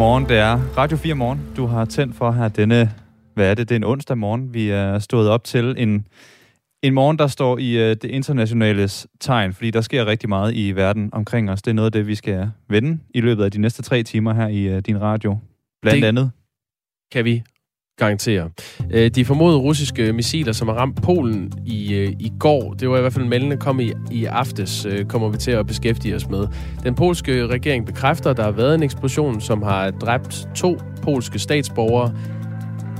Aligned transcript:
Godmorgen, 0.00 0.28
det 0.28 0.36
er 0.36 0.76
Radio 0.76 0.96
4 0.96 1.14
Morgen. 1.14 1.40
Du 1.56 1.66
har 1.66 1.84
tændt 1.84 2.16
for 2.16 2.30
her 2.30 2.48
denne, 2.48 2.94
hvad 3.34 3.50
er 3.50 3.54
det, 3.54 3.68
det 3.68 3.74
er 3.74 3.76
en 3.76 3.84
onsdag 3.84 4.18
morgen. 4.18 4.54
Vi 4.54 4.70
er 4.70 4.98
stået 4.98 5.28
op 5.28 5.44
til 5.44 5.74
en, 5.78 6.06
en 6.82 6.94
morgen, 6.94 7.18
der 7.18 7.26
står 7.26 7.58
i 7.58 7.76
uh, 7.76 7.82
det 7.82 8.04
internationale 8.04 8.88
tegn, 9.20 9.52
fordi 9.52 9.70
der 9.70 9.80
sker 9.80 10.06
rigtig 10.06 10.28
meget 10.28 10.54
i 10.56 10.72
verden 10.72 11.10
omkring 11.12 11.50
os. 11.50 11.62
Det 11.62 11.70
er 11.70 11.74
noget 11.74 11.86
af 11.86 11.92
det, 11.92 12.06
vi 12.06 12.14
skal 12.14 12.50
vende 12.68 12.98
i 13.14 13.20
løbet 13.20 13.44
af 13.44 13.50
de 13.50 13.60
næste 13.60 13.82
tre 13.82 14.02
timer 14.02 14.34
her 14.34 14.48
i 14.48 14.76
uh, 14.76 14.78
din 14.78 15.00
radio. 15.00 15.38
Blandt 15.82 16.02
det 16.02 16.08
andet. 16.08 16.30
Kan 17.12 17.24
vi 17.24 17.42
garantere. 18.00 18.50
Øh, 18.90 19.10
de 19.10 19.24
formodede 19.24 19.58
russiske 19.58 20.12
missiler, 20.12 20.52
som 20.52 20.68
har 20.68 20.74
ramt 20.74 21.02
Polen 21.02 21.52
i, 21.66 21.94
øh, 21.94 22.12
i 22.18 22.32
går, 22.38 22.74
det 22.80 22.90
var 22.90 22.98
i 22.98 23.00
hvert 23.00 23.12
fald 23.12 23.24
meldende, 23.24 23.56
kom 23.56 23.80
i, 23.80 23.92
i 24.10 24.24
aftes, 24.24 24.86
øh, 24.86 25.04
kommer 25.04 25.28
vi 25.28 25.38
til 25.38 25.50
at 25.50 25.66
beskæftige 25.66 26.16
os 26.16 26.28
med. 26.28 26.46
Den 26.84 26.94
polske 26.94 27.46
regering 27.46 27.86
bekræfter, 27.86 28.30
at 28.30 28.36
der 28.36 28.42
har 28.42 28.50
været 28.50 28.74
en 28.74 28.82
eksplosion, 28.82 29.40
som 29.40 29.62
har 29.62 29.90
dræbt 29.90 30.48
to 30.54 30.78
polske 31.02 31.38
statsborgere. 31.38 32.12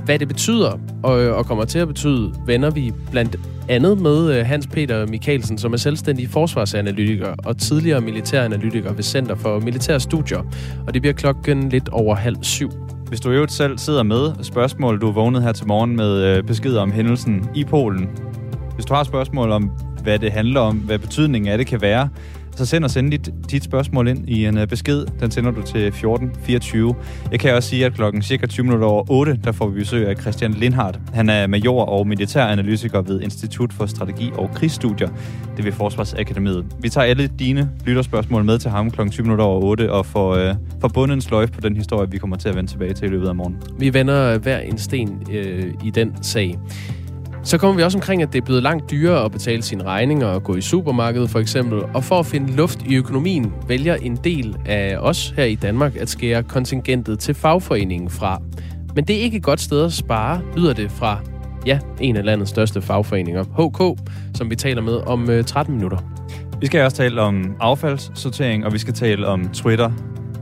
Hvad 0.05 0.19
det 0.19 0.27
betyder, 0.27 0.79
og, 1.03 1.13
og 1.13 1.45
kommer 1.45 1.65
til 1.65 1.79
at 1.79 1.87
betyde, 1.87 2.33
vender 2.45 2.69
vi 2.69 2.93
blandt 3.11 3.35
andet 3.69 4.01
med 4.01 4.43
Hans 4.43 4.67
Peter 4.67 5.07
Mikkelsen, 5.07 5.57
som 5.57 5.73
er 5.73 5.77
selvstændig 5.77 6.29
forsvarsanalytiker 6.29 7.35
og 7.45 7.57
tidligere 7.57 8.01
militæranalytiker 8.01 8.93
ved 8.93 9.03
Center 9.03 9.35
for 9.35 9.59
Militære 9.59 9.99
Studier. 9.99 10.39
Og 10.87 10.93
det 10.93 11.01
bliver 11.01 11.13
klokken 11.13 11.69
lidt 11.69 11.89
over 11.89 12.15
halv 12.15 12.37
syv. 12.41 12.71
Hvis 13.11 13.21
du 13.21 13.29
øvrigt 13.31 13.51
selv 13.51 13.77
sidder 13.77 14.03
med 14.03 14.43
spørgsmål, 14.43 15.01
du 15.01 15.07
er 15.07 15.11
vågnet 15.11 15.43
her 15.43 15.51
til 15.51 15.67
morgen 15.67 15.95
med 15.95 16.23
øh, 16.23 16.43
om 16.81 16.91
hændelsen 16.91 17.49
i 17.55 17.63
Polen. 17.63 18.09
Hvis 18.75 18.85
du 18.85 18.93
har 18.93 19.03
spørgsmål 19.03 19.51
om, 19.51 19.71
hvad 20.03 20.19
det 20.19 20.31
handler 20.31 20.59
om, 20.59 20.77
hvad 20.77 20.99
betydningen 20.99 21.51
af 21.51 21.57
det 21.57 21.67
kan 21.67 21.81
være, 21.81 22.09
så 22.61 22.65
send 22.65 22.85
os 22.85 22.97
endelig 22.97 23.19
dit 23.51 23.63
spørgsmål 23.63 24.07
ind 24.07 24.29
i 24.29 24.45
en 24.45 24.57
øh, 24.57 24.67
besked. 24.67 25.05
Den 25.19 25.31
sender 25.31 25.51
du 25.51 25.61
til 25.61 25.87
1424. 25.87 26.95
Jeg 27.31 27.39
kan 27.39 27.55
også 27.55 27.69
sige, 27.69 27.85
at 27.85 27.93
klokken 27.93 28.21
cirka 28.21 28.45
20 28.45 28.63
minutter 28.63 28.87
over 28.87 29.11
8, 29.11 29.39
der 29.43 29.51
får 29.51 29.67
vi 29.67 29.79
besøg 29.79 30.07
af 30.07 30.17
Christian 30.17 30.53
Lindhardt. 30.53 30.99
Han 31.13 31.29
er 31.29 31.47
major 31.47 31.85
og 31.85 32.07
militæranalytiker 32.07 33.01
ved 33.01 33.21
Institut 33.21 33.73
for 33.73 33.85
Strategi 33.85 34.31
og 34.35 34.49
Krigsstudier. 34.53 35.09
Det 35.57 35.65
ved 35.65 35.71
Forsvarsakademiet. 35.71 36.65
Vi 36.81 36.89
tager 36.89 37.05
alle 37.05 37.27
dine 37.27 37.69
lytterspørgsmål 37.85 38.43
med 38.43 38.59
til 38.59 38.71
ham 38.71 38.91
klokken 38.91 39.11
20 39.11 39.23
minutter 39.23 39.45
over 39.45 39.61
8 39.61 39.91
og 39.91 40.05
får, 40.05 40.35
øh, 40.35 40.55
får 40.81 40.87
bundet 40.87 41.15
en 41.15 41.21
sløjf 41.21 41.51
på 41.51 41.61
den 41.61 41.75
historie, 41.75 42.11
vi 42.11 42.17
kommer 42.17 42.37
til 42.37 42.49
at 42.49 42.55
vende 42.55 42.71
tilbage 42.71 42.93
til 42.93 43.07
i 43.07 43.11
løbet 43.11 43.27
af 43.27 43.35
morgen. 43.35 43.57
Vi 43.79 43.93
vender 43.93 44.37
hver 44.37 44.59
en 44.59 44.77
sten 44.77 45.27
øh, 45.31 45.73
i 45.83 45.89
den 45.89 46.15
sag. 46.21 46.57
Så 47.43 47.57
kommer 47.57 47.75
vi 47.77 47.83
også 47.83 47.97
omkring, 47.97 48.21
at 48.21 48.33
det 48.33 48.41
er 48.41 48.45
blevet 48.45 48.63
langt 48.63 48.91
dyrere 48.91 49.25
at 49.25 49.31
betale 49.31 49.61
sine 49.61 49.83
regninger 49.83 50.27
og 50.27 50.43
gå 50.43 50.55
i 50.55 50.61
supermarkedet 50.61 51.29
for 51.29 51.39
eksempel. 51.39 51.81
Og 51.93 52.03
for 52.03 52.19
at 52.19 52.25
finde 52.25 52.53
luft 52.53 52.79
i 52.85 52.95
økonomien, 52.95 53.53
vælger 53.67 53.95
en 53.95 54.15
del 54.15 54.57
af 54.65 54.97
os 54.97 55.33
her 55.37 55.43
i 55.43 55.55
Danmark 55.55 55.95
at 55.95 56.09
skære 56.09 56.43
kontingentet 56.43 57.19
til 57.19 57.33
fagforeningen 57.33 58.09
fra. 58.09 58.41
Men 58.95 59.03
det 59.03 59.15
er 59.15 59.19
ikke 59.21 59.37
et 59.37 59.43
godt 59.43 59.61
sted 59.61 59.85
at 59.85 59.93
spare, 59.93 60.41
lyder 60.57 60.73
det 60.73 60.91
fra 60.91 61.19
ja, 61.65 61.79
en 61.99 62.17
af 62.17 62.25
landets 62.25 62.49
største 62.49 62.81
fagforeninger, 62.81 63.43
HK, 63.43 63.99
som 64.37 64.49
vi 64.49 64.55
taler 64.55 64.81
med 64.81 64.93
om 64.93 65.29
øh, 65.29 65.43
13 65.43 65.75
minutter. 65.75 65.97
Vi 66.59 66.65
skal 66.65 66.83
også 66.83 66.97
tale 66.97 67.21
om 67.21 67.55
affaldssortering, 67.59 68.65
og 68.65 68.73
vi 68.73 68.77
skal 68.77 68.93
tale 68.93 69.27
om 69.27 69.49
Twitter. 69.49 69.91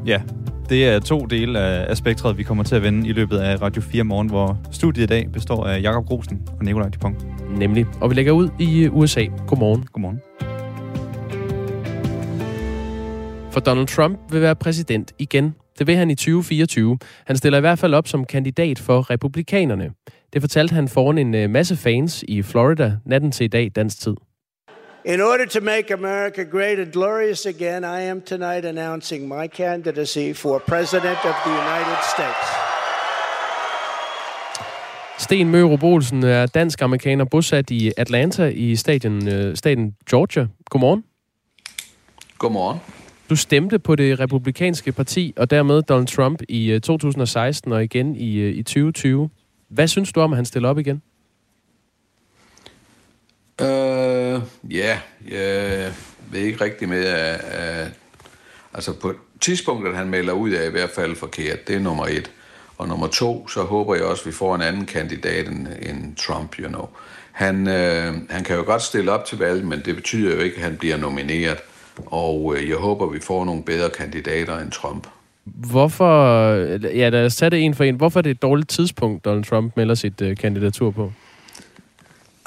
Ja, 0.05 0.21
det 0.69 0.85
er 0.85 0.99
to 0.99 1.25
dele 1.25 1.59
af, 1.59 1.97
spektret, 1.97 2.37
vi 2.37 2.43
kommer 2.43 2.63
til 2.63 2.75
at 2.75 2.83
vende 2.83 3.07
i 3.07 3.11
løbet 3.11 3.37
af 3.37 3.61
Radio 3.61 3.81
4 3.81 4.03
morgen, 4.03 4.29
hvor 4.29 4.57
studiet 4.71 5.03
i 5.03 5.07
dag 5.07 5.31
består 5.33 5.65
af 5.65 5.81
Jakob 5.81 6.05
Grosen 6.05 6.41
og 6.57 6.65
Nikolaj 6.65 6.89
Dupont. 6.89 7.25
Nemlig. 7.57 7.85
Og 8.01 8.09
vi 8.09 8.15
lægger 8.15 8.31
ud 8.31 8.49
i 8.59 8.83
øh, 8.83 8.95
USA. 8.95 9.25
Godmorgen. 9.47 9.83
Godmorgen. 9.93 10.21
For 13.51 13.59
Donald 13.59 13.87
Trump 13.87 14.19
vil 14.31 14.41
være 14.41 14.55
præsident 14.55 15.13
igen. 15.19 15.55
Det 15.79 15.87
vil 15.87 15.95
han 15.95 16.09
i 16.09 16.15
2024. 16.15 16.97
Han 17.25 17.37
stiller 17.37 17.57
i 17.57 17.61
hvert 17.61 17.79
fald 17.79 17.93
op 17.93 18.07
som 18.07 18.25
kandidat 18.25 18.79
for 18.79 19.09
republikanerne. 19.09 19.89
Det 20.33 20.41
fortalte 20.41 20.73
han 20.73 20.87
foran 20.87 21.17
en 21.17 21.35
øh, 21.35 21.49
masse 21.49 21.75
fans 21.75 22.23
i 22.27 22.41
Florida 22.41 22.93
natten 23.05 23.31
til 23.31 23.43
i 23.43 23.47
dag 23.47 23.71
dansk 23.75 23.99
tid. 23.99 24.15
In 25.13 25.21
order 25.21 25.45
to 25.45 25.59
make 25.61 25.93
America 25.93 26.43
great 26.43 26.79
and 26.79 26.93
glorious 26.93 27.45
again, 27.45 27.83
I 27.83 28.01
am 28.01 28.21
tonight 28.21 28.65
announcing 28.65 29.27
my 29.27 29.47
candidacy 29.47 30.33
for 30.33 30.61
President 30.67 31.17
of 31.25 31.35
the 31.45 31.51
United 31.51 31.97
States. 32.13 32.47
Sten 35.17 35.49
Mørup 35.49 35.71
Robolsen 35.71 36.23
er 36.23 36.45
dansk-amerikaner 36.45 37.25
bosat 37.25 37.71
i 37.71 37.91
Atlanta 37.97 38.47
i 38.47 38.75
staten, 38.75 39.27
øh, 39.27 39.55
staten 39.55 39.95
Georgia. 40.09 40.47
Godmorgen. 40.65 41.03
Godmorgen. 42.37 42.79
Du 43.29 43.35
stemte 43.35 43.79
på 43.79 43.95
det 43.95 44.19
republikanske 44.19 44.91
parti 44.91 45.33
og 45.37 45.49
dermed 45.49 45.81
Donald 45.81 46.07
Trump 46.07 46.41
i 46.49 46.79
2016 46.83 47.71
øh, 47.71 47.75
og 47.75 47.83
igen 47.83 48.15
i, 48.15 48.39
øh, 48.39 48.55
i 48.55 48.63
2020. 48.63 49.29
Hvad 49.69 49.87
synes 49.87 50.13
du 50.13 50.21
om, 50.21 50.33
at 50.33 50.37
han 50.37 50.45
stiller 50.45 50.69
op 50.69 50.77
igen? 50.77 51.01
Øh, 53.61 54.41
ja, 54.69 54.99
jeg 55.29 55.93
ved 56.31 56.39
ikke 56.39 56.63
rigtig 56.63 56.89
med, 56.89 57.05
at, 57.05 57.39
at 57.39 57.87
altså 58.73 58.93
på 58.93 59.13
tidspunktet, 59.41 59.95
han 59.95 60.09
melder 60.09 60.33
ud 60.33 60.49
af 60.49 60.67
i 60.67 60.71
hvert 60.71 60.89
fald 60.89 61.15
forkert, 61.15 61.67
det 61.67 61.75
er 61.75 61.79
nummer 61.79 62.05
et. 62.05 62.31
Og 62.77 62.87
nummer 62.87 63.07
to, 63.07 63.47
så 63.47 63.63
håber 63.63 63.95
jeg 63.95 64.03
også, 64.03 64.21
at 64.21 64.27
vi 64.27 64.31
får 64.31 64.55
en 64.55 64.61
anden 64.61 64.85
kandidat 64.85 65.47
end, 65.47 65.67
end 65.81 66.15
Trump, 66.15 66.55
you 66.59 66.67
know. 66.67 66.87
Han, 67.31 67.67
øh, 67.67 68.13
han 68.29 68.43
kan 68.43 68.55
jo 68.55 68.63
godt 68.65 68.81
stille 68.81 69.11
op 69.11 69.25
til 69.25 69.37
valget, 69.37 69.65
men 69.65 69.81
det 69.85 69.95
betyder 69.95 70.35
jo 70.35 70.41
ikke, 70.41 70.57
at 70.57 70.63
han 70.63 70.77
bliver 70.77 70.97
nomineret. 70.97 71.57
Og 72.05 72.55
øh, 72.57 72.69
jeg 72.69 72.77
håber, 72.77 73.05
at 73.05 73.13
vi 73.13 73.19
får 73.19 73.45
nogle 73.45 73.63
bedre 73.63 73.89
kandidater 73.89 74.59
end 74.59 74.71
Trump. 74.71 75.07
Hvorfor, 75.43 76.53
ja, 76.87 77.09
lad 77.09 77.25
os 77.25 77.35
tage 77.35 77.49
det 77.49 77.59
en 77.65 77.75
for 77.75 77.83
en. 77.83 77.95
Hvorfor 77.95 78.19
er 78.19 78.21
det 78.21 78.29
et 78.29 78.41
dårligt 78.41 78.69
tidspunkt, 78.69 79.25
Donald 79.25 79.43
Trump 79.43 79.77
melder 79.77 79.95
sit 79.95 80.21
øh, 80.21 80.37
kandidatur 80.37 80.91
på? 80.91 81.11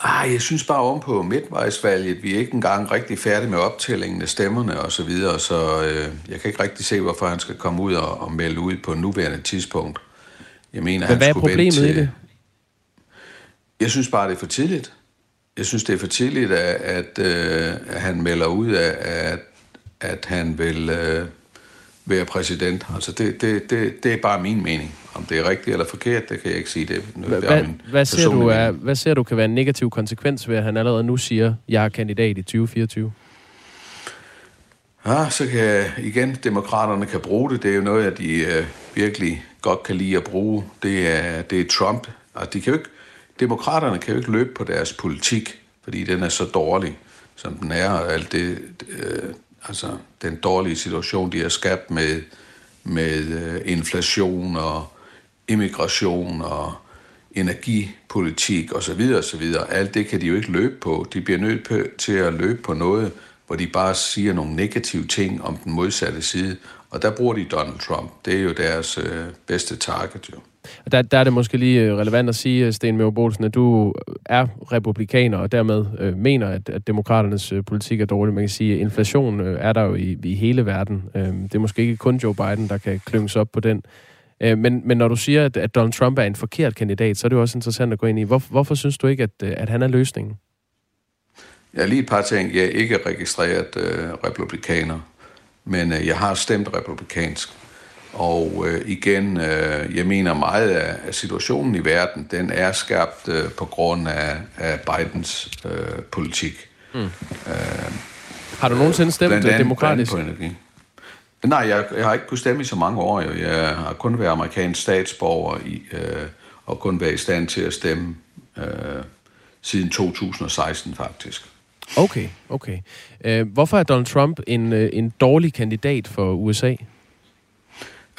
Ah, 0.05 0.33
jeg 0.33 0.41
synes 0.41 0.65
bare 0.65 0.83
om 0.83 1.01
på 1.01 1.23
midtvejsvalget, 1.23 2.23
vi 2.23 2.35
er 2.35 2.39
ikke 2.39 2.55
engang 2.55 2.93
rigtig 2.93 3.19
færdige 3.19 3.51
med 3.51 3.59
optællingen 3.59 4.23
af 4.23 4.29
stemmerne 4.29 4.81
og 4.81 4.93
så 4.93 5.03
videre, 5.03 5.39
så 5.39 5.85
øh, 5.85 6.09
jeg 6.29 6.41
kan 6.41 6.49
ikke 6.49 6.63
rigtig 6.63 6.87
se, 6.87 7.01
hvorfor 7.01 7.27
han 7.27 7.39
skal 7.39 7.55
komme 7.55 7.83
ud 7.83 7.95
og, 7.95 8.21
og 8.21 8.33
melde 8.33 8.61
ud 8.61 8.77
på 8.85 8.95
nuværende 8.95 9.43
tidspunkt. 9.43 9.99
Jeg 10.73 10.83
mener, 10.83 10.99
Men 11.01 11.09
han 11.09 11.17
hvad 11.17 11.29
er 11.29 11.33
problemet 11.33 11.75
til... 11.75 11.91
i 11.91 11.95
det? 11.95 12.11
Jeg 13.81 13.91
synes 13.91 14.09
bare, 14.09 14.29
det 14.29 14.35
er 14.35 14.39
for 14.39 14.47
tidligt. 14.47 14.93
Jeg 15.57 15.67
synes, 15.67 15.85
det 15.85 15.95
er 15.95 15.99
for 15.99 16.07
tidligt, 16.07 16.53
at, 16.53 16.81
at, 16.81 17.19
øh, 17.19 17.75
at 17.89 18.01
han 18.01 18.23
melder 18.23 18.47
ud 18.47 18.71
af, 18.71 18.97
at, 19.01 19.41
at 20.01 20.25
han 20.25 20.59
vil 20.59 20.91
øh, 20.91 21.27
være 22.05 22.25
præsident. 22.25 22.87
Altså, 22.95 23.13
det, 23.13 23.41
det, 23.41 23.71
det, 23.71 24.05
det 24.05 24.13
er 24.13 24.17
bare 24.17 24.43
min 24.43 24.63
mening. 24.63 24.95
Om 25.15 25.25
det 25.25 25.39
er 25.39 25.49
rigtigt 25.49 25.75
eller 25.75 25.87
forkert, 25.87 26.29
det 26.29 26.43
kan 26.43 26.51
jeg 26.51 26.59
ikke 26.59 26.71
sige. 26.71 26.87
Det, 26.87 27.03
hvad, 27.15 27.41
hvad, 27.41 27.65
hvad, 27.91 28.05
ser 28.05 28.29
du 28.29 28.47
er, 28.47 28.71
hvad 28.71 28.95
ser 28.95 29.15
du 29.15 29.23
kan 29.23 29.37
være 29.37 29.45
en 29.45 29.55
negativ 29.55 29.91
konsekvens 29.91 30.49
ved, 30.49 30.57
at 30.57 30.63
han 30.63 30.77
allerede 30.77 31.05
nu 31.05 31.17
siger, 31.17 31.55
jeg 31.69 31.85
er 31.85 31.89
kandidat 31.89 32.39
i 32.39 32.43
2024? 32.43 33.13
Ja, 35.07 35.31
så 35.31 35.47
kan 35.47 35.85
igen, 35.99 36.39
demokraterne 36.45 37.07
kan 37.07 37.21
bruge 37.21 37.51
det. 37.51 37.63
Det 37.63 37.71
er 37.71 37.75
jo 37.75 37.83
noget, 37.83 38.05
at 38.07 38.19
de 38.19 38.34
øh, 38.34 38.67
virkelig 38.95 39.45
godt 39.63 39.83
kan 39.83 39.97
lide 39.97 40.17
at 40.17 40.25
bruge. 40.25 40.65
Det 40.83 41.09
er, 41.09 41.43
det 41.43 41.61
er 41.61 41.65
Trump. 41.71 42.07
Altså, 42.34 42.51
de 42.53 42.61
kan 42.61 42.73
jo 42.73 42.79
ikke, 42.79 42.91
demokraterne 43.41 43.99
kan 43.99 44.15
jo 44.15 44.19
ikke 44.19 44.33
løbe 44.33 44.55
på 44.55 44.65
deres 44.65 44.93
politik, 44.93 45.61
fordi 45.84 46.05
den 46.05 46.23
er 46.23 46.29
så 46.29 46.45
dårlig, 46.45 46.99
som 47.37 47.55
den 47.55 47.73
er, 47.73 47.91
og 47.91 48.13
alt 48.13 48.33
det, 48.33 48.59
øh, 48.89 49.34
altså 49.69 49.97
den 50.22 50.36
dårlige 50.36 50.77
situation, 50.77 51.33
de 51.33 51.41
har 51.41 51.48
skabt 51.48 51.91
med, 51.91 52.22
med 52.84 53.19
øh, 53.19 53.60
inflation 53.65 54.57
og 54.57 54.86
immigration 55.48 56.42
og 56.42 56.75
energipolitik 57.34 58.77
osv. 58.77 59.15
osv. 59.19 59.54
Alt 59.69 59.95
det 59.95 60.07
kan 60.07 60.21
de 60.21 60.27
jo 60.27 60.34
ikke 60.34 60.53
løbe 60.53 60.77
på. 60.81 61.07
De 61.13 61.21
bliver 61.21 61.39
nødt 61.39 61.97
til 61.98 62.13
at 62.13 62.34
løbe 62.34 62.63
på 62.63 62.75
noget, 62.75 63.13
hvor 63.47 63.57
de 63.57 63.66
bare 63.66 63.95
siger 63.95 64.33
nogle 64.33 64.57
negative 64.57 65.07
ting 65.07 65.42
om 65.42 65.57
den 65.57 65.72
modsatte 65.72 66.22
side. 66.22 66.57
Og 66.91 67.03
der 67.03 67.10
bruger 67.10 67.34
de 67.34 67.45
Donald 67.45 67.78
Trump. 67.78 68.10
Det 68.25 68.34
er 68.34 68.42
jo 68.42 68.53
deres 68.53 68.98
øh, 68.98 69.25
bedste 69.47 69.77
target 69.77 70.31
jo. 70.33 70.39
Der, 70.92 71.03
der 71.03 71.18
er 71.18 71.24
det 71.24 71.32
måske 71.32 71.56
lige 71.56 71.80
øh, 71.80 71.94
relevant 71.94 72.28
at 72.28 72.34
sige, 72.34 72.66
øh, 72.66 72.72
Sten 72.72 72.97
Møver 72.97 73.44
at 73.44 73.54
du 73.54 73.94
øh, 74.09 74.14
er 74.26 74.47
republikaner 74.72 75.38
og 75.38 75.53
dermed 75.53 75.84
øh, 75.98 76.16
mener, 76.16 76.48
at, 76.48 76.68
at 76.68 76.86
demokraternes 76.86 77.53
øh, 77.53 77.64
politik 77.64 78.00
er 78.00 78.06
dårlig. 78.06 78.34
Man 78.34 78.42
kan 78.42 78.48
sige, 78.48 78.74
at 78.74 78.80
inflation 78.80 79.41
øh, 79.41 79.59
er 79.60 79.72
der 79.72 79.82
jo 79.82 79.94
i, 79.94 80.18
i 80.24 80.34
hele 80.34 80.66
verden. 80.66 81.04
Øh, 81.14 81.26
det 81.26 81.54
er 81.54 81.59
måske 81.59 81.82
ikke 81.82 81.97
kun 81.97 82.16
Joe 82.16 82.34
Biden, 82.34 82.68
der 82.68 82.78
kan 82.78 83.00
klynges 83.04 83.36
op 83.36 83.53
på 83.53 83.60
den. 83.60 83.82
Øh, 84.41 84.59
men, 84.59 84.82
men 84.84 84.98
når 84.98 85.09
du 85.09 85.16
siger, 85.16 85.44
at, 85.44 85.56
at 85.56 85.74
Donald 85.74 85.92
Trump 85.92 86.18
er 86.18 86.22
en 86.22 86.34
forkert 86.34 86.74
kandidat, 86.74 87.16
så 87.16 87.26
er 87.26 87.28
det 87.28 87.36
jo 87.36 87.41
også 87.41 87.59
interessant 87.59 87.92
at 87.92 87.98
gå 87.98 88.06
ind 88.06 88.18
i. 88.18 88.22
Hvor, 88.22 88.42
hvorfor 88.50 88.74
synes 88.74 88.98
du 88.98 89.06
ikke, 89.06 89.22
at, 89.22 89.42
at 89.42 89.68
han 89.68 89.82
er 89.82 89.88
løsningen? 89.88 90.34
Jeg 91.74 91.88
lige 91.88 92.03
et 92.03 92.09
par 92.09 92.22
ting. 92.22 92.54
Jeg 92.54 92.64
er 92.64 92.68
ikke 92.68 92.98
registreret 93.06 93.76
øh, 93.76 94.12
republikaner, 94.24 95.00
men 95.64 95.92
øh, 95.92 96.06
jeg 96.06 96.18
har 96.18 96.34
stemt 96.34 96.76
republikansk. 96.76 97.48
Og 98.12 98.64
øh, 98.66 98.82
igen, 98.86 99.36
øh, 99.36 99.97
jeg 99.97 100.06
mener 100.06 100.34
meget 100.34 100.70
af, 100.70 100.97
af 101.06 101.14
situationen 101.14 101.74
i 101.74 101.84
verden, 101.84 102.28
den 102.30 102.53
er 102.53 102.72
skabt 102.72 103.28
øh, 103.28 103.50
på 103.50 103.64
grund 103.64 104.09
af, 104.09 104.36
af 104.56 104.80
Bidens 104.80 105.50
øh, 105.64 106.03
politik. 106.10 106.68
Mm. 106.94 107.00
Øh, 107.00 107.10
har 108.59 108.68
du 108.68 108.74
nogensinde 108.74 109.12
stemt 109.12 109.42
demokratisk? 109.42 110.12
På 110.12 110.18
energi. 110.18 110.56
Nej, 111.44 111.59
jeg, 111.59 111.84
jeg 111.97 112.04
har 112.04 112.12
ikke 112.12 112.26
kunnet 112.26 112.41
stemme 112.41 112.62
i 112.62 112.64
så 112.64 112.76
mange 112.76 113.00
år. 113.00 113.20
Jo. 113.20 113.32
Jeg 113.32 113.68
har 113.68 113.92
kun 113.92 114.18
været 114.18 114.30
amerikansk 114.30 114.82
statsborger 114.82 115.59
i, 115.66 115.82
øh, 115.92 116.26
og 116.66 116.80
kun 116.80 117.00
været 117.00 117.14
i 117.14 117.16
stand 117.16 117.48
til 117.48 117.60
at 117.60 117.72
stemme 117.72 118.16
øh, 118.56 118.64
siden 119.62 119.91
2016 119.91 120.94
faktisk. 120.94 121.42
Okay, 121.97 122.28
okay. 122.48 122.78
Øh, 123.24 123.53
hvorfor 123.53 123.78
er 123.78 123.82
Donald 123.82 124.06
Trump 124.06 124.41
en, 124.47 124.72
øh, 124.72 124.91
en 124.92 125.12
dårlig 125.20 125.54
kandidat 125.54 126.09
for 126.09 126.32
USA? 126.32 126.74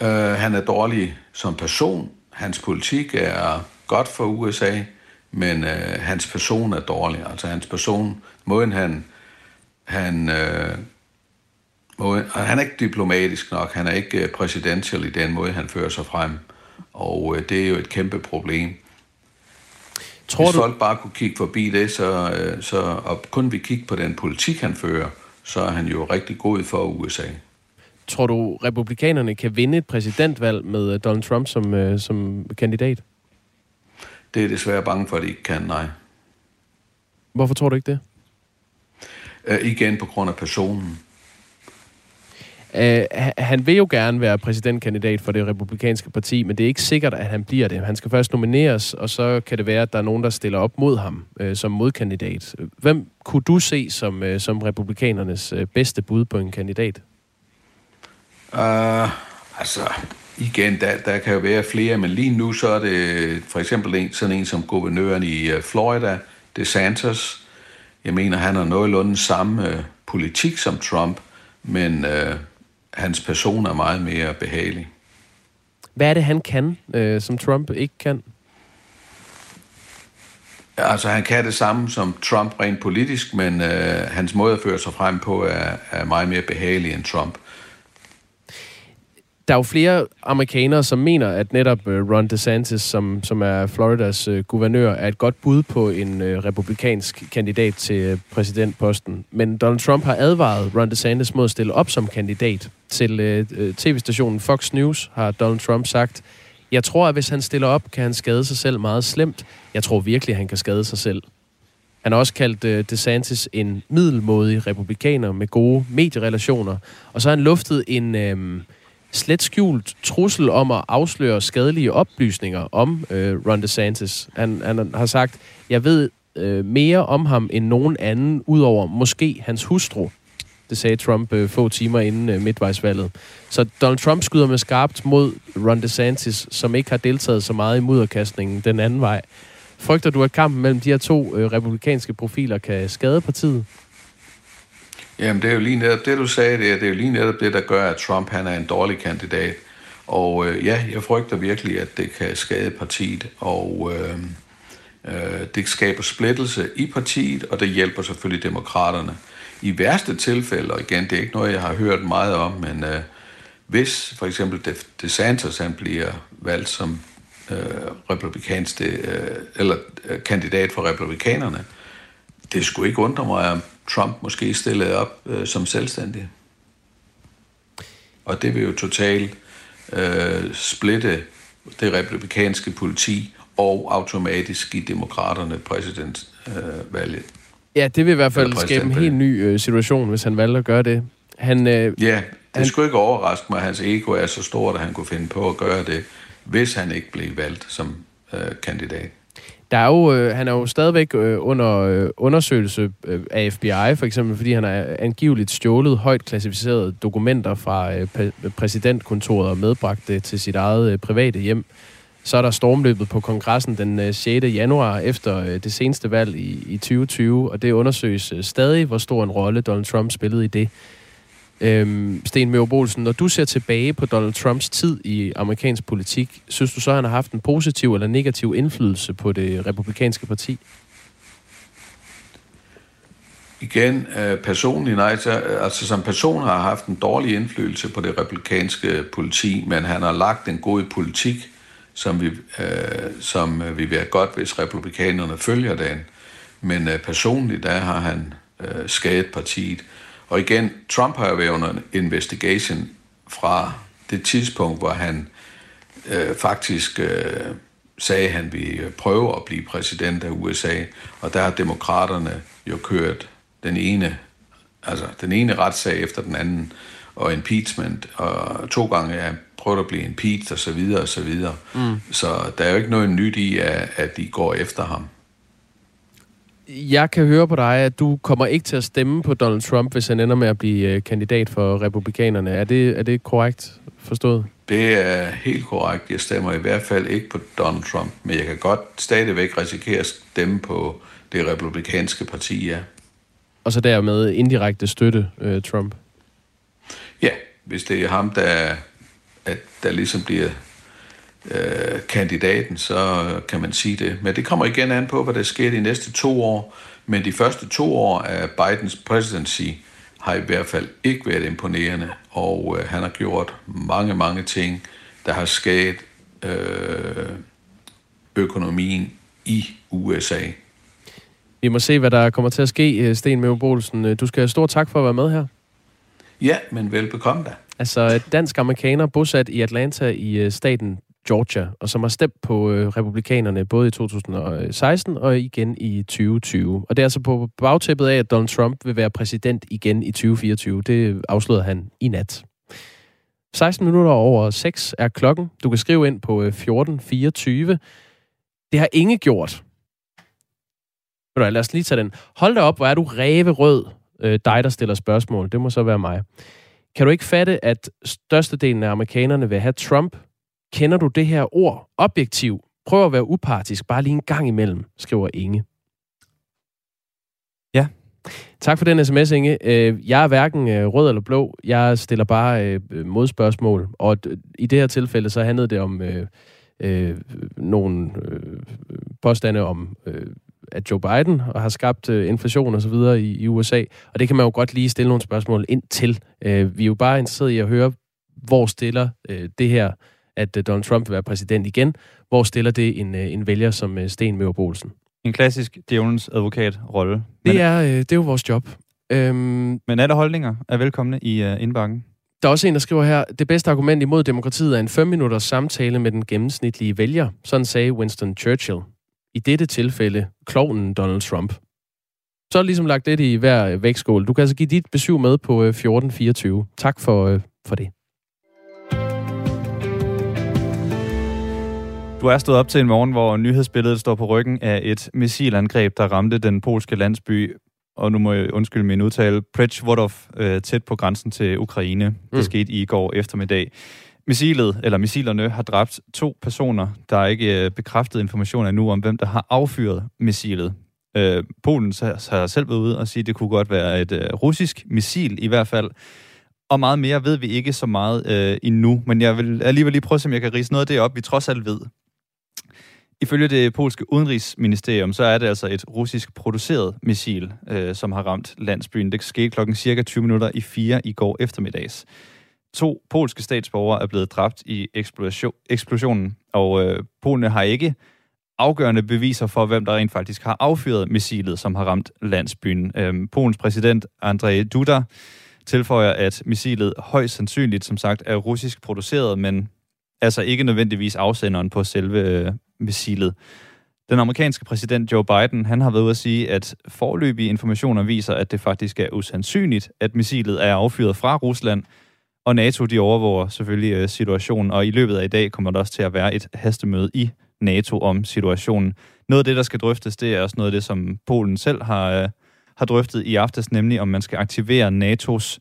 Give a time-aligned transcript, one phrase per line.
[0.03, 2.11] Øh, han er dårlig som person.
[2.33, 4.81] Hans politik er godt for USA,
[5.31, 7.25] men øh, hans person er dårlig.
[7.31, 9.05] Altså hans person, måden han,
[9.83, 10.77] han, øh,
[11.97, 15.89] måden, han er ikke diplomatisk nok, han er ikke præsidentiel i den måde, han fører
[15.89, 16.31] sig frem.
[16.93, 18.73] Og øh, det er jo et kæmpe problem.
[20.27, 20.61] Tror Hvis du...
[20.61, 24.15] folk bare kunne kigge forbi det, så, øh, så, og kun vi kigge på den
[24.15, 25.09] politik, han fører,
[25.43, 27.27] så er han jo rigtig god for USA.
[28.13, 33.03] Tror du, republikanerne kan vinde et præsidentvalg med øh, Donald Trump som, øh, som kandidat?
[34.33, 35.85] Det er desværre bange for, at de ikke kan, nej.
[37.33, 37.99] Hvorfor tror du ikke det?
[39.49, 40.99] Uh, igen på grund af personen.
[42.73, 42.79] Uh,
[43.37, 47.13] han vil jo gerne være præsidentkandidat for det republikanske parti, men det er ikke sikkert,
[47.13, 47.85] at han bliver det.
[47.85, 50.59] Han skal først nomineres, og så kan det være, at der er nogen, der stiller
[50.59, 52.55] op mod ham uh, som modkandidat.
[52.77, 57.01] Hvem kunne du se som, uh, som republikanernes uh, bedste bud på en kandidat?
[58.53, 59.09] Uh,
[59.59, 59.93] altså,
[60.37, 63.95] igen, der, der kan jo være flere, men lige nu så er det for eksempel
[63.95, 66.19] en, sådan en som guvernøren i uh, Florida,
[66.55, 67.41] DeSantis.
[68.05, 71.19] Jeg mener, han har nogenlunde samme uh, politik som Trump,
[71.63, 72.35] men uh,
[72.93, 74.87] hans person er meget mere behagelig.
[75.93, 78.23] Hvad er det, han kan, uh, som Trump ikke kan?
[80.77, 83.67] Altså, han kan det samme som Trump rent politisk, men uh,
[84.11, 87.37] hans måde at føre sig frem på er, er meget mere behagelig end Trump
[89.47, 93.67] der er jo flere amerikanere, som mener, at netop øh, Ron DeSantis, som, som er
[93.67, 99.25] Floridas øh, guvernør, er et godt bud på en øh, republikansk kandidat til øh, præsidentposten.
[99.31, 102.69] Men Donald Trump har advaret Ron DeSantis mod at stille op som kandidat.
[102.89, 106.21] Til øh, øh tv-stationen Fox News har Donald Trump sagt,
[106.71, 109.45] jeg tror, at hvis han stiller op, kan han skade sig selv meget slemt.
[109.73, 111.21] Jeg tror virkelig, at han kan skade sig selv.
[112.01, 116.77] Han har også kaldt øh, DeSantis en middelmodig republikaner med gode medierelationer.
[117.13, 118.15] Og så har han luftet en...
[118.15, 118.61] Øh,
[119.13, 124.29] slet skjult trussel om at afsløre skadelige oplysninger om øh, Ron DeSantis.
[124.35, 125.35] Han, han har sagt,
[125.69, 130.09] jeg ved øh, mere om ham end nogen anden, udover måske hans hustru.
[130.69, 133.11] Det sagde Trump øh, få timer inden øh, midtvejsvalget.
[133.49, 137.77] Så Donald Trump skyder med skarpt mod Ron DeSantis, som ikke har deltaget så meget
[137.77, 139.21] i mudderkastningen den anden vej.
[139.77, 143.65] Frygter du, at kampen mellem de her to øh, republikanske profiler kan skade partiet?
[145.19, 147.11] Jamen, det er jo lige netop det, du sagde, det er, det er jo lige
[147.11, 149.55] netop det, der gør, at Trump han er en dårlig kandidat.
[150.07, 154.19] Og øh, ja, jeg frygter virkelig, at det kan skade partiet, og øh,
[155.05, 159.17] øh, det skaber splittelse i partiet, og det hjælper selvfølgelig demokraterne.
[159.61, 162.83] I værste tilfælde, og igen, det er ikke noget, jeg har hørt meget om, men
[162.83, 163.01] øh,
[163.67, 166.99] hvis for eksempel DeSantis han bliver valgt som
[167.51, 167.57] øh,
[168.09, 168.97] republikansk, øh,
[169.55, 169.75] eller
[170.05, 171.65] øh, kandidat for republikanerne,
[172.53, 176.29] det skulle ikke undre mig, om Trump måske stillede op øh, som selvstændig.
[178.25, 179.37] Og det vil jo totalt
[179.93, 181.23] øh, splitte
[181.79, 187.17] det republikanske politi og automatisk give demokraterne præsidentvalget.
[187.17, 190.37] Øh, ja, det vil i hvert fald skabe en helt ny øh, situation, hvis han
[190.37, 191.03] valgte at gøre det.
[191.37, 192.23] Han, øh, ja, det
[192.55, 195.27] han, skulle ikke overraske mig, at hans ego er så stort, at han kunne finde
[195.27, 196.03] på at gøre det,
[196.43, 197.95] hvis han ikke blev valgt som
[198.33, 199.09] øh, kandidat.
[199.73, 203.95] Der er jo, øh, han er jo stadigvæk øh, under øh, undersøgelse øh, af FBI,
[203.95, 208.07] for eksempel, fordi han har angiveligt stjålet højt klassificerede dokumenter fra øh,
[208.57, 211.65] præsidentkontoret og medbragt det til sit eget øh, private hjem.
[212.23, 214.45] Så er der stormløbet på kongressen den øh, 6.
[214.45, 218.97] januar efter øh, det seneste valg i, i 2020, og det undersøges øh, stadig, hvor
[218.97, 220.69] stor en rolle Donald Trump spillede i det.
[221.63, 226.73] Øhm, Sten Møverbolsen, når du ser tilbage på Donald Trumps tid i amerikansk politik, synes
[226.73, 230.59] du så, at han har haft en positiv eller negativ indflydelse på det republikanske parti?
[233.61, 238.01] Igen, øh, personligt nej, så, øh, altså som person har haft en dårlig indflydelse på
[238.01, 241.35] det republikanske politi, men han har lagt en god politik,
[241.93, 242.25] som vi,
[242.59, 245.97] øh, som øh, vi vil godt, hvis republikanerne følger den.
[246.61, 249.83] Men øh, personligt, der har han øh, skadet partiet.
[250.33, 252.89] Og igen, Trump har jo været under investigation
[253.27, 253.73] fra
[254.09, 255.27] det tidspunkt, hvor han
[256.09, 257.45] øh, faktisk øh,
[257.97, 260.83] sagde, at han ville prøve at blive præsident af USA,
[261.21, 263.29] og der har demokraterne jo kørt
[263.63, 264.17] den ene,
[264.83, 266.73] altså den ene retssag efter den anden,
[267.15, 271.21] og impeachment, og to gange er prøvet at blive impeached, og så videre, og så
[271.21, 271.55] videre.
[271.73, 272.01] Mm.
[272.11, 275.07] Så der er jo ikke noget nyt i, at, at de går efter ham.
[276.67, 279.91] Jeg kan høre på dig, at du kommer ikke til at stemme på Donald Trump,
[279.91, 282.51] hvis han ender med at blive øh, kandidat for republikanerne.
[282.51, 284.45] Er det, er det korrekt forstået?
[284.69, 286.11] Det er helt korrekt.
[286.11, 289.99] Jeg stemmer i hvert fald ikke på Donald Trump, men jeg kan godt stadigvæk risikere
[289.99, 291.01] at stemme på
[291.31, 292.79] det republikanske parti, ja.
[293.63, 295.95] Og så dermed indirekte støtte øh, Trump?
[297.21, 297.29] Ja,
[297.63, 298.75] hvis det er ham, der,
[299.45, 300.49] at der ligesom bliver
[301.51, 304.17] øh, kandidaten, så kan man sige det.
[304.21, 306.75] Men det kommer igen an på, hvad der sker de næste to år.
[307.05, 309.69] Men de første to år af Bidens presidency
[310.19, 314.83] har i hvert fald ikke været imponerende, og øh, han har gjort mange, mange ting,
[315.25, 315.95] der har skadet
[316.43, 317.29] øh,
[318.35, 319.11] økonomien
[319.45, 320.39] i USA.
[321.61, 324.05] Vi må se, hvad der kommer til at ske, øh, Sten Møve Bolsen.
[324.05, 325.45] Øh, du skal have stor tak for at være med her.
[326.41, 327.51] Ja, men velbekomme da.
[327.79, 332.87] Altså, dansk-amerikaner bosat i Atlanta i øh, staten Georgia, og som har stemt på øh,
[332.87, 336.85] republikanerne både i 2016 og igen i 2020.
[336.89, 340.11] Og det er altså på bagtæppet af, at Donald Trump vil være præsident igen i
[340.11, 340.81] 2024.
[340.81, 342.45] Det afslørede han i nat.
[343.55, 345.51] 16 minutter over 6 er klokken.
[345.63, 347.79] Du kan skrive ind på øh, 1424.
[348.71, 349.63] Det har Inge gjort.
[351.35, 352.11] Lad os lige tage den.
[352.37, 353.85] Hold da op, hvor er du ræverød,
[354.19, 355.49] øh, dig der stiller spørgsmål.
[355.51, 356.21] Det må så være mig.
[356.95, 360.15] Kan du ikke fatte, at størstedelen af amerikanerne vil have Trump?
[360.73, 361.89] Kender du det her ord?
[361.97, 362.59] Objektiv.
[362.85, 365.63] Prøv at være upartisk, bare lige en gang imellem, skriver Inge.
[367.73, 367.87] Ja.
[368.61, 369.57] Tak for den sms, Inge.
[369.61, 371.55] Øh, jeg er hverken øh, rød eller blå.
[371.63, 373.89] Jeg stiller bare øh, modspørgsmål.
[373.93, 374.17] Og
[374.59, 376.01] i det her tilfælde, så handlede det om
[376.79, 377.17] øh,
[377.57, 378.59] nogle øh,
[379.21, 380.25] påstande om øh,
[380.71, 383.83] at Joe Biden har skabt øh, inflation og så videre i, i USA.
[384.13, 386.19] Og det kan man jo godt lige stille nogle spørgsmål ind til.
[386.41, 387.91] Øh, vi er jo bare interesseret i at høre,
[388.35, 389.91] hvor stiller øh, det her,
[390.37, 391.95] at øh, Donald Trump vil være præsident igen,
[392.29, 394.91] hvor stiller det en, øh, en vælger som øh, Sten Møver Bolsen?
[395.25, 397.23] En klassisk djævelens advokat-rolle.
[397.45, 398.67] Det er, øh, det er jo vores job.
[399.11, 402.05] Øhm, Men alle holdninger er velkomne i uh, indbakken.
[402.41, 405.07] Der er også en, der skriver her, det bedste argument imod demokratiet er en 5
[405.07, 407.29] minutters samtale med den gennemsnitlige vælger.
[407.43, 408.79] Sådan sagde Winston Churchill
[409.33, 411.53] i dette tilfælde klonen Donald Trump.
[412.53, 414.25] Så er ligesom lagt det i hver vægtskål.
[414.27, 416.59] Du kan altså give dit besøg med på 1424.
[416.59, 417.89] Øh, tak for, øh, for det.
[422.23, 425.97] Du er stået op til en morgen, hvor nyhedsbilledet står på ryggen af et missilangreb,
[425.97, 427.55] der ramte den polske landsby,
[427.97, 432.05] og nu må jeg undskylde min udtale, Prechvodov, øh, tæt på grænsen til Ukraine.
[432.05, 432.41] Det mm.
[432.41, 433.71] skete i går eftermiddag.
[434.27, 436.87] Missilet, eller missilerne, har dræbt to personer.
[437.09, 440.73] Der er ikke øh, bekræftet information endnu om, hvem der har affyret missilet.
[441.17, 444.33] Øh, Polen har selv været ude og sige, at det kunne godt være et øh,
[444.33, 445.89] russisk missil i hvert fald.
[446.69, 450.01] Og meget mere ved vi ikke så meget øh, endnu, men jeg vil alligevel lige
[450.01, 451.79] prøve, om jeg kan rise noget af det op, vi trods alt ved.
[453.23, 458.23] Ifølge det polske udenrigsministerium, så er det altså et russisk produceret missil, øh, som har
[458.23, 459.11] ramt landsbyen.
[459.11, 462.05] Det skete klokken cirka 20 minutter i fire i går eftermiddags.
[462.73, 464.87] To polske statsborgere er blevet dræbt i
[465.69, 467.95] eksplosionen, og øh, Polen har ikke
[468.59, 472.91] afgørende beviser for, hvem der rent faktisk har affyret missilet, som har ramt landsbyen.
[472.95, 475.01] Øhm, Polens præsident Andrzej Duda
[475.65, 479.69] tilføjer, at missilet højst sandsynligt, som sagt, er russisk produceret, men
[480.21, 483.35] altså ikke nødvendigvis afsenderen på selve øh, missilet.
[484.09, 488.33] Den amerikanske præsident Joe Biden, han har været ude at sige, at forløbige informationer viser,
[488.33, 491.83] at det faktisk er usandsynligt, at missilet er affyret fra Rusland,
[492.45, 495.79] og NATO, de overvåger selvfølgelig øh, situationen, og i løbet af i dag kommer der
[495.79, 497.29] også til at være et hastemøde i
[497.61, 498.93] NATO om situationen.
[499.29, 501.83] Noget af det, der skal drøftes, det er også noget af det, som Polen selv
[501.83, 502.29] har, øh,
[502.77, 505.57] har drøftet i aftes, nemlig om man skal aktivere NATO's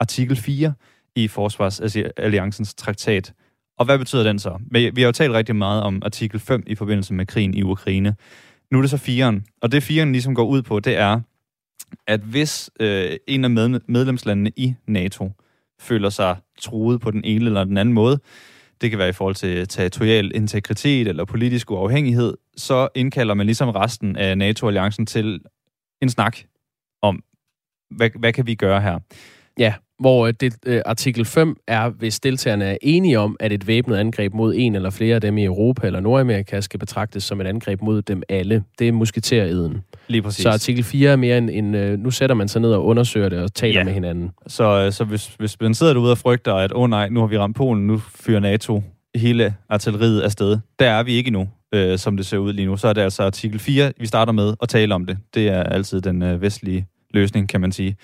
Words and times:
artikel 0.00 0.36
4 0.36 0.72
i 1.14 1.28
Forsvarsalliancens 1.28 2.74
traktat. 2.74 3.32
Og 3.78 3.84
hvad 3.84 3.98
betyder 3.98 4.22
den 4.22 4.38
så? 4.38 4.58
Vi 4.70 5.00
har 5.00 5.06
jo 5.06 5.12
talt 5.12 5.32
rigtig 5.32 5.56
meget 5.56 5.82
om 5.82 6.02
artikel 6.04 6.40
5 6.40 6.62
i 6.66 6.74
forbindelse 6.74 7.14
med 7.14 7.26
krigen 7.26 7.54
i 7.54 7.62
Ukraine. 7.62 8.16
Nu 8.70 8.78
er 8.78 8.82
det 8.82 8.90
så 8.90 8.96
4'eren, 8.96 9.58
og 9.62 9.72
det 9.72 9.90
4'eren 9.90 10.04
ligesom 10.04 10.34
går 10.34 10.44
ud 10.44 10.62
på, 10.62 10.80
det 10.80 10.96
er, 10.96 11.20
at 12.06 12.20
hvis 12.20 12.70
øh, 12.80 13.16
en 13.26 13.44
af 13.44 13.50
medlemslandene 13.88 14.50
i 14.56 14.74
NATO 14.86 15.32
føler 15.80 16.10
sig 16.10 16.36
truet 16.60 17.00
på 17.00 17.10
den 17.10 17.24
ene 17.24 17.44
eller 17.44 17.64
den 17.64 17.76
anden 17.76 17.92
måde, 17.92 18.18
det 18.80 18.90
kan 18.90 18.98
være 18.98 19.08
i 19.08 19.12
forhold 19.12 19.34
til 19.34 19.68
territorial 19.68 20.32
integritet 20.34 21.08
eller 21.08 21.24
politisk 21.24 21.70
uafhængighed, 21.70 22.34
så 22.56 22.88
indkalder 22.94 23.34
man 23.34 23.46
ligesom 23.46 23.68
resten 23.68 24.16
af 24.16 24.38
NATO-alliancen 24.38 25.06
til 25.06 25.40
en 26.02 26.10
snak 26.10 26.38
om, 27.02 27.22
hvad, 27.90 28.10
hvad 28.18 28.32
kan 28.32 28.46
vi 28.46 28.54
gøre 28.54 28.80
her? 28.80 28.98
Ja, 29.58 29.74
hvor 29.98 30.30
det, 30.30 30.54
uh, 30.68 30.74
artikel 30.86 31.24
5 31.24 31.56
er, 31.66 31.88
hvis 31.88 32.20
deltagerne 32.20 32.64
er 32.64 32.76
enige 32.82 33.18
om, 33.18 33.36
at 33.40 33.52
et 33.52 33.66
væbnet 33.66 33.96
angreb 33.96 34.34
mod 34.34 34.54
en 34.56 34.74
eller 34.74 34.90
flere 34.90 35.14
af 35.14 35.20
dem 35.20 35.38
i 35.38 35.44
Europa 35.44 35.86
eller 35.86 36.00
Nordamerika 36.00 36.60
skal 36.60 36.80
betragtes 36.80 37.24
som 37.24 37.40
et 37.40 37.46
angreb 37.46 37.82
mod 37.82 38.02
dem 38.02 38.22
alle. 38.28 38.64
Det 38.78 38.88
er 38.88 38.92
musketereden. 38.92 39.78
Lige 40.08 40.22
præcis. 40.22 40.42
Så 40.42 40.50
artikel 40.50 40.84
4 40.84 41.10
er 41.10 41.16
mere 41.16 41.38
en, 41.38 41.48
en 41.48 41.74
uh, 41.74 41.98
nu 41.98 42.10
sætter 42.10 42.36
man 42.36 42.48
sig 42.48 42.60
ned 42.60 42.72
og 42.72 42.84
undersøger 42.84 43.28
det 43.28 43.38
og 43.38 43.54
taler 43.54 43.80
ja. 43.80 43.84
med 43.84 43.92
hinanden. 43.92 44.30
Så, 44.46 44.88
så 44.90 45.04
hvis, 45.04 45.26
hvis 45.38 45.60
man 45.60 45.74
sidder 45.74 45.92
derude 45.92 46.10
og 46.10 46.18
frygter, 46.18 46.54
at 46.54 46.72
åh 46.72 46.82
oh, 46.82 46.90
nej, 46.90 47.08
nu 47.08 47.20
har 47.20 47.26
vi 47.26 47.38
ramt 47.38 47.56
Polen, 47.56 47.86
nu 47.86 47.98
fyrer 47.98 48.40
NATO 48.40 48.82
hele 49.16 49.54
artilleriet 49.68 50.20
afsted. 50.20 50.58
Der 50.78 50.90
er 50.90 51.02
vi 51.02 51.12
ikke 51.12 51.28
endnu, 51.28 51.48
øh, 51.74 51.98
som 51.98 52.16
det 52.16 52.26
ser 52.26 52.38
ud 52.38 52.52
lige 52.52 52.66
nu. 52.66 52.76
Så 52.76 52.88
er 52.88 52.92
det 52.92 53.00
altså 53.00 53.22
artikel 53.22 53.58
4, 53.58 53.92
vi 54.00 54.06
starter 54.06 54.32
med 54.32 54.54
at 54.62 54.68
tale 54.68 54.94
om 54.94 55.06
det. 55.06 55.18
Det 55.34 55.48
er 55.48 55.62
altid 55.62 56.00
den 56.00 56.22
øh, 56.22 56.42
vestlige 56.42 56.86
løsning, 57.10 57.48
kan 57.48 57.60
man 57.60 57.72
sige. 57.72 57.96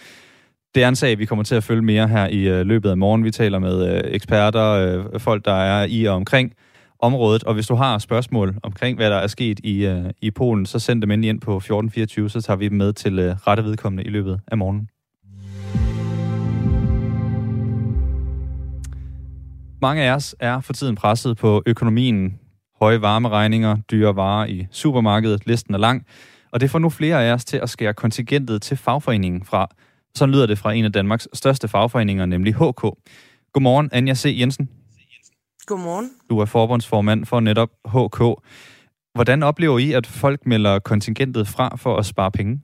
Det 0.74 0.82
er 0.82 0.88
en 0.88 0.96
sag, 0.96 1.18
vi 1.18 1.24
kommer 1.24 1.44
til 1.44 1.54
at 1.54 1.64
følge 1.64 1.82
mere 1.82 2.08
her 2.08 2.26
i 2.26 2.48
øh, 2.48 2.66
løbet 2.66 2.90
af 2.90 2.96
morgen. 2.96 3.24
Vi 3.24 3.30
taler 3.30 3.58
med 3.58 3.94
øh, 3.94 4.02
eksperter, 4.04 4.70
øh, 4.70 5.20
folk, 5.20 5.44
der 5.44 5.52
er 5.52 5.86
i 5.88 6.04
og 6.04 6.14
omkring. 6.14 6.52
området. 6.98 7.44
Og 7.44 7.54
hvis 7.54 7.66
du 7.66 7.74
har 7.74 7.98
spørgsmål 7.98 8.54
omkring, 8.62 8.96
hvad 8.96 9.10
der 9.10 9.16
er 9.16 9.26
sket 9.26 9.60
i, 9.64 9.86
øh, 9.86 10.04
i 10.20 10.30
Polen, 10.30 10.66
så 10.66 10.78
send 10.78 11.02
dem 11.02 11.10
ind 11.10 11.40
på 11.40 11.56
1424, 11.56 12.30
så 12.30 12.40
tager 12.40 12.56
vi 12.56 12.68
dem 12.68 12.76
med 12.76 12.92
til 12.92 13.18
øh, 13.18 13.36
rette 13.46 13.64
vedkommende 13.64 14.04
i 14.04 14.08
løbet 14.08 14.40
af 14.46 14.58
morgenen. 14.58 14.88
Mange 19.82 20.02
af 20.02 20.14
os 20.14 20.36
er 20.40 20.60
for 20.60 20.72
tiden 20.72 20.94
presset 20.94 21.36
på 21.36 21.62
økonomien. 21.66 22.38
Høje 22.80 23.02
varmeregninger, 23.02 23.76
dyre 23.90 24.16
varer 24.16 24.46
i 24.46 24.66
supermarkedet, 24.70 25.46
listen 25.46 25.74
er 25.74 25.78
lang. 25.78 26.06
Og 26.52 26.60
det 26.60 26.70
får 26.70 26.78
nu 26.78 26.90
flere 26.90 27.24
af 27.24 27.32
os 27.32 27.44
til 27.44 27.56
at 27.56 27.70
skære 27.70 27.94
kontingentet 27.94 28.62
til 28.62 28.76
fagforeningen 28.76 29.44
fra. 29.44 29.68
Sådan 30.16 30.34
lyder 30.34 30.46
det 30.46 30.58
fra 30.58 30.72
en 30.72 30.84
af 30.84 30.92
Danmarks 30.92 31.28
største 31.32 31.68
fagforeninger, 31.68 32.26
nemlig 32.26 32.54
HK. 32.54 32.82
Godmorgen, 33.52 33.90
Anja 33.92 34.14
C. 34.14 34.36
Jensen. 34.38 34.68
Godmorgen. 35.66 36.10
Du 36.30 36.38
er 36.38 36.44
forbundsformand 36.44 37.26
for 37.26 37.40
netop 37.40 37.70
HK. 37.84 38.44
Hvordan 39.14 39.42
oplever 39.42 39.78
I, 39.78 39.92
at 39.92 40.06
folk 40.06 40.46
melder 40.46 40.78
kontingentet 40.78 41.48
fra 41.48 41.76
for 41.76 41.96
at 41.96 42.06
spare 42.06 42.30
penge? 42.30 42.60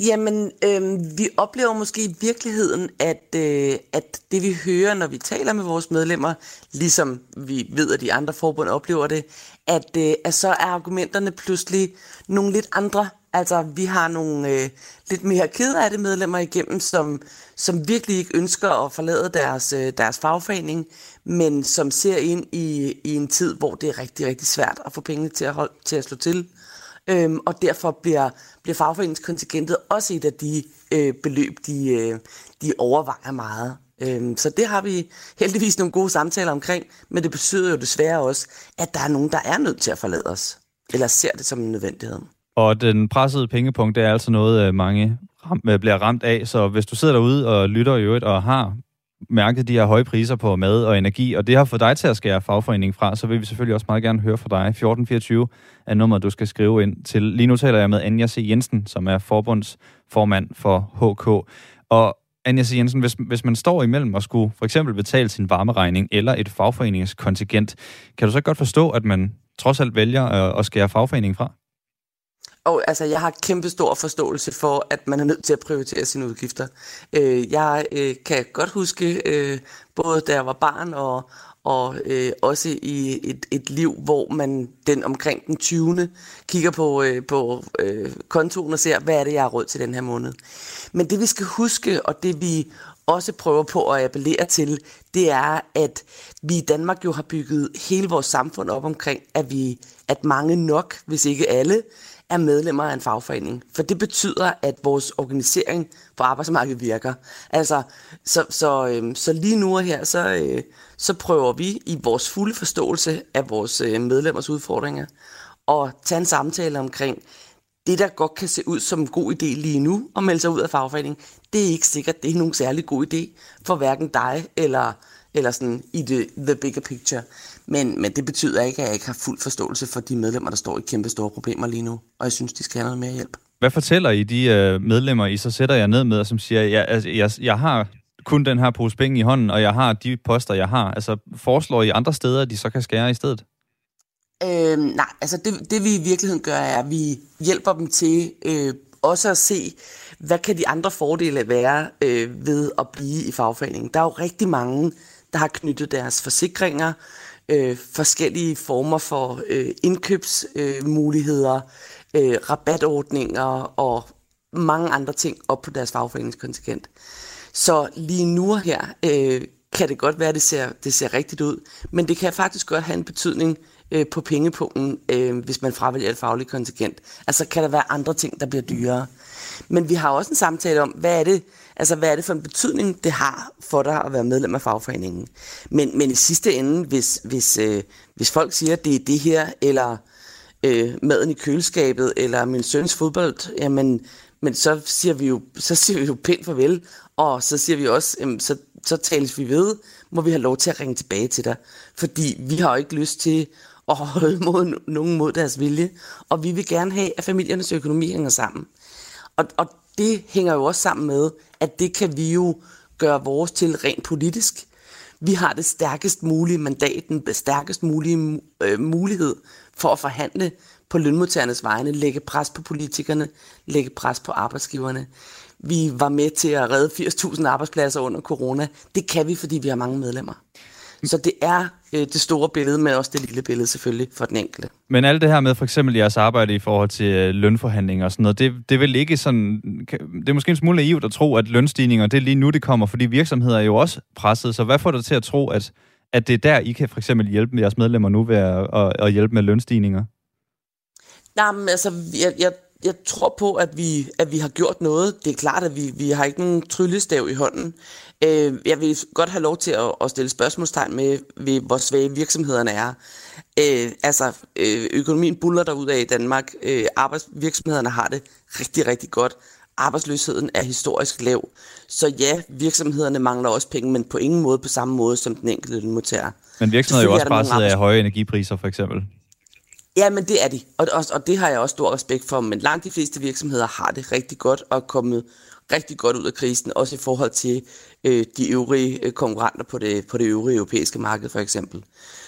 Jamen, 0.00 0.52
øh, 0.64 0.98
vi 1.18 1.28
oplever 1.36 1.72
måske 1.72 2.04
i 2.04 2.14
virkeligheden, 2.20 2.90
at, 2.98 3.34
øh, 3.36 3.78
at 3.92 4.20
det 4.30 4.42
vi 4.42 4.56
hører, 4.64 4.94
når 4.94 5.06
vi 5.06 5.18
taler 5.18 5.52
med 5.52 5.64
vores 5.64 5.90
medlemmer, 5.90 6.34
ligesom 6.72 7.20
vi 7.36 7.66
ved, 7.72 7.94
at 7.94 8.00
de 8.00 8.12
andre 8.12 8.32
forbund 8.32 8.68
oplever 8.68 9.06
det, 9.06 9.24
at, 9.66 9.96
øh, 9.98 10.12
at 10.24 10.34
så 10.34 10.48
er 10.48 10.66
argumenterne 10.66 11.30
pludselig 11.30 11.92
nogle 12.28 12.52
lidt 12.52 12.68
andre. 12.72 13.08
Altså, 13.32 13.62
vi 13.62 13.84
har 13.84 14.08
nogle 14.08 14.48
øh, 14.48 14.70
lidt 15.10 15.24
mere 15.24 15.48
ked 15.48 15.74
af 15.74 15.90
det 15.90 16.00
medlemmer 16.00 16.38
igennem, 16.38 16.80
som, 16.80 17.22
som 17.56 17.88
virkelig 17.88 18.16
ikke 18.16 18.36
ønsker 18.36 18.70
at 18.70 18.92
forlade 18.92 19.30
deres, 19.34 19.72
øh, 19.72 19.92
deres 19.98 20.18
fagforening, 20.18 20.86
men 21.24 21.64
som 21.64 21.90
ser 21.90 22.16
ind 22.16 22.46
i, 22.52 22.96
i 23.04 23.14
en 23.14 23.28
tid, 23.28 23.54
hvor 23.54 23.74
det 23.74 23.88
er 23.88 23.98
rigtig, 23.98 24.26
rigtig 24.26 24.46
svært 24.46 24.80
at 24.86 24.92
få 24.92 25.00
pengene 25.00 25.28
til 25.28 25.44
at, 25.44 25.54
holde, 25.54 25.72
til 25.84 25.96
at 25.96 26.04
slå 26.04 26.16
til. 26.16 26.48
Øhm, 27.08 27.38
og 27.46 27.62
derfor 27.62 27.98
bliver, 28.02 28.30
bliver 28.62 28.74
fagforeningskontingentet 28.74 29.76
også 29.88 30.14
et 30.14 30.24
af 30.24 30.32
de 30.32 30.64
øh, 30.92 31.14
beløb, 31.22 31.56
de, 31.66 31.88
øh, 31.88 32.18
de 32.62 32.72
overvejer 32.78 33.30
meget. 33.30 33.76
Øhm, 34.02 34.36
så 34.36 34.50
det 34.50 34.66
har 34.66 34.82
vi 34.82 35.12
heldigvis 35.38 35.78
nogle 35.78 35.92
gode 35.92 36.10
samtaler 36.10 36.52
omkring, 36.52 36.84
men 37.08 37.22
det 37.22 37.30
betyder 37.30 37.70
jo 37.70 37.76
desværre 37.76 38.20
også, 38.20 38.46
at 38.78 38.94
der 38.94 39.00
er 39.00 39.08
nogen, 39.08 39.32
der 39.32 39.40
er 39.44 39.58
nødt 39.58 39.80
til 39.80 39.90
at 39.90 39.98
forlade 39.98 40.22
os, 40.26 40.58
eller 40.92 41.06
ser 41.06 41.30
det 41.32 41.46
som 41.46 41.60
en 41.60 41.72
nødvendighed. 41.72 42.18
Og 42.56 42.80
den 42.80 43.08
pressede 43.08 43.48
pengepunkt, 43.48 43.96
det 43.96 44.04
er 44.04 44.12
altså 44.12 44.30
noget, 44.30 44.66
øh, 44.66 44.74
mange 44.74 45.18
ram, 45.50 45.60
øh, 45.68 45.78
bliver 45.78 45.96
ramt 45.96 46.22
af, 46.22 46.46
så 46.46 46.68
hvis 46.68 46.86
du 46.86 46.96
sidder 46.96 47.14
derude 47.14 47.48
og 47.48 47.68
lytter 47.68 47.96
i 47.96 48.02
øvrigt 48.02 48.24
og 48.24 48.42
har 48.42 48.76
mærket 49.30 49.68
de 49.68 49.72
her 49.72 49.84
høje 49.84 50.04
priser 50.04 50.36
på 50.36 50.56
mad 50.56 50.84
og 50.84 50.98
energi, 50.98 51.34
og 51.34 51.46
det 51.46 51.56
har 51.56 51.64
fået 51.64 51.80
dig 51.80 51.96
til 51.96 52.08
at 52.08 52.16
skære 52.16 52.40
fagforeningen 52.40 52.94
fra, 52.94 53.16
så 53.16 53.26
vil 53.26 53.40
vi 53.40 53.44
selvfølgelig 53.46 53.74
også 53.74 53.86
meget 53.88 54.02
gerne 54.02 54.20
høre 54.20 54.38
fra 54.38 54.48
dig. 54.50 54.68
1424 54.68 55.48
er 55.86 55.94
nummeret, 55.94 56.22
du 56.22 56.30
skal 56.30 56.46
skrive 56.46 56.82
ind 56.82 57.04
til. 57.04 57.22
Lige 57.22 57.46
nu 57.46 57.56
taler 57.56 57.78
jeg 57.78 57.90
med 57.90 58.00
Anja 58.02 58.26
C. 58.26 58.46
Jensen, 58.48 58.86
som 58.86 59.06
er 59.06 59.18
forbundsformand 59.18 60.48
for 60.54 60.78
HK. 61.00 61.52
Og 61.88 62.16
Anja 62.44 62.62
C. 62.62 62.76
Jensen, 62.76 63.00
hvis, 63.00 63.16
hvis 63.18 63.44
man 63.44 63.56
står 63.56 63.82
imellem 63.82 64.14
og 64.14 64.22
skulle 64.22 64.52
for 64.58 64.64
eksempel 64.64 64.94
betale 64.94 65.28
sin 65.28 65.50
varmeregning 65.50 66.08
eller 66.12 66.34
et 66.38 66.48
fagforeningskontingent, 66.48 67.76
kan 68.18 68.28
du 68.28 68.32
så 68.32 68.40
godt 68.40 68.58
forstå, 68.58 68.90
at 68.90 69.04
man 69.04 69.32
trods 69.58 69.80
alt 69.80 69.94
vælger 69.94 70.24
at, 70.24 70.58
at 70.58 70.66
skære 70.66 70.88
fagforeningen 70.88 71.34
fra? 71.34 71.52
Og 72.70 72.82
altså, 72.88 73.04
jeg 73.04 73.20
har 73.20 73.30
kæmpe 73.42 73.70
stor 73.70 73.94
forståelse 73.94 74.52
for, 74.52 74.86
at 74.90 75.08
man 75.08 75.20
er 75.20 75.24
nødt 75.24 75.44
til 75.44 75.52
at 75.52 75.60
prioritere 75.60 76.04
sine 76.04 76.26
udgifter. 76.26 76.66
Øh, 77.12 77.52
jeg 77.52 77.86
øh, 77.92 78.16
kan 78.26 78.44
godt 78.52 78.70
huske, 78.70 79.22
øh, 79.26 79.58
både 79.94 80.20
da 80.20 80.32
jeg 80.32 80.46
var 80.46 80.52
barn 80.52 80.94
og, 80.94 81.30
og 81.64 81.96
øh, 82.04 82.32
også 82.42 82.68
i 82.82 83.20
et, 83.30 83.46
et 83.50 83.70
liv, 83.70 83.94
hvor 83.98 84.28
man 84.32 84.68
den 84.86 85.04
omkring 85.04 85.46
den 85.46 85.56
20. 85.56 86.08
kigger 86.48 86.70
på, 86.70 87.02
øh, 87.02 87.26
på 87.26 87.64
øh, 87.78 88.12
kontoen 88.28 88.72
og 88.72 88.78
ser, 88.78 89.00
hvad 89.00 89.20
er 89.20 89.24
det, 89.24 89.32
jeg 89.32 89.42
har 89.42 89.48
råd 89.48 89.64
til 89.64 89.80
den 89.80 89.94
her 89.94 90.00
måned. 90.00 90.32
Men 90.92 91.10
det 91.10 91.20
vi 91.20 91.26
skal 91.26 91.46
huske, 91.46 92.06
og 92.06 92.22
det 92.22 92.40
vi 92.40 92.72
også 93.06 93.32
prøver 93.32 93.62
på 93.62 93.90
at 93.90 94.04
appellere 94.04 94.44
til, 94.44 94.78
det 95.14 95.30
er, 95.30 95.60
at 95.74 96.02
vi 96.42 96.56
i 96.56 96.60
Danmark 96.60 97.04
jo 97.04 97.12
har 97.12 97.22
bygget 97.22 97.70
hele 97.88 98.08
vores 98.08 98.26
samfund 98.26 98.70
op 98.70 98.84
omkring, 98.84 99.20
at 99.34 99.50
vi 99.50 99.78
at 100.10 100.24
mange 100.24 100.56
nok, 100.56 100.96
hvis 101.06 101.24
ikke 101.24 101.50
alle, 101.50 101.82
er 102.30 102.36
medlemmer 102.36 102.84
af 102.84 102.94
en 102.94 103.00
fagforening. 103.00 103.62
For 103.74 103.82
det 103.82 103.98
betyder, 103.98 104.52
at 104.62 104.74
vores 104.84 105.10
organisering 105.10 105.88
på 106.16 106.22
arbejdsmarkedet 106.22 106.80
virker. 106.80 107.14
Altså, 107.50 107.82
så, 108.24 108.44
så, 108.50 108.86
øh, 108.86 109.16
så 109.16 109.32
lige 109.32 109.56
nu 109.56 109.76
og 109.76 109.82
her, 109.82 110.04
så, 110.04 110.34
øh, 110.34 110.62
så 110.96 111.14
prøver 111.14 111.52
vi 111.52 111.82
i 111.86 111.98
vores 112.02 112.28
fulde 112.28 112.54
forståelse 112.54 113.22
af 113.34 113.50
vores 113.50 113.80
øh, 113.80 114.00
medlemmers 114.00 114.50
udfordringer 114.50 115.06
at 115.68 115.90
tage 116.04 116.18
en 116.18 116.26
samtale 116.26 116.78
omkring 116.78 117.22
det, 117.86 117.98
der 117.98 118.08
godt 118.08 118.34
kan 118.34 118.48
se 118.48 118.68
ud 118.68 118.80
som 118.80 119.00
en 119.00 119.06
god 119.06 119.32
idé 119.32 119.46
lige 119.46 119.80
nu, 119.80 120.08
at 120.16 120.24
melde 120.24 120.40
sig 120.40 120.50
ud 120.50 120.60
af 120.60 120.70
fagforeningen. 120.70 121.24
Det 121.52 121.60
er 121.60 121.68
ikke 121.68 121.86
sikkert, 121.86 122.22
det 122.22 122.30
er 122.30 122.38
nogen 122.38 122.54
særlig 122.54 122.86
god 122.86 123.14
idé 123.14 123.38
for 123.66 123.74
hverken 123.74 124.08
dig 124.08 124.46
eller, 124.56 124.92
eller 125.34 125.50
sådan 125.50 125.82
i 125.92 126.02
the, 126.02 126.26
the 126.46 126.54
bigger 126.54 126.80
picture. 126.80 127.22
Men, 127.66 128.02
men 128.02 128.12
det 128.12 128.24
betyder 128.24 128.62
ikke, 128.62 128.82
at 128.82 128.86
jeg 128.86 128.94
ikke 128.94 129.06
har 129.06 129.18
fuld 129.24 129.38
forståelse 129.38 129.86
for 129.86 130.00
de 130.00 130.16
medlemmer, 130.16 130.50
der 130.50 130.56
står 130.56 130.78
i 130.78 130.82
kæmpe 130.88 131.08
store 131.08 131.30
problemer 131.30 131.66
lige 131.66 131.82
nu. 131.82 132.00
Og 132.18 132.24
jeg 132.24 132.32
synes, 132.32 132.52
de 132.52 132.62
skal 132.62 132.78
have 132.78 132.84
noget 132.84 132.98
mere 132.98 133.12
hjælp. 133.12 133.36
Hvad 133.58 133.70
fortæller 133.70 134.10
I 134.10 134.22
de 134.22 134.44
øh, 134.44 134.82
medlemmer, 134.82 135.26
I 135.26 135.36
så 135.36 135.50
sætter 135.50 135.74
jeg 135.74 135.88
ned 135.88 136.04
med, 136.04 136.24
som 136.24 136.38
siger, 136.38 136.62
jeg, 136.62 136.84
altså, 136.88 137.08
jeg, 137.08 137.30
jeg 137.40 137.58
har 137.58 137.88
kun 138.24 138.44
den 138.44 138.58
her 138.58 138.70
pose 138.70 138.96
penge 138.96 139.18
i 139.18 139.22
hånden, 139.22 139.50
og 139.50 139.62
jeg 139.62 139.72
har 139.72 139.92
de 139.92 140.16
poster, 140.16 140.54
jeg 140.54 140.68
har. 140.68 140.90
Altså, 140.90 141.16
foreslår 141.36 141.82
I 141.82 141.88
andre 141.88 142.14
steder, 142.14 142.44
de 142.44 142.56
så 142.56 142.70
kan 142.70 142.82
skære 142.82 143.10
i 143.10 143.14
stedet? 143.14 143.44
Øhm, 144.42 144.80
nej, 144.80 145.06
altså 145.20 145.36
det, 145.36 145.70
det 145.70 145.84
vi 145.84 145.94
i 145.94 146.02
virkeligheden 146.02 146.42
gør, 146.42 146.54
er, 146.54 146.78
at 146.78 146.90
vi 146.90 147.18
hjælper 147.40 147.72
dem 147.72 147.86
til 147.86 148.32
øh, 148.44 148.74
også 149.02 149.30
at 149.30 149.38
se, 149.38 149.74
hvad 150.18 150.38
kan 150.38 150.56
de 150.56 150.68
andre 150.68 150.90
fordele 150.90 151.48
være 151.48 151.88
øh, 152.02 152.46
ved 152.46 152.70
at 152.78 152.88
blive 152.88 153.24
i 153.28 153.32
fagforeningen. 153.32 153.90
Der 153.94 154.00
er 154.00 154.04
jo 154.04 154.10
rigtig 154.10 154.48
mange, 154.48 154.92
der 155.32 155.38
har 155.38 155.48
knyttet 155.48 155.90
deres 155.90 156.22
forsikringer, 156.22 156.92
øh, 157.48 157.76
forskellige 157.92 158.56
former 158.56 158.98
for 158.98 159.42
øh, 159.46 159.70
indkøbsmuligheder, 159.82 161.60
øh, 162.16 162.38
rabatordninger 162.50 163.72
og 163.76 164.08
mange 164.52 164.90
andre 164.90 165.12
ting 165.12 165.36
op 165.48 165.62
på 165.62 165.70
deres 165.70 165.92
fagforeningskontingent. 165.92 166.90
Så 167.52 167.88
lige 167.96 168.26
nu 168.26 168.54
her 168.54 168.80
øh, 169.04 169.42
kan 169.72 169.88
det 169.88 169.98
godt 169.98 170.18
være, 170.18 170.28
at 170.28 170.34
det 170.34 170.42
ser, 170.42 170.72
det 170.84 170.94
ser 170.94 171.14
rigtigt 171.14 171.40
ud, 171.40 171.56
men 171.90 172.08
det 172.08 172.16
kan 172.16 172.32
faktisk 172.32 172.66
godt 172.66 172.84
have 172.84 172.96
en 172.96 173.04
betydning 173.04 173.58
øh, 173.90 174.06
på 174.10 174.20
pengepunkten, 174.20 174.98
øh, 175.08 175.38
hvis 175.38 175.62
man 175.62 175.72
fravælger 175.72 176.10
et 176.10 176.16
fagligt 176.16 176.50
kontingent. 176.50 176.98
Altså 177.26 177.46
kan 177.46 177.62
der 177.62 177.68
være 177.68 177.92
andre 177.92 178.14
ting, 178.14 178.40
der 178.40 178.46
bliver 178.46 178.62
dyrere. 178.62 179.06
Men 179.68 179.88
vi 179.88 179.94
har 179.94 180.10
også 180.10 180.30
en 180.30 180.36
samtale 180.36 180.82
om, 180.82 180.88
hvad 180.88 181.20
er 181.20 181.24
det, 181.24 181.42
altså, 181.80 181.94
hvad 181.94 182.10
er 182.10 182.16
det 182.16 182.24
for 182.24 182.32
en 182.32 182.42
betydning, 182.42 183.04
det 183.04 183.12
har 183.12 183.52
for 183.60 183.82
dig 183.82 184.04
at 184.04 184.12
være 184.12 184.24
medlem 184.24 184.54
af 184.54 184.62
fagforeningen. 184.62 185.28
Men, 185.70 185.98
men 185.98 186.10
i 186.10 186.14
sidste 186.14 186.54
ende, 186.54 186.86
hvis, 186.86 187.20
hvis, 187.24 187.58
øh, 187.58 187.82
hvis 188.14 188.30
folk 188.30 188.52
siger, 188.52 188.72
at 188.72 188.84
det 188.84 188.94
er 188.94 188.98
det 188.98 189.18
her, 189.18 189.50
eller 189.60 189.96
øh, 190.62 190.94
maden 191.02 191.30
i 191.30 191.34
køleskabet, 191.34 192.12
eller 192.16 192.44
min 192.44 192.62
søns 192.62 192.94
fodbold, 192.94 193.56
jamen, 193.58 194.00
men 194.42 194.54
så 194.54 194.80
siger 194.84 195.14
vi 195.14 195.26
jo, 195.26 195.40
så 195.56 195.74
siger 195.74 196.00
vi 196.00 196.06
jo 196.06 196.16
pænt 196.24 196.44
farvel, 196.44 196.82
og 197.16 197.42
så 197.42 197.58
siger 197.58 197.76
vi 197.76 197.88
også, 197.88 198.16
jamen, 198.20 198.40
så, 198.40 198.56
så 198.86 198.96
tales 198.96 199.38
vi 199.38 199.48
ved, 199.48 199.76
må 200.10 200.20
vi 200.20 200.30
have 200.30 200.42
lov 200.42 200.56
til 200.56 200.70
at 200.70 200.80
ringe 200.80 200.94
tilbage 200.94 201.28
til 201.28 201.44
dig. 201.44 201.56
Fordi 201.94 202.36
vi 202.40 202.56
har 202.56 202.70
jo 202.70 202.76
ikke 202.76 202.94
lyst 202.94 203.20
til 203.20 203.46
at 203.88 203.96
holde 203.96 204.38
mod 204.50 204.80
nogen 204.86 205.16
mod 205.16 205.32
deres 205.32 205.58
vilje, 205.58 205.90
og 206.28 206.42
vi 206.42 206.52
vil 206.52 206.66
gerne 206.66 206.92
have, 206.92 207.10
at 207.18 207.24
familiernes 207.24 207.72
økonomi 207.72 208.10
hænger 208.10 208.30
sammen. 208.30 208.66
Og, 209.36 209.44
og 209.56 209.70
det 210.00 210.24
hænger 210.28 210.54
jo 210.54 210.64
også 210.64 210.80
sammen 210.80 211.06
med, 211.06 211.30
at 211.60 211.78
det 211.78 211.94
kan 211.94 212.16
vi 212.16 212.32
jo 212.32 212.56
gøre 212.98 213.24
vores 213.24 213.50
til 213.50 213.76
rent 213.76 214.02
politisk. 214.02 214.66
Vi 215.20 215.34
har 215.34 215.52
det 215.52 215.64
stærkest 215.64 216.22
mulige 216.22 216.58
mandat, 216.58 217.04
den 217.08 217.34
stærkest 217.34 217.82
mulige 217.82 218.40
øh, 218.62 218.80
mulighed 218.80 219.36
for 219.76 219.88
at 219.88 219.98
forhandle 219.98 220.52
på 220.88 220.98
lønmodtagernes 220.98 221.64
vegne, 221.64 221.92
lægge 221.92 222.20
pres 222.20 222.50
på 222.50 222.62
politikerne, 222.62 223.28
lægge 223.66 223.90
pres 223.90 224.20
på 224.20 224.32
arbejdsgiverne. 224.32 225.06
Vi 225.58 225.92
var 225.94 226.08
med 226.08 226.30
til 226.30 226.48
at 226.48 226.70
redde 226.70 227.08
80.000 227.08 227.46
arbejdspladser 227.46 228.00
under 228.00 228.20
corona. 228.20 228.68
Det 228.94 229.08
kan 229.08 229.26
vi, 229.26 229.34
fordi 229.34 229.58
vi 229.58 229.68
har 229.68 229.76
mange 229.76 229.98
medlemmer. 229.98 230.42
Så 231.04 231.16
det 231.16 231.32
er 231.42 231.68
øh, 231.92 232.00
det 232.00 232.20
store 232.20 232.48
billede, 232.48 232.78
men 232.78 232.94
også 232.94 233.10
det 233.14 233.20
lille 233.20 233.42
billede 233.42 233.66
selvfølgelig 233.66 234.08
for 234.12 234.24
den 234.24 234.36
enkelte. 234.36 234.68
Men 234.90 235.04
alt 235.04 235.22
det 235.22 235.30
her 235.30 235.40
med 235.40 235.54
for 235.54 235.64
eksempel 235.64 235.96
jeres 235.96 236.16
arbejde 236.16 236.54
i 236.54 236.58
forhold 236.58 236.88
til 236.88 237.06
øh, 237.06 237.34
lønforhandlinger 237.34 238.04
og 238.04 238.12
sådan 238.12 238.22
noget, 238.22 238.38
det, 238.38 238.52
det 238.68 238.74
er 238.74 238.78
vel 238.78 238.96
ikke 238.96 239.16
sådan... 239.16 239.60
Det 240.20 240.28
er 240.28 240.32
måske 240.32 240.50
en 240.50 240.56
smule 240.56 240.76
naivt 240.76 241.04
at 241.04 241.12
tro, 241.12 241.36
at 241.36 241.48
lønstigninger, 241.48 242.06
det 242.06 242.16
er 242.16 242.20
lige 242.20 242.34
nu, 242.34 242.50
det 242.50 242.62
kommer, 242.62 242.86
fordi 242.86 243.06
virksomheder 243.06 243.58
er 243.58 243.62
jo 243.62 243.76
også 243.76 244.00
presset. 244.16 244.54
Så 244.54 244.64
hvad 244.64 244.78
får 244.78 244.90
dig 244.90 245.04
til 245.04 245.14
at 245.14 245.22
tro, 245.22 245.48
at, 245.48 245.72
at 246.12 246.26
det 246.26 246.34
er 246.34 246.38
der, 246.38 246.58
I 246.58 246.72
kan 246.72 246.88
for 246.88 246.98
eksempel 246.98 247.28
hjælpe 247.28 247.54
med 247.54 247.62
jeres 247.62 247.78
medlemmer 247.78 248.08
nu 248.08 248.24
ved 248.24 248.36
at, 248.36 248.66
at, 248.72 248.92
at 248.98 249.12
hjælpe 249.12 249.34
med 249.34 249.42
lønstigninger? 249.42 250.04
Jamen, 251.38 251.68
altså, 251.68 251.92
jeg, 252.20 252.34
jeg, 252.38 252.52
jeg 252.84 252.94
tror 253.06 253.34
på, 253.38 253.54
at 253.54 253.76
vi, 253.76 254.08
at 254.18 254.32
vi 254.32 254.38
har 254.38 254.48
gjort 254.48 254.80
noget. 254.80 255.24
Det 255.24 255.30
er 255.30 255.36
klart, 255.36 255.62
at 255.62 255.76
vi, 255.76 255.90
vi 255.98 256.10
har 256.10 256.24
ikke 256.24 256.40
nogen 256.40 256.62
tryllestav 256.62 257.28
i 257.30 257.34
hånden. 257.34 257.74
Øh, 258.24 258.54
jeg 258.66 258.80
vil 258.80 258.96
godt 259.14 259.30
have 259.30 259.42
lov 259.42 259.56
til 259.56 259.70
at, 259.70 259.92
at 260.00 260.10
stille 260.10 260.28
spørgsmålstegn 260.28 260.96
med, 260.96 261.18
ved, 261.36 261.60
hvor 261.60 261.76
svage 261.76 262.14
virksomhederne 262.14 262.70
er. 262.70 262.94
Øh, 263.58 263.92
altså, 264.02 264.32
øh, 264.56 264.88
økonomien 264.92 265.36
buller 265.36 265.62
der 265.62 265.72
ud 265.72 265.86
af 265.86 265.98
i 265.98 266.04
Danmark. 266.04 266.54
Øh, 266.62 266.84
arbejdsvirksomhederne 266.96 267.90
har 267.90 268.06
det 268.06 268.22
rigtig, 268.60 268.86
rigtig 268.86 269.10
godt. 269.10 269.36
Arbejdsløsheden 269.76 270.50
er 270.54 270.62
historisk 270.62 271.22
lav. 271.22 271.48
Så 271.88 272.08
ja, 272.18 272.42
virksomhederne 272.48 273.18
mangler 273.18 273.48
også 273.48 273.68
penge, 273.68 273.92
men 273.92 274.04
på 274.04 274.18
ingen 274.18 274.42
måde 274.42 274.58
på 274.58 274.68
samme 274.68 274.94
måde 274.94 275.16
som 275.16 275.34
den 275.34 275.48
enkelte 275.48 275.80
lønmodtager. 275.80 276.30
Men 276.60 276.72
virksomheder 276.72 277.08
er 277.08 277.12
jo 277.12 277.14
også 277.14 277.28
bare 277.28 277.44
sidder 277.44 277.70
af 277.70 277.76
høje 277.76 278.00
energipriser, 278.00 278.56
for 278.56 278.68
eksempel. 278.68 279.02
Ja, 279.96 280.10
men 280.10 280.24
det 280.24 280.44
er 280.44 280.48
de, 280.48 280.60
og, 280.78 280.86
og, 280.92 281.04
og 281.12 281.26
det 281.26 281.38
har 281.38 281.48
jeg 281.48 281.58
også 281.58 281.72
stor 281.72 281.92
respekt 281.94 282.28
for, 282.28 282.40
men 282.40 282.58
langt 282.58 282.84
de 282.84 282.90
fleste 282.90 283.20
virksomheder 283.20 283.66
har 283.66 283.90
det 283.90 284.12
rigtig 284.12 284.38
godt 284.38 284.62
og 284.70 284.76
er 284.76 284.80
kommet 284.80 285.24
rigtig 285.72 285.98
godt 285.98 286.16
ud 286.16 286.24
af 286.24 286.34
krisen, 286.34 286.72
også 286.76 286.94
i 286.94 286.98
forhold 286.98 287.30
til 287.30 287.62
øh, 288.04 288.24
de 288.36 288.50
øvrige 288.50 289.04
øh, 289.04 289.12
konkurrenter 289.12 289.64
på 289.64 289.78
det, 289.78 290.06
på 290.06 290.18
det 290.18 290.24
øvrige 290.24 290.56
europæiske 290.56 290.98
marked 290.98 291.28
for 291.28 291.38
eksempel. 291.38 291.84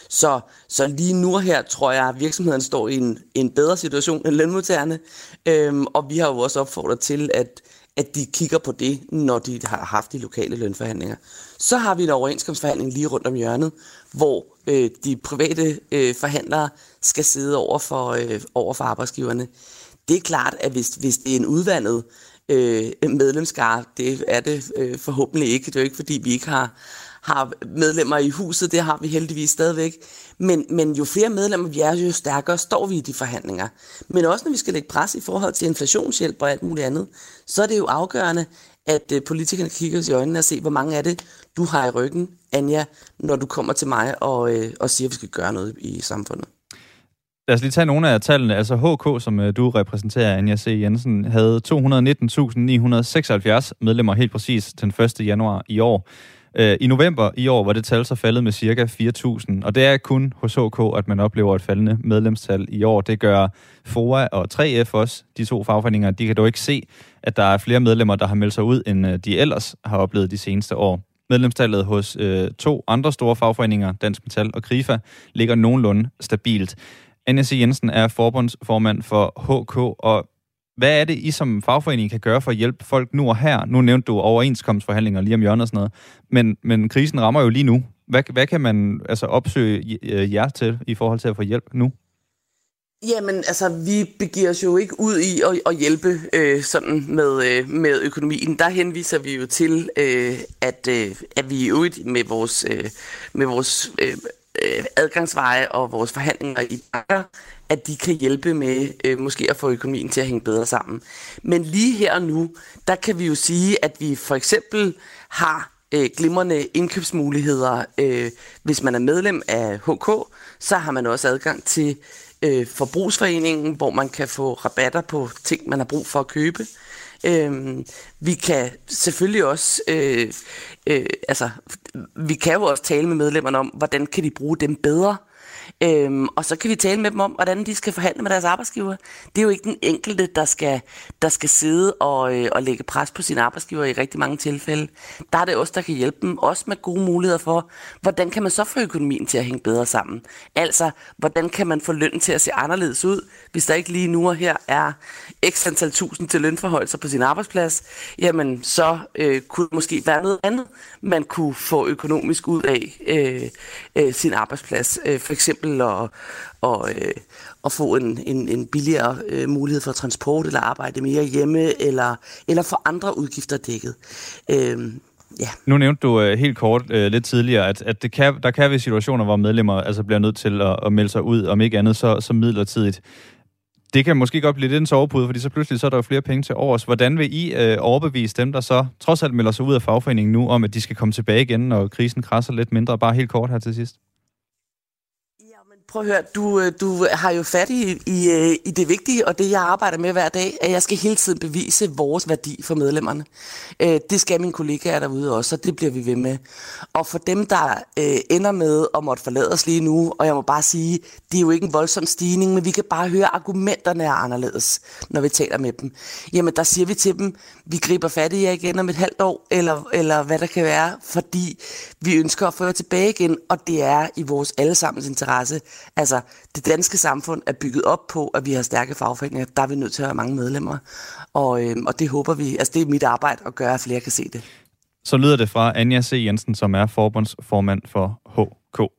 Så, 0.09 0.41
så 0.69 0.87
lige 0.87 1.15
nu 1.15 1.39
her 1.39 1.63
tror 1.63 1.93
jeg, 1.93 2.09
at 2.09 2.21
virksomheden 2.21 2.61
står 2.61 2.89
i 2.89 2.95
en, 2.95 3.19
en 3.35 3.51
bedre 3.51 3.77
situation 3.77 4.27
end 4.27 4.35
lønmodtagerne, 4.35 4.99
øhm, 5.47 5.87
og 5.87 6.11
vi 6.11 6.19
har 6.19 6.29
jo 6.29 6.39
også 6.39 6.61
opfordret 6.61 7.01
til, 7.01 7.31
at, 7.35 7.63
at 7.97 8.15
de 8.15 8.27
kigger 8.27 8.59
på 8.59 8.73
det, 8.73 9.01
når 9.13 9.39
de 9.39 9.61
har 9.65 9.85
haft 9.85 10.13
de 10.13 10.19
lokale 10.19 10.57
lønforhandlinger. 10.57 11.17
Så 11.59 11.77
har 11.77 11.95
vi 11.95 12.03
en 12.03 12.11
overenskomstforhandling 12.11 12.93
lige 12.93 13.07
rundt 13.07 13.27
om 13.27 13.35
hjørnet, 13.35 13.73
hvor 14.13 14.47
øh, 14.67 14.91
de 15.05 15.17
private 15.17 15.81
øh, 15.93 16.15
forhandlere 16.15 16.69
skal 17.03 17.25
sidde 17.25 17.57
over 17.57 17.79
for, 17.79 18.09
øh, 18.11 18.41
over 18.55 18.75
for 18.75 18.85
arbejdsgiverne. 18.85 19.49
Det 20.09 20.17
er 20.17 20.21
klart, 20.21 20.57
at 20.61 20.73
hvis, 20.73 20.89
hvis 20.89 21.19
det 21.19 21.33
er 21.33 21.37
en 21.37 21.47
udvandet 21.47 22.05
øh, 22.49 22.93
medlemskar, 23.11 23.93
det 23.97 24.25
er 24.29 24.41
det 24.41 24.73
øh, 24.77 24.99
forhåbentlig 24.99 25.49
ikke. 25.49 25.67
Det 25.67 25.77
er 25.77 25.81
jo 25.81 25.85
ikke, 25.85 25.97
fordi 25.97 26.21
vi 26.25 26.33
ikke 26.33 26.49
har, 26.49 26.75
har 27.23 27.53
medlemmer 27.77 28.19
i 28.19 28.29
huset, 28.29 28.73
det 28.73 28.81
har 28.81 28.99
vi 29.01 29.09
heldigvis 29.09 29.51
stadigvæk. 29.51 29.97
Men, 30.39 30.67
men 30.71 30.93
jo 30.93 31.05
flere 31.05 31.29
medlemmer 31.29 31.69
vi 31.69 31.81
er, 31.81 31.97
jo 31.97 32.13
stærkere 32.13 32.59
står 32.59 32.87
vi 32.87 32.97
i 32.97 33.01
de 33.01 33.15
forhandlinger. 33.15 33.69
Men 34.09 34.25
også 34.25 34.45
når 34.45 34.53
vi 34.53 34.59
skal 34.59 34.73
lægge 34.73 34.89
pres 34.89 35.15
i 35.15 35.21
forhold 35.21 35.53
til 35.53 35.69
inflationshjælp 35.69 36.43
og 36.43 36.51
alt 36.51 36.63
muligt 36.63 36.87
andet, 36.87 37.09
så 37.47 37.63
er 37.63 37.67
det 37.67 37.79
jo 37.79 37.87
afgørende, 37.87 38.47
at 38.87 39.13
øh, 39.13 39.23
politikerne 39.25 39.71
kigger 39.71 39.99
os 39.99 40.09
i 40.09 40.13
øjnene 40.13 40.39
og 40.39 40.45
ser, 40.45 40.61
hvor 40.61 40.71
mange 40.71 40.97
af 40.97 41.05
det, 41.05 41.25
du 41.57 41.65
har 41.65 41.87
i 41.87 41.91
ryggen, 41.91 42.29
Anja, 42.53 42.85
når 43.19 43.37
du 43.37 43.47
kommer 43.47 43.73
til 43.73 43.89
mig 43.89 44.23
og, 44.23 44.55
øh, 44.55 44.73
og 44.81 44.91
siger, 44.91 45.09
at 45.09 45.11
vi 45.11 45.15
skal 45.15 45.29
gøre 45.29 45.53
noget 45.53 45.77
i 45.79 46.01
samfundet. 46.01 46.49
Lad 47.53 47.57
os 47.57 47.63
lige 47.63 47.71
tage 47.71 47.87
nogle 47.87 48.09
af 48.09 48.21
tallene. 48.21 48.57
Altså 48.57 48.77
HK, 48.77 49.23
som 49.23 49.41
øh, 49.41 49.57
du 49.57 49.71
repræsenterer, 49.71 50.37
Anja 50.37 50.57
C. 50.57 50.67
Jensen, 50.67 51.25
havde 51.25 51.61
219.976 51.69 53.71
medlemmer 53.81 54.15
helt 54.15 54.33
præcis 54.33 54.73
den 54.73 54.93
1. 55.01 55.27
januar 55.27 55.63
i 55.69 55.81
år. 55.81 56.09
Øh, 56.59 56.77
I 56.81 56.87
november 56.87 57.31
i 57.37 57.49
år 57.49 57.65
var 57.65 57.73
det 57.73 57.85
tal 57.85 58.07
så 58.07 58.15
faldet 58.15 58.45
med 58.45 58.53
cirka 58.53 58.85
4.000, 58.85 59.65
og 59.65 59.75
det 59.75 59.85
er 59.85 59.97
kun 59.97 60.33
hos 60.37 60.55
HK, 60.55 60.81
at 60.97 61.09
man 61.09 61.21
oplever 61.21 61.55
et 61.55 61.63
faldende 61.63 61.99
medlemstal 62.05 62.67
i 62.69 62.85
år. 62.85 63.01
Det 63.01 63.21
gør 63.21 63.49
FOA 63.85 64.27
og 64.27 64.47
3F 64.55 64.91
også, 64.93 65.25
de 65.37 65.45
to 65.45 65.65
fagforeninger. 65.65 66.11
De 66.11 66.27
kan 66.27 66.37
dog 66.37 66.47
ikke 66.47 66.61
se, 66.61 66.83
at 67.23 67.37
der 67.37 67.45
er 67.45 67.59
flere 67.59 67.81
medlemmer, 67.81 68.17
der 68.17 68.27
har 68.27 68.35
meldt 68.35 68.55
sig 68.55 68.65
ud, 68.65 68.83
end 68.87 69.07
øh, 69.07 69.19
de 69.19 69.39
ellers 69.39 69.75
har 69.85 69.99
oplevet 69.99 70.31
de 70.31 70.39
seneste 70.39 70.77
år. 70.77 71.01
Medlemstallet 71.31 71.85
hos 71.85 72.17
øh, 72.21 72.51
to 72.59 72.85
andre 72.89 73.13
store 73.13 73.37
fagforeninger, 73.37 73.93
Dansk 73.93 74.23
Metal 74.25 74.51
og 74.55 74.63
Krifa, 74.63 74.99
ligger 75.35 75.55
nogenlunde 75.55 76.09
stabilt. 76.21 76.77
Anja 77.27 77.43
e. 77.53 77.59
Jensen 77.59 77.91
er 77.91 78.09
forbundsformand 78.09 79.03
for 79.03 79.33
HK, 79.37 79.77
og 79.99 80.29
hvad 80.77 81.01
er 81.01 81.05
det, 81.05 81.19
I 81.19 81.31
som 81.31 81.63
fagforening 81.63 82.11
kan 82.11 82.21
gøre 82.21 82.41
for 82.41 82.51
at 82.51 82.57
hjælpe 82.57 82.85
folk 82.85 83.15
nu 83.15 83.29
og 83.29 83.37
her? 83.37 83.65
Nu 83.67 83.81
nævnte 83.81 84.07
du 84.07 84.19
overenskomstforhandlinger 84.19 85.21
lige 85.21 85.35
om 85.35 85.41
hjørnet 85.41 85.63
og 85.63 85.69
sådan 85.69 85.77
noget, 85.77 85.93
men, 86.31 86.57
men 86.65 86.89
krisen 86.89 87.21
rammer 87.21 87.43
jo 87.43 87.49
lige 87.49 87.63
nu. 87.63 87.85
Hvad, 88.09 88.23
hvad 88.33 88.47
kan 88.47 88.61
man 88.61 89.01
altså 89.09 89.27
opsøge 89.27 89.99
øh, 90.03 90.33
jer 90.33 90.49
til 90.49 90.79
i 90.87 90.95
forhold 90.95 91.19
til 91.19 91.29
at 91.29 91.37
få 91.37 91.43
hjælp 91.43 91.65
nu? 91.75 91.93
Jamen, 93.09 93.35
altså, 93.35 93.69
vi 93.87 94.15
begiver 94.19 94.51
os 94.51 94.63
jo 94.63 94.77
ikke 94.77 95.01
ud 95.01 95.19
i 95.19 95.41
at, 95.41 95.61
at 95.67 95.77
hjælpe 95.77 96.21
øh, 96.33 96.63
sådan 96.63 97.05
med, 97.09 97.47
øh, 97.47 97.69
med 97.69 98.01
økonomien. 98.03 98.59
Der 98.59 98.69
henviser 98.69 99.19
vi 99.19 99.37
jo 99.37 99.47
til, 99.47 99.91
øh, 99.97 100.39
at, 100.61 100.89
øh, 100.91 101.17
at 101.37 101.51
vi 101.51 101.57
i 101.57 101.69
øvrigt 101.71 102.07
med 102.07 102.25
vores, 102.25 102.67
øh, 102.71 102.91
med 103.33 103.47
vores 103.47 103.93
øh, 104.03 104.17
øh, 104.65 104.85
adgangsveje 104.97 105.69
og 105.69 105.93
vores 105.93 106.13
forhandlinger 106.13 106.63
i 106.63 106.83
banker, 106.93 107.23
at 107.69 107.87
de 107.87 107.97
kan 107.97 108.15
hjælpe 108.15 108.55
med 108.55 108.89
øh, 109.05 109.19
måske 109.19 109.47
at 109.51 109.57
få 109.57 109.71
økonomien 109.71 110.09
til 110.09 110.21
at 110.21 110.27
hænge 110.27 110.41
bedre 110.41 110.67
sammen. 110.67 111.03
Men 111.43 111.63
lige 111.65 111.93
her 111.93 112.15
og 112.15 112.23
nu, 112.23 112.51
der 112.89 112.95
kan 112.95 113.19
vi 113.19 113.27
jo 113.27 113.35
sige, 113.35 113.85
at 113.85 113.97
vi 114.01 114.15
for 114.15 114.35
eksempel 114.35 114.95
har 115.29 115.73
øh, 115.93 116.11
glimrende 116.17 116.63
indkøbsmuligheder. 116.63 117.85
Øh, 117.99 118.31
hvis 118.63 118.83
man 118.83 118.95
er 118.95 118.99
medlem 118.99 119.43
af 119.49 119.79
HK, 119.79 120.11
så 120.59 120.77
har 120.77 120.93
man 120.93 121.07
også 121.07 121.29
adgang 121.29 121.65
til 121.65 121.97
øh, 122.43 122.67
forbrugsforeningen, 122.67 123.75
hvor 123.75 123.91
man 123.91 124.09
kan 124.09 124.29
få 124.29 124.53
rabatter 124.53 125.01
på 125.01 125.29
ting, 125.45 125.69
man 125.69 125.79
har 125.79 125.87
brug 125.87 126.07
for 126.07 126.21
at 126.21 126.27
købe. 126.27 126.63
Øh, 126.63 126.67
Øhm, 127.27 127.85
vi 128.21 128.35
kan 128.35 128.71
selvfølgelig 128.87 129.45
også, 129.45 129.83
øh, 129.89 130.33
øh, 130.87 131.07
altså, 131.29 131.51
vi 132.17 132.35
kan 132.35 132.53
jo 132.55 132.63
også 132.63 132.83
tale 132.83 133.09
med 133.09 133.17
medlemmerne 133.17 133.59
om, 133.59 133.67
hvordan 133.67 134.07
kan 134.07 134.25
de 134.25 134.31
bruge 134.31 134.57
dem 134.57 134.77
bedre. 134.77 135.17
Øhm, 135.83 136.29
og 136.37 136.45
så 136.45 136.57
kan 136.57 136.71
vi 136.71 136.77
tale 136.77 137.01
med 137.01 137.11
dem 137.11 137.21
om, 137.21 137.31
hvordan 137.31 137.67
de 137.67 137.75
skal 137.75 137.93
forhandle 137.93 138.23
med 138.23 138.31
deres 138.31 138.45
arbejdsgiver. 138.45 138.97
Det 139.27 139.39
er 139.39 139.43
jo 139.43 139.49
ikke 139.49 139.65
den 139.65 139.77
enkelte, 139.83 140.27
der 140.27 140.45
skal, 140.45 140.81
der 141.23 141.29
skal 141.29 141.49
sidde 141.49 141.95
og, 141.95 142.39
øh, 142.39 142.49
og 142.53 142.63
lægge 142.63 142.85
pres 142.85 143.11
på 143.11 143.23
sin 143.23 143.39
arbejdsgiver 143.39 143.85
i 143.85 143.93
rigtig 143.93 144.21
mange 144.21 144.37
tilfælde. 144.37 144.89
Der 145.33 145.39
er 145.39 145.45
det 145.45 145.57
også, 145.57 145.73
der 145.75 145.83
kan 145.83 145.95
hjælpe 145.95 146.19
dem, 146.23 146.39
også 146.39 146.65
med 146.67 146.83
gode 146.83 147.01
muligheder 147.01 147.39
for, 147.39 147.71
hvordan 148.01 148.31
kan 148.31 148.43
man 148.43 148.51
så 148.51 148.65
få 148.65 148.81
økonomien 148.81 149.27
til 149.27 149.39
at 149.39 149.45
hænge 149.45 149.61
bedre 149.61 149.87
sammen. 149.87 150.23
Altså, 150.55 150.91
hvordan 151.17 151.49
kan 151.49 151.67
man 151.67 151.81
få 151.81 151.93
lønnen 151.93 152.21
til 152.21 152.33
at 152.33 152.41
se 152.41 152.55
anderledes 152.55 153.05
ud, 153.05 153.29
hvis 153.53 153.67
der 153.67 153.75
ikke 153.75 153.93
lige 153.93 154.09
nu 154.09 154.29
og 154.29 154.35
her 154.35 154.57
er 154.69 154.93
x 155.51 155.67
antal 155.67 155.91
tusind 155.91 156.29
til 156.29 156.41
lønforhøjelser 156.41 156.99
på 156.99 157.09
sin 157.09 157.23
arbejdsplads, 157.23 157.83
jamen 158.19 158.63
så 158.63 158.99
øh, 159.15 159.41
kunne 159.41 159.65
det 159.65 159.75
måske 159.75 160.03
være 160.07 160.23
noget 160.23 160.39
andet, 160.43 160.67
man 161.01 161.23
kunne 161.23 161.55
få 161.55 161.87
økonomisk 161.87 162.49
ud 162.49 162.63
af 162.63 162.99
øh, 163.07 163.43
øh, 163.97 164.15
sin 164.15 164.33
arbejdsplads. 164.33 164.99
Øh, 165.07 165.21
for 165.21 165.33
eksempel 165.33 165.72
at, 165.81 166.11
og, 166.61 166.91
øh, 166.91 167.13
og 167.63 167.73
få 167.73 167.97
en, 167.97 168.21
en, 168.27 168.49
en 168.49 168.67
billigere 168.67 169.19
øh, 169.29 169.49
mulighed 169.49 169.81
for 169.81 169.93
transport, 169.93 170.47
eller 170.47 170.61
arbejde 170.61 171.01
mere 171.01 171.25
hjemme, 171.25 171.83
eller, 171.83 172.17
eller 172.49 172.63
få 172.63 172.77
andre 172.85 173.19
udgifter 173.19 173.57
dækket. 173.57 173.95
Øh, 174.51 174.93
Ja. 175.41 175.49
Nu 175.67 175.79
nævnte 175.79 176.01
du 176.01 176.21
øh, 176.21 176.39
helt 176.39 176.57
kort 176.57 176.83
øh, 176.91 177.13
lidt 177.13 177.25
tidligere, 177.25 177.69
at, 177.69 177.83
at 177.83 178.03
det 178.03 178.13
kan, 178.13 178.35
der 178.43 178.51
kan 178.51 178.71
være 178.71 178.79
situationer, 178.79 179.25
hvor 179.25 179.37
medlemmer 179.37 179.75
altså 179.75 180.03
bliver 180.03 180.19
nødt 180.19 180.37
til 180.37 180.61
at, 180.61 180.77
at 180.87 180.93
melde 180.93 181.09
sig 181.09 181.23
ud, 181.23 181.45
om 181.45 181.61
ikke 181.61 181.79
andet 181.79 181.97
så, 181.97 182.21
så 182.21 182.33
midlertidigt. 182.33 183.01
Det 183.95 184.05
kan 184.05 184.17
måske 184.17 184.41
godt 184.41 184.57
blive 184.57 184.69
lidt 184.69 184.81
en 184.81 184.87
sovepude, 184.87 185.29
fordi 185.29 185.41
så 185.41 185.49
pludselig 185.49 185.81
så 185.81 185.87
er 185.87 185.91
der 185.91 185.97
jo 185.97 186.03
flere 186.03 186.23
penge 186.23 186.43
til 186.43 186.55
overs. 186.55 186.85
Hvordan 186.85 187.19
vil 187.19 187.35
I 187.35 187.55
øh, 187.55 187.77
overbevise 187.81 188.35
dem, 188.37 188.53
der 188.53 188.61
så 188.61 188.87
trods 189.01 189.23
alt 189.23 189.35
melder 189.35 189.51
sig 189.51 189.65
ud 189.65 189.75
af 189.75 189.83
fagforeningen 189.83 190.33
nu, 190.33 190.49
om 190.49 190.65
at 190.65 190.75
de 190.75 190.81
skal 190.81 190.97
komme 190.97 191.13
tilbage 191.13 191.43
igen, 191.43 191.69
når 191.69 191.89
krisen 191.89 192.23
krasser 192.23 192.53
lidt 192.53 192.73
mindre? 192.73 192.99
Bare 192.99 193.15
helt 193.15 193.31
kort 193.31 193.51
her 193.51 193.59
til 193.59 193.75
sidst 193.75 193.97
prøv 195.93 196.03
at 196.03 196.09
høre, 196.09 196.23
du, 196.35 196.61
øh, 196.61 196.73
du 196.81 197.07
har 197.13 197.31
jo 197.31 197.43
fat 197.43 197.71
i, 197.71 197.99
i, 198.07 198.31
øh, 198.31 198.57
i 198.65 198.71
det 198.71 198.89
vigtige, 198.89 199.29
og 199.29 199.39
det 199.39 199.51
jeg 199.51 199.61
arbejder 199.61 199.99
med 199.99 200.13
hver 200.13 200.29
dag, 200.29 200.57
at 200.61 200.71
jeg 200.71 200.83
skal 200.83 200.97
hele 200.97 201.17
tiden 201.17 201.39
bevise 201.39 201.91
vores 201.91 202.29
værdi 202.29 202.63
for 202.63 202.75
medlemmerne. 202.75 203.25
Øh, 203.81 204.01
det 204.11 204.21
skal 204.21 204.41
mine 204.41 204.53
kollegaer 204.53 205.01
derude 205.01 205.37
også, 205.37 205.57
og 205.57 205.65
det 205.65 205.77
bliver 205.77 205.93
vi 205.93 206.07
ved 206.07 206.17
med. 206.17 206.39
Og 206.93 207.07
for 207.07 207.19
dem, 207.19 207.47
der 207.47 207.75
ender 208.31 208.53
med 208.53 208.87
at 208.95 209.05
måtte 209.05 209.23
forlade 209.23 209.53
os 209.53 209.67
lige 209.67 209.81
nu, 209.81 210.13
og 210.19 210.27
jeg 210.27 210.35
må 210.35 210.43
bare 210.43 210.63
sige, 210.63 210.99
det 211.33 211.39
er 211.39 211.41
jo 211.41 211.51
ikke 211.51 211.67
en 211.67 211.73
voldsom 211.73 212.07
stigning, 212.07 212.55
men 212.55 212.65
vi 212.65 212.71
kan 212.71 212.85
bare 212.91 213.09
høre, 213.09 213.25
at 213.25 213.31
argumenterne 213.33 214.05
er 214.05 214.13
anderledes, 214.13 214.81
når 215.11 215.21
vi 215.21 215.29
taler 215.29 215.59
med 215.59 215.73
dem. 215.73 215.95
Jamen, 216.33 216.55
der 216.57 216.63
siger 216.63 216.87
vi 216.87 216.95
til 216.95 217.19
dem, 217.19 217.35
vi 217.67 217.77
griber 217.77 218.09
fat 218.09 218.33
i 218.33 218.43
jer 218.43 218.53
igen 218.53 218.79
om 218.79 218.89
et 218.89 218.97
halvt 218.97 219.21
år, 219.21 219.47
eller, 219.51 219.89
eller 219.93 220.23
hvad 220.23 220.39
der 220.39 220.47
kan 220.47 220.65
være, 220.65 220.97
fordi 221.05 221.59
vi 222.01 222.15
ønsker 222.15 222.47
at 222.47 222.55
få 222.55 222.65
jer 222.65 222.73
tilbage 222.73 223.11
igen, 223.11 223.39
og 223.49 223.67
det 223.67 223.83
er 223.83 224.09
i 224.17 224.23
vores 224.23 224.53
allesammens 224.59 225.07
interesse, 225.07 225.61
Altså, 225.97 226.21
det 226.57 226.67
danske 226.67 226.97
samfund 226.97 227.43
er 227.47 227.53
bygget 227.53 227.85
op 227.85 228.07
på, 228.07 228.27
at 228.27 228.47
vi 228.47 228.53
har 228.53 228.63
stærke 228.63 228.95
fagforeninger. 228.95 229.47
Der 229.57 229.63
er 229.63 229.67
vi 229.67 229.75
nødt 229.75 229.93
til 229.93 230.03
at 230.03 230.09
have 230.09 230.15
mange 230.15 230.35
medlemmer. 230.35 230.79
Og, 231.35 231.65
øh, 231.65 231.77
og 231.87 231.99
det 231.99 232.09
håber 232.09 232.35
vi, 232.35 232.57
altså 232.57 232.71
det 232.75 232.83
er 232.83 232.87
mit 232.87 233.03
arbejde 233.03 233.43
at 233.47 233.55
gøre, 233.55 233.75
at 233.75 233.81
flere 233.81 234.01
kan 234.01 234.13
se 234.13 234.29
det. 234.33 234.45
Så 235.05 235.17
lyder 235.17 235.37
det 235.37 235.51
fra 235.51 235.73
Anja 235.75 236.03
C. 236.03 236.13
Jensen, 236.13 236.55
som 236.55 236.75
er 236.75 236.87
forbundsformand 236.87 237.83
for 237.87 238.21
HK. 238.29 238.93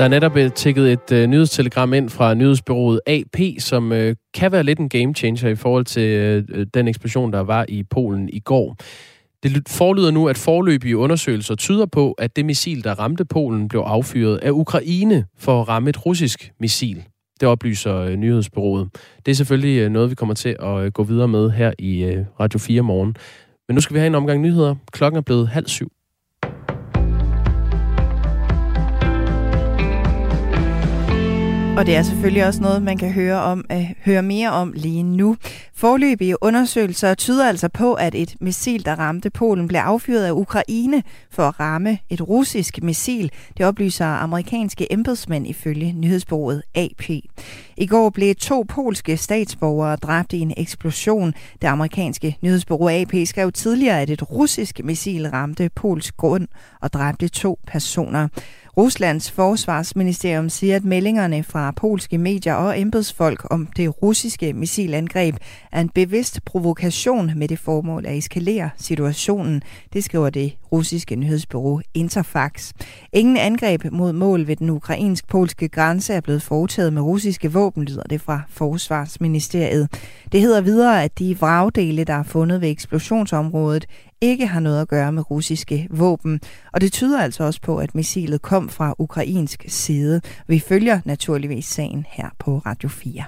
Der 0.00 0.04
er 0.04 0.08
netop 0.08 0.54
tækket 0.54 0.92
et 0.92 1.12
øh, 1.12 1.26
nyhedstelegram 1.26 1.92
ind 1.92 2.10
fra 2.10 2.34
nyhedsbyrået 2.34 3.00
AP, 3.06 3.38
som 3.58 3.92
øh, 3.92 4.16
kan 4.34 4.52
være 4.52 4.62
lidt 4.62 4.78
en 4.78 4.88
game 4.88 5.14
changer 5.14 5.48
i 5.48 5.54
forhold 5.54 5.84
til 5.84 6.02
øh, 6.02 6.66
den 6.74 6.88
eksplosion, 6.88 7.32
der 7.32 7.40
var 7.40 7.64
i 7.68 7.82
Polen 7.82 8.28
i 8.28 8.40
går. 8.40 8.76
Det 9.42 9.68
forlyder 9.68 10.10
nu, 10.10 10.28
at 10.28 10.38
forløbige 10.38 10.96
undersøgelser 10.96 11.54
tyder 11.54 11.86
på, 11.86 12.12
at 12.12 12.36
det 12.36 12.44
missil, 12.44 12.84
der 12.84 12.94
ramte 12.94 13.24
Polen, 13.24 13.68
blev 13.68 13.80
affyret 13.80 14.36
af 14.36 14.50
Ukraine 14.50 15.24
for 15.38 15.62
at 15.62 15.68
ramme 15.68 15.90
et 15.90 16.06
russisk 16.06 16.52
missil. 16.60 17.04
Det 17.40 17.48
oplyser 17.48 17.96
øh, 17.96 18.00
nyhedsbyrået. 18.00 18.18
nyhedsbureauet. 18.18 18.88
Det 19.26 19.32
er 19.32 19.36
selvfølgelig 19.36 19.78
øh, 19.78 19.90
noget, 19.90 20.10
vi 20.10 20.14
kommer 20.14 20.34
til 20.34 20.56
at 20.60 20.78
øh, 20.78 20.92
gå 20.92 21.02
videre 21.02 21.28
med 21.28 21.50
her 21.50 21.72
i 21.78 22.16
Radio 22.40 22.58
4 22.58 22.82
morgen. 22.82 23.16
Men 23.68 23.74
nu 23.74 23.80
skal 23.80 23.94
vi 23.94 23.98
have 23.98 24.06
en 24.06 24.14
omgang 24.14 24.40
nyheder. 24.40 24.74
Klokken 24.92 25.16
er 25.16 25.22
blevet 25.22 25.48
halv 25.48 25.68
syv. 25.68 25.92
Og 31.80 31.86
det 31.86 31.96
er 31.96 32.02
selvfølgelig 32.02 32.46
også 32.46 32.62
noget, 32.62 32.82
man 32.82 32.98
kan 32.98 33.12
høre, 33.12 33.40
om, 33.40 33.64
uh, 33.74 33.84
høre 34.04 34.22
mere 34.22 34.50
om 34.50 34.72
lige 34.76 35.02
nu. 35.02 35.36
Forløbige 35.74 36.42
undersøgelser 36.42 37.14
tyder 37.14 37.48
altså 37.48 37.68
på, 37.68 37.94
at 37.94 38.14
et 38.14 38.34
missil, 38.40 38.84
der 38.84 38.94
ramte 38.98 39.30
Polen, 39.30 39.68
blev 39.68 39.80
affyret 39.80 40.24
af 40.24 40.32
Ukraine 40.32 41.02
for 41.30 41.42
at 41.42 41.60
ramme 41.60 41.98
et 42.10 42.28
russisk 42.28 42.82
missil. 42.82 43.30
Det 43.58 43.66
oplyser 43.66 44.06
amerikanske 44.06 44.92
embedsmænd 44.92 45.46
ifølge 45.46 45.92
nyhedsbureauet 45.92 46.62
AP. 46.74 47.10
I 47.76 47.86
går 47.86 48.10
blev 48.10 48.34
to 48.34 48.64
polske 48.68 49.16
statsborgere 49.16 49.96
dræbt 49.96 50.32
i 50.32 50.40
en 50.40 50.54
eksplosion. 50.56 51.34
Det 51.62 51.68
amerikanske 51.68 52.36
nyhedsbureau 52.42 52.88
AP 52.88 53.14
skrev 53.24 53.52
tidligere, 53.52 54.00
at 54.00 54.10
et 54.10 54.30
russisk 54.30 54.80
missil 54.84 55.28
ramte 55.28 55.70
polsk 55.74 56.16
grund 56.16 56.48
og 56.80 56.92
dræbte 56.92 57.28
to 57.28 57.58
personer. 57.66 58.28
Ruslands 58.76 59.30
forsvarsministerium 59.30 60.48
siger, 60.48 60.76
at 60.76 60.84
meldingerne 60.84 61.42
fra 61.42 61.70
polske 61.70 62.18
medier 62.18 62.54
og 62.54 62.80
embedsfolk 62.80 63.46
om 63.50 63.66
det 63.66 64.02
russiske 64.02 64.52
missilangreb 64.52 65.36
er 65.72 65.80
en 65.80 65.88
bevidst 65.88 66.44
provokation 66.44 67.32
med 67.36 67.48
det 67.48 67.58
formål 67.58 68.06
at 68.06 68.16
eskalere 68.16 68.70
situationen. 68.76 69.62
Det 69.92 70.04
skriver 70.04 70.30
det 70.30 70.56
russiske 70.72 71.16
nyhedsbureau 71.16 71.80
Interfax. 71.94 72.72
Ingen 73.12 73.36
angreb 73.36 73.84
mod 73.92 74.12
mål 74.12 74.46
ved 74.46 74.56
den 74.56 74.70
ukrainsk-polske 74.70 75.68
grænse 75.68 76.14
er 76.14 76.20
blevet 76.20 76.42
foretaget 76.42 76.92
med 76.92 77.02
russiske 77.02 77.52
våben, 77.52 77.84
lyder 77.84 78.02
det 78.02 78.20
fra 78.20 78.40
Forsvarsministeriet. 78.48 79.88
Det 80.32 80.40
hedder 80.40 80.60
videre, 80.60 81.04
at 81.04 81.18
de 81.18 81.38
vragdele, 81.38 82.04
der 82.04 82.14
er 82.14 82.22
fundet 82.22 82.60
ved 82.60 82.70
eksplosionsområdet, 82.70 83.86
ikke 84.20 84.46
har 84.46 84.60
noget 84.60 84.80
at 84.80 84.88
gøre 84.88 85.12
med 85.12 85.30
russiske 85.30 85.88
våben. 85.90 86.40
Og 86.72 86.80
det 86.80 86.92
tyder 86.92 87.20
altså 87.22 87.44
også 87.44 87.60
på, 87.60 87.78
at 87.78 87.94
missilet 87.94 88.42
kom 88.42 88.68
fra 88.68 88.94
ukrainsk 88.98 89.64
side. 89.68 90.20
Vi 90.46 90.58
følger 90.58 91.00
naturligvis 91.04 91.66
sagen 91.66 92.06
her 92.08 92.28
på 92.38 92.58
Radio 92.58 92.88
4. 92.88 93.24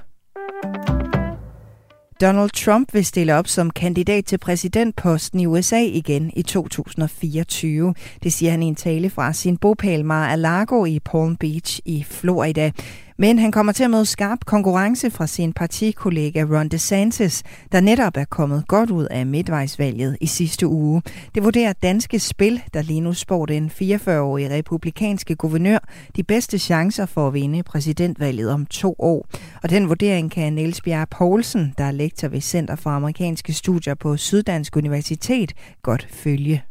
Donald 2.23 2.51
Trump 2.51 2.95
vil 2.95 3.05
stille 3.05 3.35
op 3.35 3.49
som 3.49 3.71
kandidat 3.71 4.25
til 4.25 4.39
præsidentposten 4.39 5.41
i 5.41 5.47
USA 5.47 5.81
igen 5.81 6.31
i 6.37 6.43
2024. 6.43 7.95
Det 8.23 8.33
siger 8.33 8.51
han 8.51 8.63
i 8.63 8.67
en 8.67 8.75
tale 8.75 9.11
fra 9.11 9.33
sin 9.33 9.57
bopæl 9.57 10.05
Mar-a-Lago 10.05 10.85
i 10.85 10.99
Palm 10.99 11.37
Beach 11.37 11.81
i 11.85 12.05
Florida. 12.05 12.73
Men 13.19 13.39
han 13.39 13.53
kommer 13.53 13.73
til 13.73 13.85
at 13.85 13.91
møde 13.91 14.07
skarp 14.07 14.39
konkurrence 14.45 15.11
fra 15.11 15.27
sin 15.27 15.53
partikollega 15.53 16.43
Ron 16.43 16.69
DeSantis, 16.69 17.43
der 17.73 17.81
netop 17.81 18.17
er 18.17 18.25
kommet 18.25 18.69
godt 18.69 18.91
ud 18.91 19.05
af 19.05 19.27
midtvejsvalget 19.27 20.17
i 20.21 20.27
sidste 20.27 20.67
uge. 20.67 21.03
Det 21.35 21.45
vurderer 21.45 21.73
Danske 21.73 22.19
Spil, 22.19 22.63
der 22.75 22.83
lige 22.83 23.01
nu 23.01 23.13
spår 23.13 23.47
den 23.47 23.71
44-årige 23.75 24.51
republikanske 24.51 25.37
guvernør 25.37 25.79
de 26.17 26.23
bedste 26.23 26.59
chancer 26.59 27.07
for 27.07 27.29
at 27.29 27.35
vinde 27.35 27.63
præsidentvalget 27.63 28.51
om 28.51 28.67
to 28.67 28.97
år. 28.99 29.27
Og 29.63 29.71
den 29.71 29.89
vurdering 29.89 30.31
kan 30.31 30.53
Niels 30.53 30.81
Bjerre 30.81 31.07
Poulsen, 31.07 31.75
der 31.79 31.85
er 31.85 31.93
lektor 31.93 32.29
ved 32.29 32.41
Center 32.41 32.77
for 32.77 32.91
Amerikanske 32.91 33.53
Studier 33.53 33.95
på 33.95 34.17
Syddansk 34.17 34.77
Universitet, 34.77 35.53
godt 35.83 36.09
følge 36.11 36.63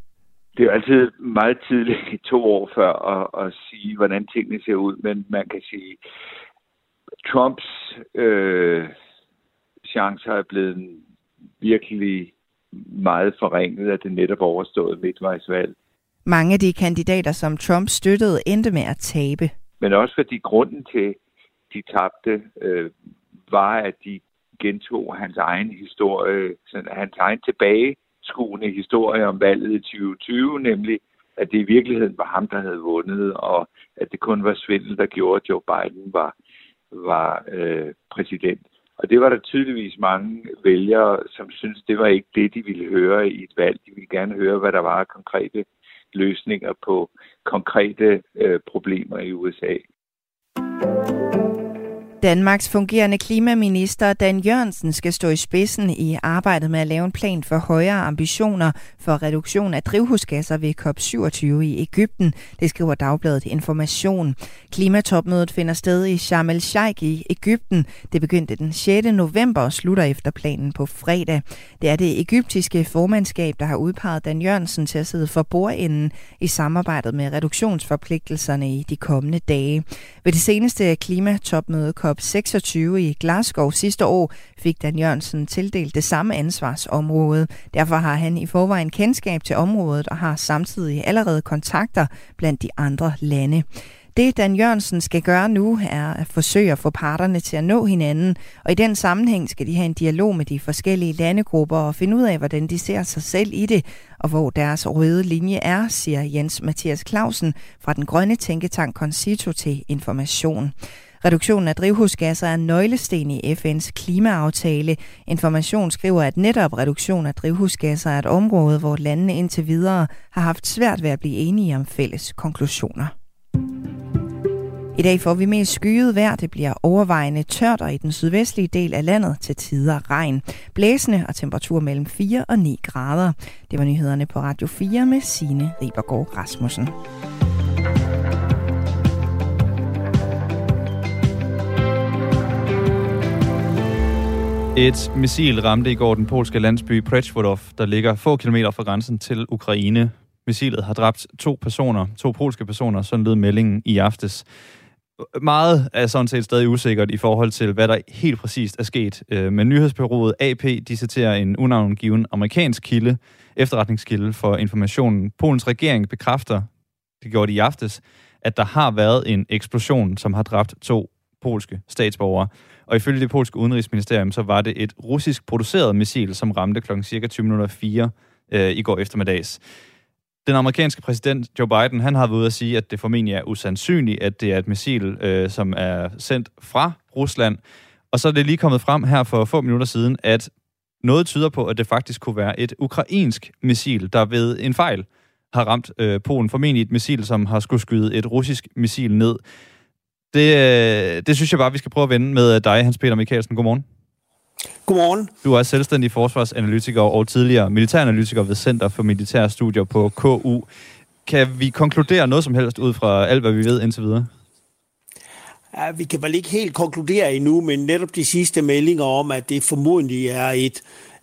det 0.58 0.60
er 0.60 0.64
jo 0.64 0.72
altid 0.72 1.12
meget 1.20 1.58
tidligt 1.68 2.24
to 2.24 2.44
år 2.44 2.70
før 2.76 2.92
at, 2.94 3.46
at 3.46 3.54
sige, 3.70 3.98
hvordan 3.98 4.28
tingene 4.28 4.64
ser 4.66 4.76
ud, 4.76 4.96
men 4.96 5.26
man 5.30 5.48
kan 5.48 5.62
sige, 5.62 5.98
Trumps 7.28 7.98
øh, 8.16 8.90
chancer 9.88 10.34
er 10.34 10.44
blevet 10.44 11.02
virkelig 11.60 12.34
meget 12.88 13.36
forringet 13.40 13.92
af 13.92 14.00
det 14.00 14.12
netop 14.12 14.42
overståede 14.42 15.02
midtvejsvalg. 15.02 15.76
Mange 16.26 16.54
af 16.54 16.60
de 16.60 16.74
kandidater, 16.74 17.32
som 17.32 17.58
Trump 17.58 17.90
støttede, 17.90 18.40
endte 18.48 18.72
med 18.72 18.82
at 18.82 18.98
tabe. 18.98 19.50
Men 19.80 19.94
også 19.94 20.16
fordi 20.16 20.38
grunden 20.38 20.84
til, 20.84 21.16
de 21.74 21.82
tabte, 21.82 22.44
øh, 22.62 22.92
var, 23.52 23.78
at 23.78 23.94
de 24.06 24.20
gentog 24.60 25.16
hans 25.18 25.38
egen 25.38 25.72
historie, 25.72 26.56
sådan, 26.68 26.88
hans 26.92 27.14
egen 27.18 27.42
tilbage 27.46 27.96
anskuende 28.32 28.70
historie 28.70 29.28
om 29.28 29.40
valget 29.40 29.72
i 29.72 29.80
2020, 29.80 30.60
nemlig 30.60 31.00
at 31.38 31.52
det 31.52 31.58
i 31.58 31.64
virkeligheden 31.64 32.18
var 32.18 32.26
ham, 32.26 32.48
der 32.48 32.62
havde 32.62 32.80
vundet, 32.80 33.34
og 33.34 33.70
at 33.96 34.12
det 34.12 34.20
kun 34.20 34.44
var 34.44 34.54
svindel, 34.54 34.98
der 34.98 35.06
gjorde, 35.06 35.42
at 35.44 35.50
Joe 35.50 35.62
Biden 35.62 36.14
var, 36.14 36.36
var 36.92 37.44
øh, 37.48 37.94
præsident. 38.12 38.68
Og 38.98 39.10
det 39.10 39.22
var 39.22 39.30
der 39.30 39.40
tydeligvis 39.40 40.00
mange 40.00 40.44
vælgere, 40.64 41.20
som 41.30 41.52
synes 41.52 41.84
det 41.88 41.98
var 41.98 42.08
ikke 42.08 42.28
det, 42.36 42.54
de 42.54 42.66
ville 42.66 42.86
høre 42.90 43.30
i 43.30 43.44
et 43.44 43.54
valg. 43.58 43.80
De 43.86 43.92
ville 43.96 44.10
gerne 44.12 44.34
høre, 44.36 44.60
hvad 44.60 44.72
der 44.72 44.80
var 44.80 45.00
af 45.00 45.08
konkrete 45.08 45.66
løsninger 46.14 46.74
på 46.86 47.10
konkrete 47.44 48.24
øh, 48.36 48.60
problemer 48.72 49.18
i 49.18 49.34
USA. 49.34 49.76
Danmarks 52.24 52.70
fungerende 52.70 53.18
klimaminister 53.18 54.14
Dan 54.14 54.40
Jørgensen 54.40 54.94
skal 54.94 55.14
stå 55.14 55.30
i 55.30 55.36
spidsen 55.36 55.90
i 55.90 56.18
arbejdet 56.24 56.72
med 56.72 56.80
at 56.80 56.88
lave 56.88 57.06
en 57.06 57.12
plan 57.12 57.44
for 57.44 57.58
højere 57.58 58.02
ambitioner 58.02 58.72
for 59.00 59.24
reduktion 59.24 59.74
af 59.74 59.84
drivhusgasser 59.84 60.58
ved 60.58 60.74
COP27 60.82 61.46
i 61.62 61.82
Ægypten. 61.82 62.34
Det 62.60 62.70
skriver 62.70 62.96
Dagbladet 62.96 63.46
Information. 63.46 64.36
Klimatopmødet 64.72 65.52
finder 65.52 65.74
sted 65.74 66.06
i 66.06 66.18
Sharm 66.18 66.50
el-Sheikh 66.50 67.04
i 67.04 67.26
Ægypten. 67.30 67.86
Det 68.14 68.22
begyndte 68.22 68.56
den 68.56 68.74
6. 68.74 69.08
november 69.08 69.62
og 69.62 69.74
slutter 69.74 70.04
efter 70.04 70.32
planen 70.32 70.74
på 70.74 70.86
fredag. 70.86 71.42
Det 71.82 71.90
er 71.90 71.96
det 71.96 72.20
egyptiske 72.20 72.86
formandskab, 72.86 73.56
der 73.60 73.66
har 73.66 73.76
udpeget 73.76 74.26
Dan 74.26 74.42
Jørgensen 74.42 74.86
til 74.86 75.00
at 75.00 75.08
sidde 75.08 75.28
for 75.28 75.44
bordenden 75.44 76.12
i 76.40 76.48
samarbejdet 76.48 77.14
med 77.14 77.34
reduktionsforpligtelserne 77.34 78.76
i 78.76 78.86
de 78.90 78.96
kommende 78.96 79.40
dage. 79.40 79.84
Ved 80.24 80.34
det 80.34 80.42
seneste 80.42 80.96
klimatopmøde 80.96 81.94
COP26 82.12 82.78
i 82.96 83.18
Glasgow 83.20 83.72
sidste 83.72 84.06
år 84.06 84.34
fik 84.60 84.82
Dan 84.82 85.00
Jørgensen 85.00 85.48
tildelt 85.48 85.96
det 85.96 86.04
samme 86.04 86.36
ansvarsområde. 86.36 87.48
Derfor 87.74 87.96
har 87.96 88.16
han 88.16 88.38
i 88.38 88.46
forvejen 88.46 88.90
kendskab 88.90 89.44
til 89.44 89.56
området 89.56 90.08
og 90.08 90.18
har 90.18 90.36
samtidig 90.36 91.04
allerede 91.08 91.42
kontakter 91.42 92.06
blandt 92.38 92.62
de 92.62 92.70
andre 92.78 93.14
lande. 93.20 93.64
Det 94.18 94.38
Dan 94.38 94.56
Jørgensen 94.56 95.02
skal 95.02 95.22
gøre 95.22 95.50
nu 95.50 95.80
er 95.90 96.14
at 96.14 96.28
forsøge 96.28 96.72
at 96.72 96.80
få 96.80 96.90
parterne 96.90 97.40
til 97.40 97.58
at 97.58 97.64
nå 97.64 97.86
hinanden, 97.86 98.36
og 98.66 98.72
i 98.72 98.76
den 98.76 98.96
sammenhæng 98.96 99.50
skal 99.50 99.68
de 99.68 99.76
have 99.76 99.86
en 99.86 99.94
dialog 99.94 100.36
med 100.36 100.46
de 100.46 100.60
forskellige 100.60 101.14
landegrupper 101.14 101.78
og 101.78 101.96
finde 101.96 102.18
ud 102.18 102.24
af, 102.24 102.38
hvordan 102.38 102.68
de 102.68 102.80
ser 102.80 103.04
sig 103.04 103.24
selv 103.24 103.50
i 103.54 103.66
det, 103.66 103.86
og 104.20 104.30
hvor 104.30 104.50
deres 104.50 104.88
røde 104.88 105.24
linje 105.24 105.60
er, 105.62 105.88
siger 105.88 106.22
Jens 106.22 106.62
Mathias 106.62 107.04
Clausen 107.08 107.54
fra 107.80 107.94
den 107.94 108.06
grønne 108.06 108.36
tænketank 108.36 108.96
Concito 108.96 109.52
til 109.54 109.84
Information. 109.88 110.72
Reduktionen 111.26 111.68
af 111.68 111.76
drivhusgasser 111.76 112.48
er 112.48 112.58
nøglesten 112.58 113.32
i 113.32 113.54
FN's 113.54 113.92
klimaaftale. 113.92 114.98
Information 115.28 115.92
skriver, 115.92 116.24
at 116.24 116.38
netop 116.38 116.78
reduktion 116.78 117.26
af 117.26 117.36
drivhusgasser 117.36 118.10
er 118.10 118.20
et 118.20 118.26
område, 118.26 118.80
hvor 118.80 118.96
landene 118.96 119.36
indtil 119.36 119.68
videre 119.68 120.08
har 120.32 120.42
haft 120.42 120.68
svært 120.68 121.04
ved 121.04 121.10
at 121.10 121.20
blive 121.20 121.36
enige 121.36 121.76
om 121.76 121.86
fælles 121.86 122.34
konklusioner. 122.34 123.08
I 124.98 125.02
dag 125.02 125.22
får 125.22 125.34
vi 125.34 125.46
mest 125.46 125.74
skyet 125.74 126.16
vejr. 126.16 126.36
Det 126.36 126.52
bliver 126.52 126.74
overvejende 126.84 127.44
tørt, 127.44 127.82
og 127.82 127.94
i 127.94 127.98
den 127.98 128.12
sydvestlige 128.12 128.68
del 128.68 128.94
af 128.94 129.06
landet 129.06 129.38
til 129.42 129.56
tider 129.56 130.12
regn. 130.12 130.42
Blæsende 130.74 131.26
og 131.28 131.36
temperatur 131.36 131.80
mellem 131.80 132.06
4 132.06 132.46
og 132.48 132.60
9 132.60 132.80
grader. 132.84 133.34
Det 133.72 133.80
var 133.80 133.86
nyhederne 133.86 134.26
på 134.26 134.40
Radio 134.40 134.68
4 134.68 135.06
med 135.06 135.22
Signe 135.22 135.72
Ribergaard 135.82 136.38
Rasmussen. 136.38 136.90
Et 144.78 145.12
missil 145.16 145.62
ramte 145.62 145.92
i 145.92 145.96
går 145.96 146.16
den 146.16 146.26
polske 146.26 146.60
landsby 146.60 147.04
Prechwodov, 147.04 147.60
der 147.78 147.86
ligger 147.86 148.16
få 148.16 148.38
kilometer 148.38 148.72
fra 148.72 148.84
grænsen 148.84 149.20
til 149.20 149.46
Ukraine. 149.50 150.12
Missilet 150.48 150.84
har 150.84 150.94
dræbt 150.94 151.28
to 151.40 151.58
personer, 151.62 152.08
to 152.18 152.32
polske 152.32 152.66
personer, 152.66 153.02
sådan 153.02 153.24
lød 153.24 153.36
meldingen 153.36 153.82
i 153.86 153.98
aftes. 153.98 154.44
Meget 155.42 155.90
er 155.94 156.08
sådan 156.08 156.28
set 156.28 156.44
stadig 156.44 156.70
usikkert 156.70 157.12
i 157.12 157.18
forhold 157.18 157.52
til, 157.52 157.74
hvad 157.74 157.88
der 157.88 157.98
helt 158.08 158.40
præcist 158.40 158.76
er 158.80 158.84
sket. 158.84 159.24
Øh, 159.32 159.54
men 159.54 159.70
nyhedsbyrået 159.70 160.34
AP, 160.40 160.64
de 160.88 160.98
citerer 160.98 161.36
en 161.36 161.58
unavngiven 161.58 162.26
amerikansk 162.32 162.84
kilde, 162.84 163.18
efterretningskilde 163.56 164.34
for 164.34 164.58
informationen. 164.58 165.32
Polens 165.40 165.68
regering 165.68 166.10
bekræfter, 166.10 166.62
det 167.24 167.32
gjorde 167.32 167.52
de 167.52 167.56
i 167.56 167.60
aftes, 167.60 168.02
at 168.42 168.58
der 168.58 168.66
har 168.66 168.92
været 168.92 169.24
en 169.34 169.46
eksplosion, 169.50 170.18
som 170.18 170.34
har 170.34 170.44
dræbt 170.44 170.76
to 170.82 171.10
polske 171.42 171.82
statsborgere. 171.88 172.48
Og 172.92 172.98
ifølge 172.98 173.20
det 173.20 173.30
polske 173.30 173.58
udenrigsministerium, 173.58 174.32
så 174.32 174.42
var 174.42 174.62
det 174.62 174.74
et 174.84 174.94
russisk 175.04 175.46
produceret 175.46 175.96
missil, 175.96 176.36
som 176.36 176.52
ramte 176.52 176.82
kl. 176.82 177.02
cirka 177.02 177.28
20.04 177.34 178.10
øh, 178.52 178.72
i 178.72 178.82
går 178.82 178.98
eftermiddags. 178.98 179.60
Den 180.48 180.56
amerikanske 180.56 181.02
præsident 181.02 181.60
Joe 181.60 181.68
Biden, 181.68 182.00
han 182.00 182.16
har 182.16 182.28
været 182.28 182.38
ude 182.38 182.46
at 182.46 182.54
sige, 182.54 182.78
at 182.78 182.92
det 182.92 183.00
formentlig 183.00 183.34
er 183.34 183.44
usandsynligt, 183.48 184.24
at 184.24 184.42
det 184.42 184.54
er 184.54 184.58
et 184.58 184.68
missil, 184.68 185.18
øh, 185.22 185.50
som 185.50 185.74
er 185.78 186.10
sendt 186.18 186.50
fra 186.62 186.92
Rusland. 187.16 187.58
Og 188.12 188.20
så 188.20 188.28
er 188.28 188.32
det 188.32 188.46
lige 188.46 188.58
kommet 188.58 188.82
frem 188.82 189.04
her 189.04 189.24
for 189.24 189.46
få 189.46 189.62
minutter 189.62 189.86
siden, 189.86 190.18
at 190.24 190.50
noget 191.04 191.28
tyder 191.28 191.50
på, 191.50 191.66
at 191.66 191.78
det 191.78 191.88
faktisk 191.88 192.22
kunne 192.22 192.36
være 192.36 192.60
et 192.60 192.74
ukrainsk 192.80 193.52
missil, 193.64 194.14
der 194.14 194.26
ved 194.26 194.58
en 194.60 194.74
fejl 194.74 195.06
har 195.54 195.64
ramt 195.64 195.92
øh, 195.98 196.22
Polen. 196.22 196.50
Formentlig 196.50 196.82
et 196.82 196.92
missil, 196.92 197.26
som 197.26 197.46
har 197.46 197.60
skulle 197.60 197.82
skyde 197.82 198.16
et 198.16 198.32
russisk 198.32 198.68
missil 198.76 199.16
ned. 199.16 199.36
Det, 200.34 200.56
øh, 200.56 201.24
det 201.28 201.36
synes 201.36 201.52
jeg 201.52 201.58
bare, 201.58 201.72
vi 201.72 201.78
skal 201.78 201.92
prøve 201.92 202.04
at 202.04 202.10
vende 202.10 202.34
med 202.34 202.60
dig, 202.60 202.84
Hans 202.84 202.98
Peter 202.98 203.16
Mikkelsen. 203.16 203.56
Godmorgen. 203.56 203.86
Godmorgen. 204.86 205.30
Du 205.44 205.54
er 205.54 205.64
selvstændig 205.64 206.12
forsvarsanalytiker 206.12 207.02
og 207.02 207.28
tidligere 207.28 207.70
militæranalytiker 207.70 208.44
ved 208.44 208.56
Center 208.56 208.90
for 208.90 209.04
Militære 209.04 209.50
Studier 209.50 209.84
på 209.84 210.10
KU. 210.10 210.62
Kan 211.28 211.48
vi 211.60 211.70
konkludere 211.70 212.28
noget 212.28 212.44
som 212.44 212.56
helst 212.56 212.80
ud 212.80 212.94
fra 212.94 213.28
alt, 213.28 213.42
hvad 213.42 213.52
vi 213.52 213.66
ved 213.66 213.82
indtil 213.82 214.04
videre? 214.04 214.26
Ja, 215.78 215.92
vi 215.92 216.04
kan 216.04 216.22
vel 216.22 216.36
ikke 216.36 216.50
helt 216.50 216.74
konkludere 216.74 217.34
endnu, 217.34 217.62
men 217.62 217.86
netop 217.86 218.16
de 218.16 218.26
sidste 218.26 218.62
meldinger 218.62 219.04
om, 219.04 219.32
at 219.32 219.50
det 219.50 219.64
formodentlig 219.64 220.28
er 220.28 220.50
et 220.50 220.82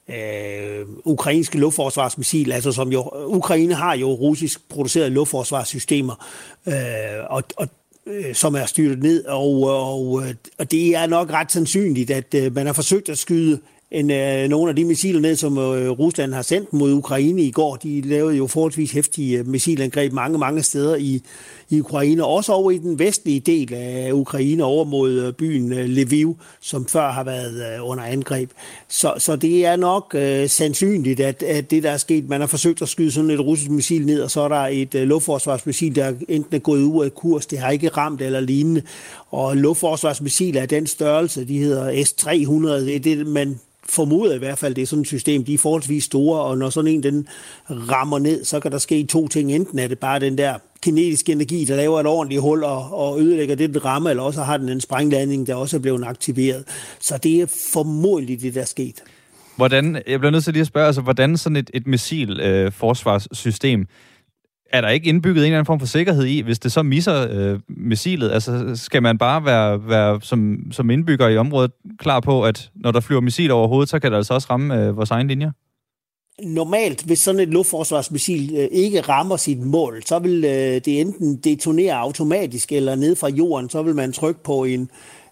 øh, 0.08 0.86
ukrainske 1.04 1.58
luftforsvarsmissil, 1.58 2.52
altså 2.52 2.72
som 2.72 2.92
jo, 2.92 3.10
Ukraine 3.26 3.74
har 3.74 3.96
jo 3.96 4.08
russisk 4.08 4.68
producerede 4.68 5.10
luftforsvarssystemer, 5.10 6.26
øh, 6.66 6.74
og, 7.30 7.42
og 7.56 7.68
øh, 8.08 8.34
som 8.34 8.54
er 8.54 8.66
styret 8.66 9.02
ned, 9.02 9.24
og, 9.24 9.62
og, 9.62 10.22
og 10.58 10.70
det 10.70 10.96
er 10.96 11.06
nok 11.06 11.32
ret 11.32 11.52
sandsynligt, 11.52 12.10
at 12.10 12.34
øh, 12.34 12.54
man 12.54 12.66
har 12.66 12.72
forsøgt 12.72 13.08
at 13.08 13.18
skyde 13.18 13.60
en, 13.90 14.10
øh, 14.10 14.48
nogle 14.48 14.70
af 14.70 14.76
de 14.76 14.84
missiler 14.84 15.20
ned, 15.20 15.36
som 15.36 15.58
øh, 15.58 15.90
Rusland 15.90 16.34
har 16.34 16.42
sendt 16.42 16.72
mod 16.72 16.92
Ukraine 16.92 17.42
i 17.42 17.50
går. 17.50 17.76
De 17.76 18.00
lavede 18.00 18.36
jo 18.36 18.46
forholdsvis 18.46 18.92
hæftige 18.92 19.38
øh, 19.38 19.46
missilangreb 19.46 20.12
mange, 20.12 20.38
mange 20.38 20.62
steder 20.62 20.96
i, 20.96 21.22
i 21.70 21.80
Ukraine, 21.80 22.24
også 22.24 22.52
over 22.52 22.70
i 22.70 22.78
den 22.78 22.98
vestlige 22.98 23.40
del 23.40 23.74
af 23.74 24.12
Ukraine, 24.12 24.64
over 24.64 24.84
mod 24.84 25.10
øh, 25.10 25.32
byen 25.32 25.72
øh, 25.72 25.84
Lviv, 25.84 26.36
som 26.60 26.86
før 26.86 27.10
har 27.10 27.24
været 27.24 27.74
øh, 27.74 27.88
under 27.88 28.04
angreb. 28.04 28.50
Så, 28.88 29.14
så 29.18 29.36
det 29.36 29.66
er 29.66 29.76
nok 29.76 30.14
øh, 30.14 30.48
sandsynligt, 30.48 31.20
at, 31.20 31.42
at 31.42 31.70
det, 31.70 31.82
der 31.82 31.90
er 31.90 31.96
sket, 31.96 32.28
man 32.28 32.40
har 32.40 32.46
forsøgt 32.46 32.82
at 32.82 32.88
skyde 32.88 33.12
sådan 33.12 33.30
et 33.30 33.40
russisk 33.40 33.70
missil 33.70 34.06
ned, 34.06 34.22
og 34.22 34.30
så 34.30 34.40
er 34.40 34.48
der 34.48 34.66
et 34.66 34.94
øh, 34.94 35.08
luftforsvarsmissil, 35.08 35.94
der 35.94 36.12
enten 36.28 36.54
er 36.54 36.58
gået 36.58 36.82
ud 36.82 37.04
af 37.04 37.14
kurs, 37.14 37.46
det 37.46 37.58
har 37.58 37.70
ikke 37.70 37.88
ramt 37.88 38.22
eller 38.22 38.40
lignende. 38.40 38.82
Og 39.30 39.56
luftforsvarsmissiler 39.56 40.62
af 40.62 40.68
den 40.68 40.86
størrelse, 40.86 41.44
de 41.44 41.58
hedder 41.58 42.04
S-300, 42.04 42.68
det 42.68 42.96
er 42.96 43.00
det, 43.00 43.26
man 43.26 43.58
formoder 43.88 44.34
i 44.34 44.38
hvert 44.38 44.58
fald, 44.58 44.74
det 44.74 44.82
er 44.82 44.86
sådan 44.86 45.00
et 45.00 45.06
system, 45.06 45.44
de 45.44 45.54
er 45.54 45.58
forholdsvis 45.58 46.04
store, 46.04 46.40
og 46.40 46.58
når 46.58 46.70
sådan 46.70 46.90
en 46.90 47.02
den 47.02 47.28
rammer 47.70 48.18
ned, 48.18 48.44
så 48.44 48.60
kan 48.60 48.72
der 48.72 48.78
ske 48.78 49.04
to 49.04 49.28
ting. 49.28 49.52
Enten 49.52 49.78
er 49.78 49.88
det 49.88 49.98
bare 49.98 50.20
den 50.20 50.38
der 50.38 50.54
kinetisk 50.82 51.28
energi, 51.28 51.64
der 51.64 51.76
laver 51.76 52.00
et 52.00 52.06
ordentligt 52.06 52.40
hul 52.40 52.64
og, 52.64 52.92
og 52.92 53.20
ødelægger 53.20 53.54
det, 53.54 53.74
den 53.74 53.84
rammer, 53.84 54.10
eller 54.10 54.22
også 54.22 54.42
har 54.42 54.56
den 54.56 54.68
en 54.68 54.80
sprængladning, 54.80 55.46
der 55.46 55.54
også 55.54 55.76
er 55.76 55.80
blevet 55.80 56.04
aktiveret. 56.04 56.64
Så 57.00 57.18
det 57.22 57.40
er 57.40 57.46
formodentlig 57.72 58.42
det, 58.42 58.54
der 58.54 58.60
er 58.60 58.64
sket. 58.64 59.02
Hvordan, 59.56 60.02
jeg 60.06 60.20
bliver 60.20 60.30
nødt 60.30 60.44
til 60.44 60.52
lige 60.52 60.60
at 60.60 60.66
spørge, 60.66 60.86
altså, 60.86 61.00
hvordan 61.00 61.36
sådan 61.36 61.56
et, 61.56 61.70
et 61.74 61.86
missil-forsvarssystem, 61.86 63.80
øh, 63.80 63.86
er 64.72 64.80
der 64.80 64.88
ikke 64.88 65.08
indbygget 65.08 65.42
en 65.42 65.44
eller 65.44 65.58
anden 65.58 65.66
form 65.66 65.80
for 65.80 65.86
sikkerhed 65.86 66.24
i, 66.24 66.40
hvis 66.40 66.58
det 66.58 66.72
så 66.72 66.82
misser 66.82 67.26
øh, 67.30 67.60
missilet? 67.68 68.30
Altså, 68.30 68.76
skal 68.76 69.02
man 69.02 69.18
bare 69.18 69.44
være, 69.44 69.88
være 69.88 70.20
som, 70.22 70.58
som 70.72 70.90
indbygger 70.90 71.28
i 71.28 71.36
området 71.36 71.70
klar 71.98 72.20
på, 72.20 72.44
at 72.44 72.70
når 72.74 72.92
der 72.92 73.00
flyver 73.00 73.20
missil 73.20 73.50
over 73.50 73.68
hovedet, 73.68 73.88
så 73.88 73.98
kan 73.98 74.10
det 74.10 74.16
altså 74.16 74.34
også 74.34 74.46
ramme 74.50 74.84
øh, 74.84 74.96
vores 74.96 75.10
egen 75.10 75.28
linjer? 75.28 75.50
Normalt, 76.42 77.02
hvis 77.02 77.18
sådan 77.18 77.40
et 77.40 77.48
luftforsvarsmissil 77.48 78.54
øh, 78.56 78.68
ikke 78.72 79.00
rammer 79.00 79.36
sit 79.36 79.58
mål, 79.58 80.02
så 80.06 80.18
vil 80.18 80.44
øh, 80.44 80.74
det 80.74 81.00
enten 81.00 81.36
detonere 81.36 81.94
automatisk, 81.94 82.72
eller 82.72 82.94
ned 82.94 83.16
fra 83.16 83.28
jorden, 83.28 83.70
så 83.70 83.82
vil 83.82 83.94
man 83.94 84.12
trykke 84.12 84.42
på 84.42 84.64
en, 84.64 84.90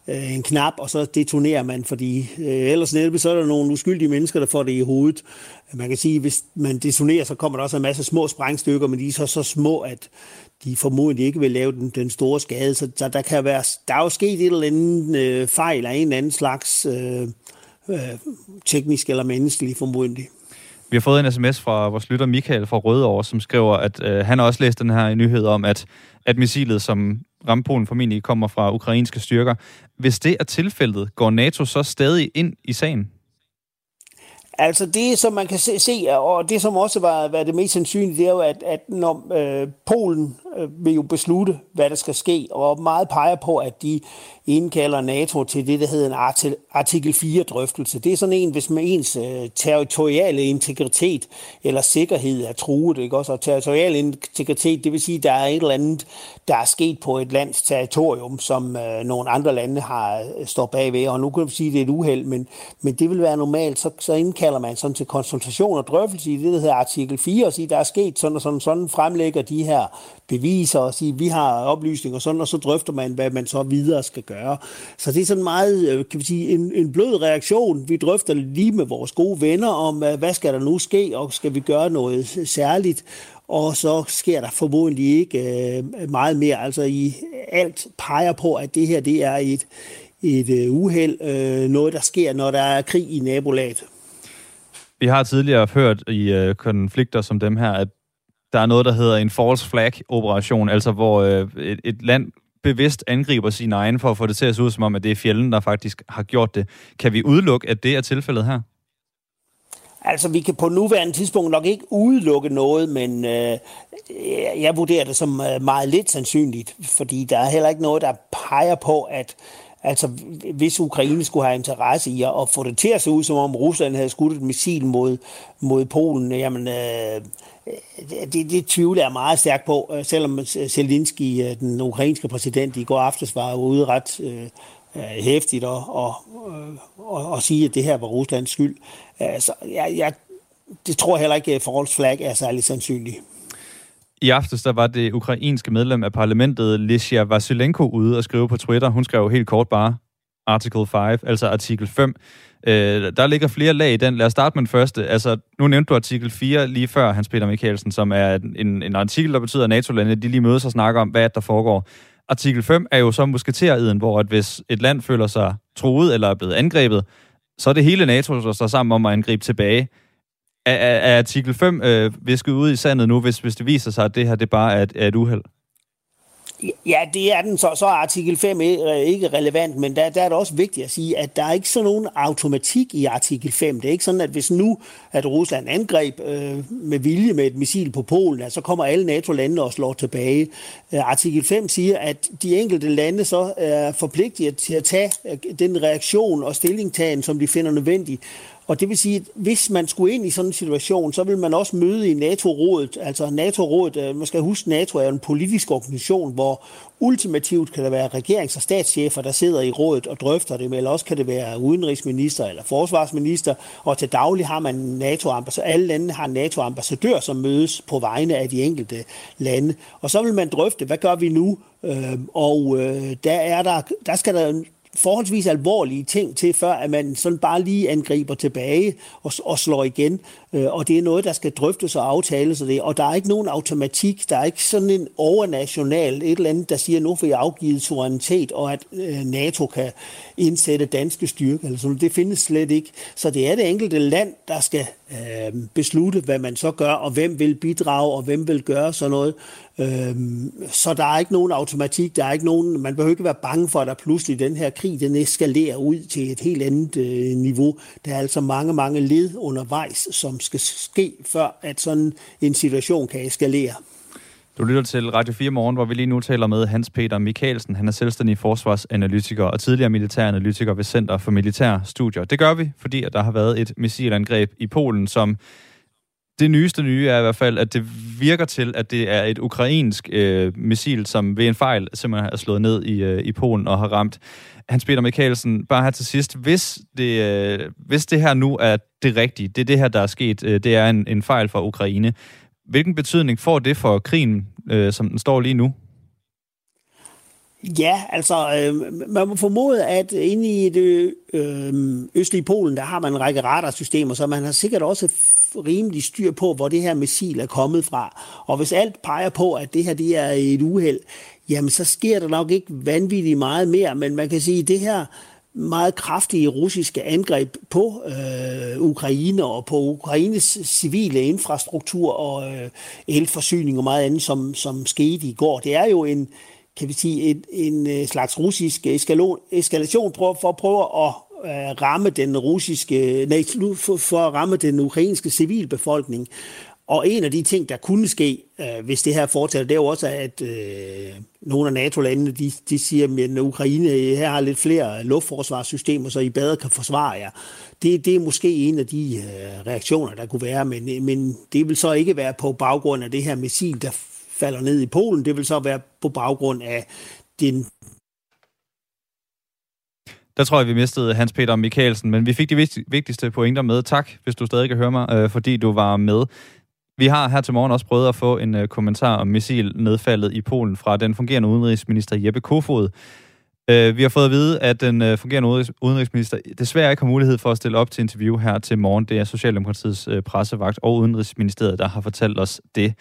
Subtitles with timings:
[0.08, 3.72] øh, en knap, og så detonerer man, fordi øh, ellers netop så er der nogle
[3.72, 5.22] uskyldige mennesker, der får det i hovedet.
[5.72, 8.86] Man kan sige, at hvis man detonerer, så kommer der også en masse små sprængstykker,
[8.86, 10.08] men de er så, så små, at
[10.64, 12.74] de formodentlig ikke vil lave den, den store skade.
[12.74, 15.94] Så der, der kan være, der er jo sket et eller andet øh, fejl af
[15.94, 17.28] en eller anden slags øh,
[17.88, 17.98] øh,
[18.64, 20.28] teknisk eller menneskelig formodentlig.
[20.90, 24.26] Vi har fået en sms fra vores lytter Michael fra Rødovre, som skriver, at øh,
[24.26, 25.84] han har også læst den her nyhed om, at,
[26.26, 29.54] at missilet, som ramte Polen formentlig kommer fra ukrainske styrker.
[29.98, 33.10] Hvis det er tilfældet, går NATO så stadig ind i sagen?
[34.58, 37.72] Altså det, som man kan se, se og det som også var, var det mest
[37.72, 41.96] sandsynlige, det er jo, at, at når øh, Polen Øh, vil jo beslutte, hvad der
[41.96, 44.00] skal ske, og meget peger på, at de
[44.46, 47.98] indkalder NATO til det, der hedder en artikel 4-drøftelse.
[47.98, 51.28] Det er sådan en, hvis man ens øh, territoriale integritet
[51.64, 52.98] eller sikkerhed er truet.
[52.98, 53.16] Ikke?
[53.16, 56.06] Også, og territorial integritet, det vil sige, at der er et eller andet,
[56.48, 60.66] der er sket på et lands territorium, som øh, nogle andre lande har øh, står
[60.66, 61.08] bagved.
[61.08, 62.48] Og nu kan vi sige, at det er et uheld, men,
[62.80, 63.78] men det vil være normalt.
[63.78, 67.46] Så, så indkalder man sådan til konsultation og drøftelse i det, der hedder artikel 4,
[67.46, 69.86] og siger, der er sket sådan og sådan, sådan fremlægger de her
[70.28, 73.62] beviser og sige, vi har oplysninger og sådan, og så drøfter man, hvad man så
[73.62, 74.56] videre skal gøre.
[74.98, 77.88] Så det er sådan meget, øh, kan vi sige, en, en blød reaktion.
[77.88, 81.54] Vi drøfter lige med vores gode venner om, hvad skal der nu ske, og skal
[81.54, 83.04] vi gøre noget særligt?
[83.48, 85.38] Og så sker der formodentlig ikke
[85.78, 86.62] øh, meget mere.
[86.62, 87.14] Altså i
[87.48, 89.66] alt peger på, at det her det er et,
[90.22, 93.84] et øh, uheld, øh, noget der sker, når der er krig i nabolaget.
[95.00, 97.88] Vi har tidligere hørt i øh, konflikter som dem her, at
[98.56, 103.04] der er noget, der hedder en false flag-operation, altså hvor øh, et, et land bevidst
[103.06, 105.10] angriber sin egen for at få det til at se ud som om, at det
[105.10, 106.68] er fjenden, der faktisk har gjort det.
[106.98, 108.60] Kan vi udelukke, at det er tilfældet her?
[110.04, 113.58] Altså, vi kan på nuværende tidspunkt nok ikke udelukke noget, men øh,
[114.62, 118.12] jeg vurderer det som øh, meget lidt sandsynligt, fordi der er heller ikke noget, der
[118.48, 119.36] peger på, at
[119.82, 120.08] Altså,
[120.54, 123.56] hvis Ukraine skulle have interesse i at få det til at se ud, som om
[123.56, 125.18] Rusland havde skudt et missil mod,
[125.60, 127.20] mod Polen, jamen, øh,
[128.32, 132.84] det, det tvivler jeg meget stærkt på, øh, selvom Zelensky, øh, den ukrainske præsident, i
[132.84, 134.42] går aftes var ude ret øh,
[134.96, 136.14] øh hæftigt og, og,
[136.98, 138.76] og, og sige, at det her var Ruslands skyld.
[139.18, 140.12] Altså, jeg, jeg,
[140.86, 143.16] det tror jeg heller ikke, at flag er særlig sandsynligt.
[144.22, 148.56] I aftes der var det ukrainske medlem af parlamentet, Lishia Vasilenko, ude og skrive på
[148.56, 148.88] Twitter.
[148.88, 149.96] Hun skrev helt kort bare
[150.46, 152.14] Article 5, altså artikel 5.
[152.66, 154.16] Øh, der ligger flere lag i den.
[154.16, 155.06] Lad os starte med den første.
[155.06, 158.96] Altså, nu nævnte du artikel 4 lige før, Hans Peter Mikkelsen, som er en, en
[158.96, 161.88] artikel, der betyder, at NATO-landene de lige mødes og snakker om, hvad der foregår.
[162.28, 166.28] Artikel 5 er jo så musketeriden, hvor at hvis et land føler sig truet eller
[166.28, 167.04] er blevet angrebet,
[167.58, 169.88] så er det hele NATO, der står sammen om at angribe tilbage.
[170.66, 173.90] Er, er, er artikel 5 øh, visket ud i sandet nu, hvis, hvis det viser
[173.90, 175.42] sig, at det her det bare er et, er et uheld?
[176.86, 177.58] Ja, det er den.
[177.58, 180.84] Så, så er artikel 5 øh, ikke relevant, men der, der er det også vigtigt
[180.84, 183.80] at sige, at der er ikke sådan nogen automatik i artikel 5.
[183.80, 184.78] Det er ikke sådan, at hvis nu
[185.12, 189.04] at Rusland angreb øh, med vilje med et missil på Polen, at så kommer alle
[189.04, 190.48] NATO-lande og slår tilbage.
[190.92, 195.38] Øh, artikel 5 siger, at de enkelte lande så er forpligtet til at tage øh,
[195.58, 198.18] den reaktion og stillingtagen, som de finder nødvendig.
[198.66, 201.38] Og det vil sige, at hvis man skulle ind i sådan en situation, så vil
[201.38, 202.98] man også møde i NATO-rådet.
[203.00, 206.62] Altså NATO-rådet, øh, man skal huske, NATO er en politisk organisation, hvor
[207.00, 210.90] ultimativt kan der være regerings- og statschefer, der sidder i rådet og drøfter det, eller
[210.90, 213.54] også kan det være udenrigsminister eller forsvarsminister,
[213.84, 215.66] og til daglig har man NATO-ambassadør.
[215.66, 219.04] Alle lande har NATO-ambassadør, som mødes på vegne af de enkelte
[219.38, 219.74] lande.
[220.00, 221.58] Og så vil man drøfte, hvad gør vi nu?
[221.82, 224.62] Øh, og øh, der, er der, der skal der
[224.96, 229.84] forholdsvis alvorlige ting til, før at man sådan bare lige angriber tilbage og, og slår
[229.84, 230.20] igen.
[230.52, 232.60] Øh, og det er noget, der skal drøftes og aftales.
[232.60, 232.82] Og, det.
[232.82, 234.28] og der er ikke nogen automatik.
[234.28, 237.38] Der er ikke sådan en overnational et eller andet, der siger, at nu får jeg
[237.38, 239.92] afgivet suverænitet, og at øh, NATO kan
[240.36, 241.66] indsætte danske styrker.
[241.66, 241.96] Eller sådan.
[241.96, 242.90] Det findes slet ikke.
[243.14, 247.10] Så det er det enkelte land, der skal øh, beslutte, hvad man så gør, og
[247.10, 249.34] hvem vil bidrage, og hvem vil gøre sådan noget.
[249.80, 253.34] Øhm, så der er ikke nogen automatik, der er ikke nogen, man behøver ikke være
[253.42, 256.96] bange for, at der pludselig den her krig, den eskalerer ud til et helt andet
[256.96, 257.78] øh, niveau.
[258.04, 263.08] Der er altså mange, mange led undervejs, som skal ske, før at sådan en situation
[263.08, 263.74] kan eskalere.
[264.58, 267.76] Du lytter til Radio 4 Morgen, hvor vi lige nu taler med Hans Peter Mikkelsen.
[267.76, 272.24] Han er selvstændig forsvarsanalytiker og tidligere militæranalytiker ved Center for Militær Studier.
[272.24, 275.36] Det gør vi, fordi at der har været et missilangreb i Polen, som
[276.38, 277.84] det nyeste nye er i hvert fald, at det
[278.20, 282.36] virker til, at det er et ukrainsk øh, missil, som ved en fejl simpelthen er
[282.36, 284.18] slået ned i, øh, i Polen og har ramt.
[284.68, 288.76] Hans Peter Mikkelsen, bare her til sidst, hvis det, øh, hvis det her nu er
[289.02, 291.48] det rigtige, det er det her, der er sket, øh, det er en, en fejl
[291.48, 292.14] for Ukraine,
[292.68, 295.74] hvilken betydning får det for krigen, øh, som den står lige nu?
[297.78, 301.74] Ja, altså, øh, man må formode, at inde i det øh,
[302.14, 305.08] østlige Polen, der har man en række radarsystemer, så man har sikkert også
[305.60, 308.22] rimelig styr på, hvor det her missil er kommet fra.
[308.46, 311.00] Og hvis alt peger på, at det her det er et uheld,
[311.48, 314.80] jamen så sker der nok ikke vanvittigt meget mere, men man kan sige, at det
[314.80, 315.04] her
[315.56, 322.70] meget kraftige russiske angreb på øh, Ukraine og på Ukraines civile infrastruktur og øh,
[323.08, 325.58] elforsyning og meget andet, som, som skete i går.
[325.58, 326.28] Det er jo en,
[326.76, 331.14] kan vi sige, en, en øh, slags russisk eskalation, eskalation for at prøve at
[331.44, 336.28] at ramme den russiske, nej, for, for at ramme den ukrainske civilbefolkning.
[336.88, 339.78] Og en af de ting, der kunne ske, øh, hvis det her fortsætter, det er
[339.78, 344.58] jo også, at øh, nogle af NATO-landene, de, de siger, at Ukraine her har lidt
[344.58, 347.30] flere luftforsvarssystemer, så I bedre kan forsvare jer.
[347.82, 351.36] Det, det er måske en af de øh, reaktioner, der kunne være, men, øh, men
[351.52, 353.90] det vil så ikke være på baggrund af det her missil, der
[354.30, 355.24] falder ned i Polen.
[355.24, 356.86] Det vil så være på baggrund af
[357.40, 357.66] den
[360.36, 362.56] der tror jeg, vi mistede Hans Peter Mikkelsen, men vi fik de
[362.88, 363.82] vigtigste pointer med.
[363.82, 366.24] Tak, hvis du stadig kan høre mig, øh, fordi du var med.
[366.98, 370.42] Vi har her til morgen også prøvet at få en øh, kommentar om missilnedfaldet i
[370.42, 372.88] Polen fra den fungerende udenrigsminister Jeppe Kofod.
[373.70, 375.48] Øh, vi har fået at vide, at den øh, fungerende
[375.82, 379.04] udenrigsminister desværre ikke har mulighed for at stille op til interview her til morgen.
[379.04, 382.94] Det er Socialdemokratiets øh, pressevagt og Udenrigsministeriet, der har fortalt os det.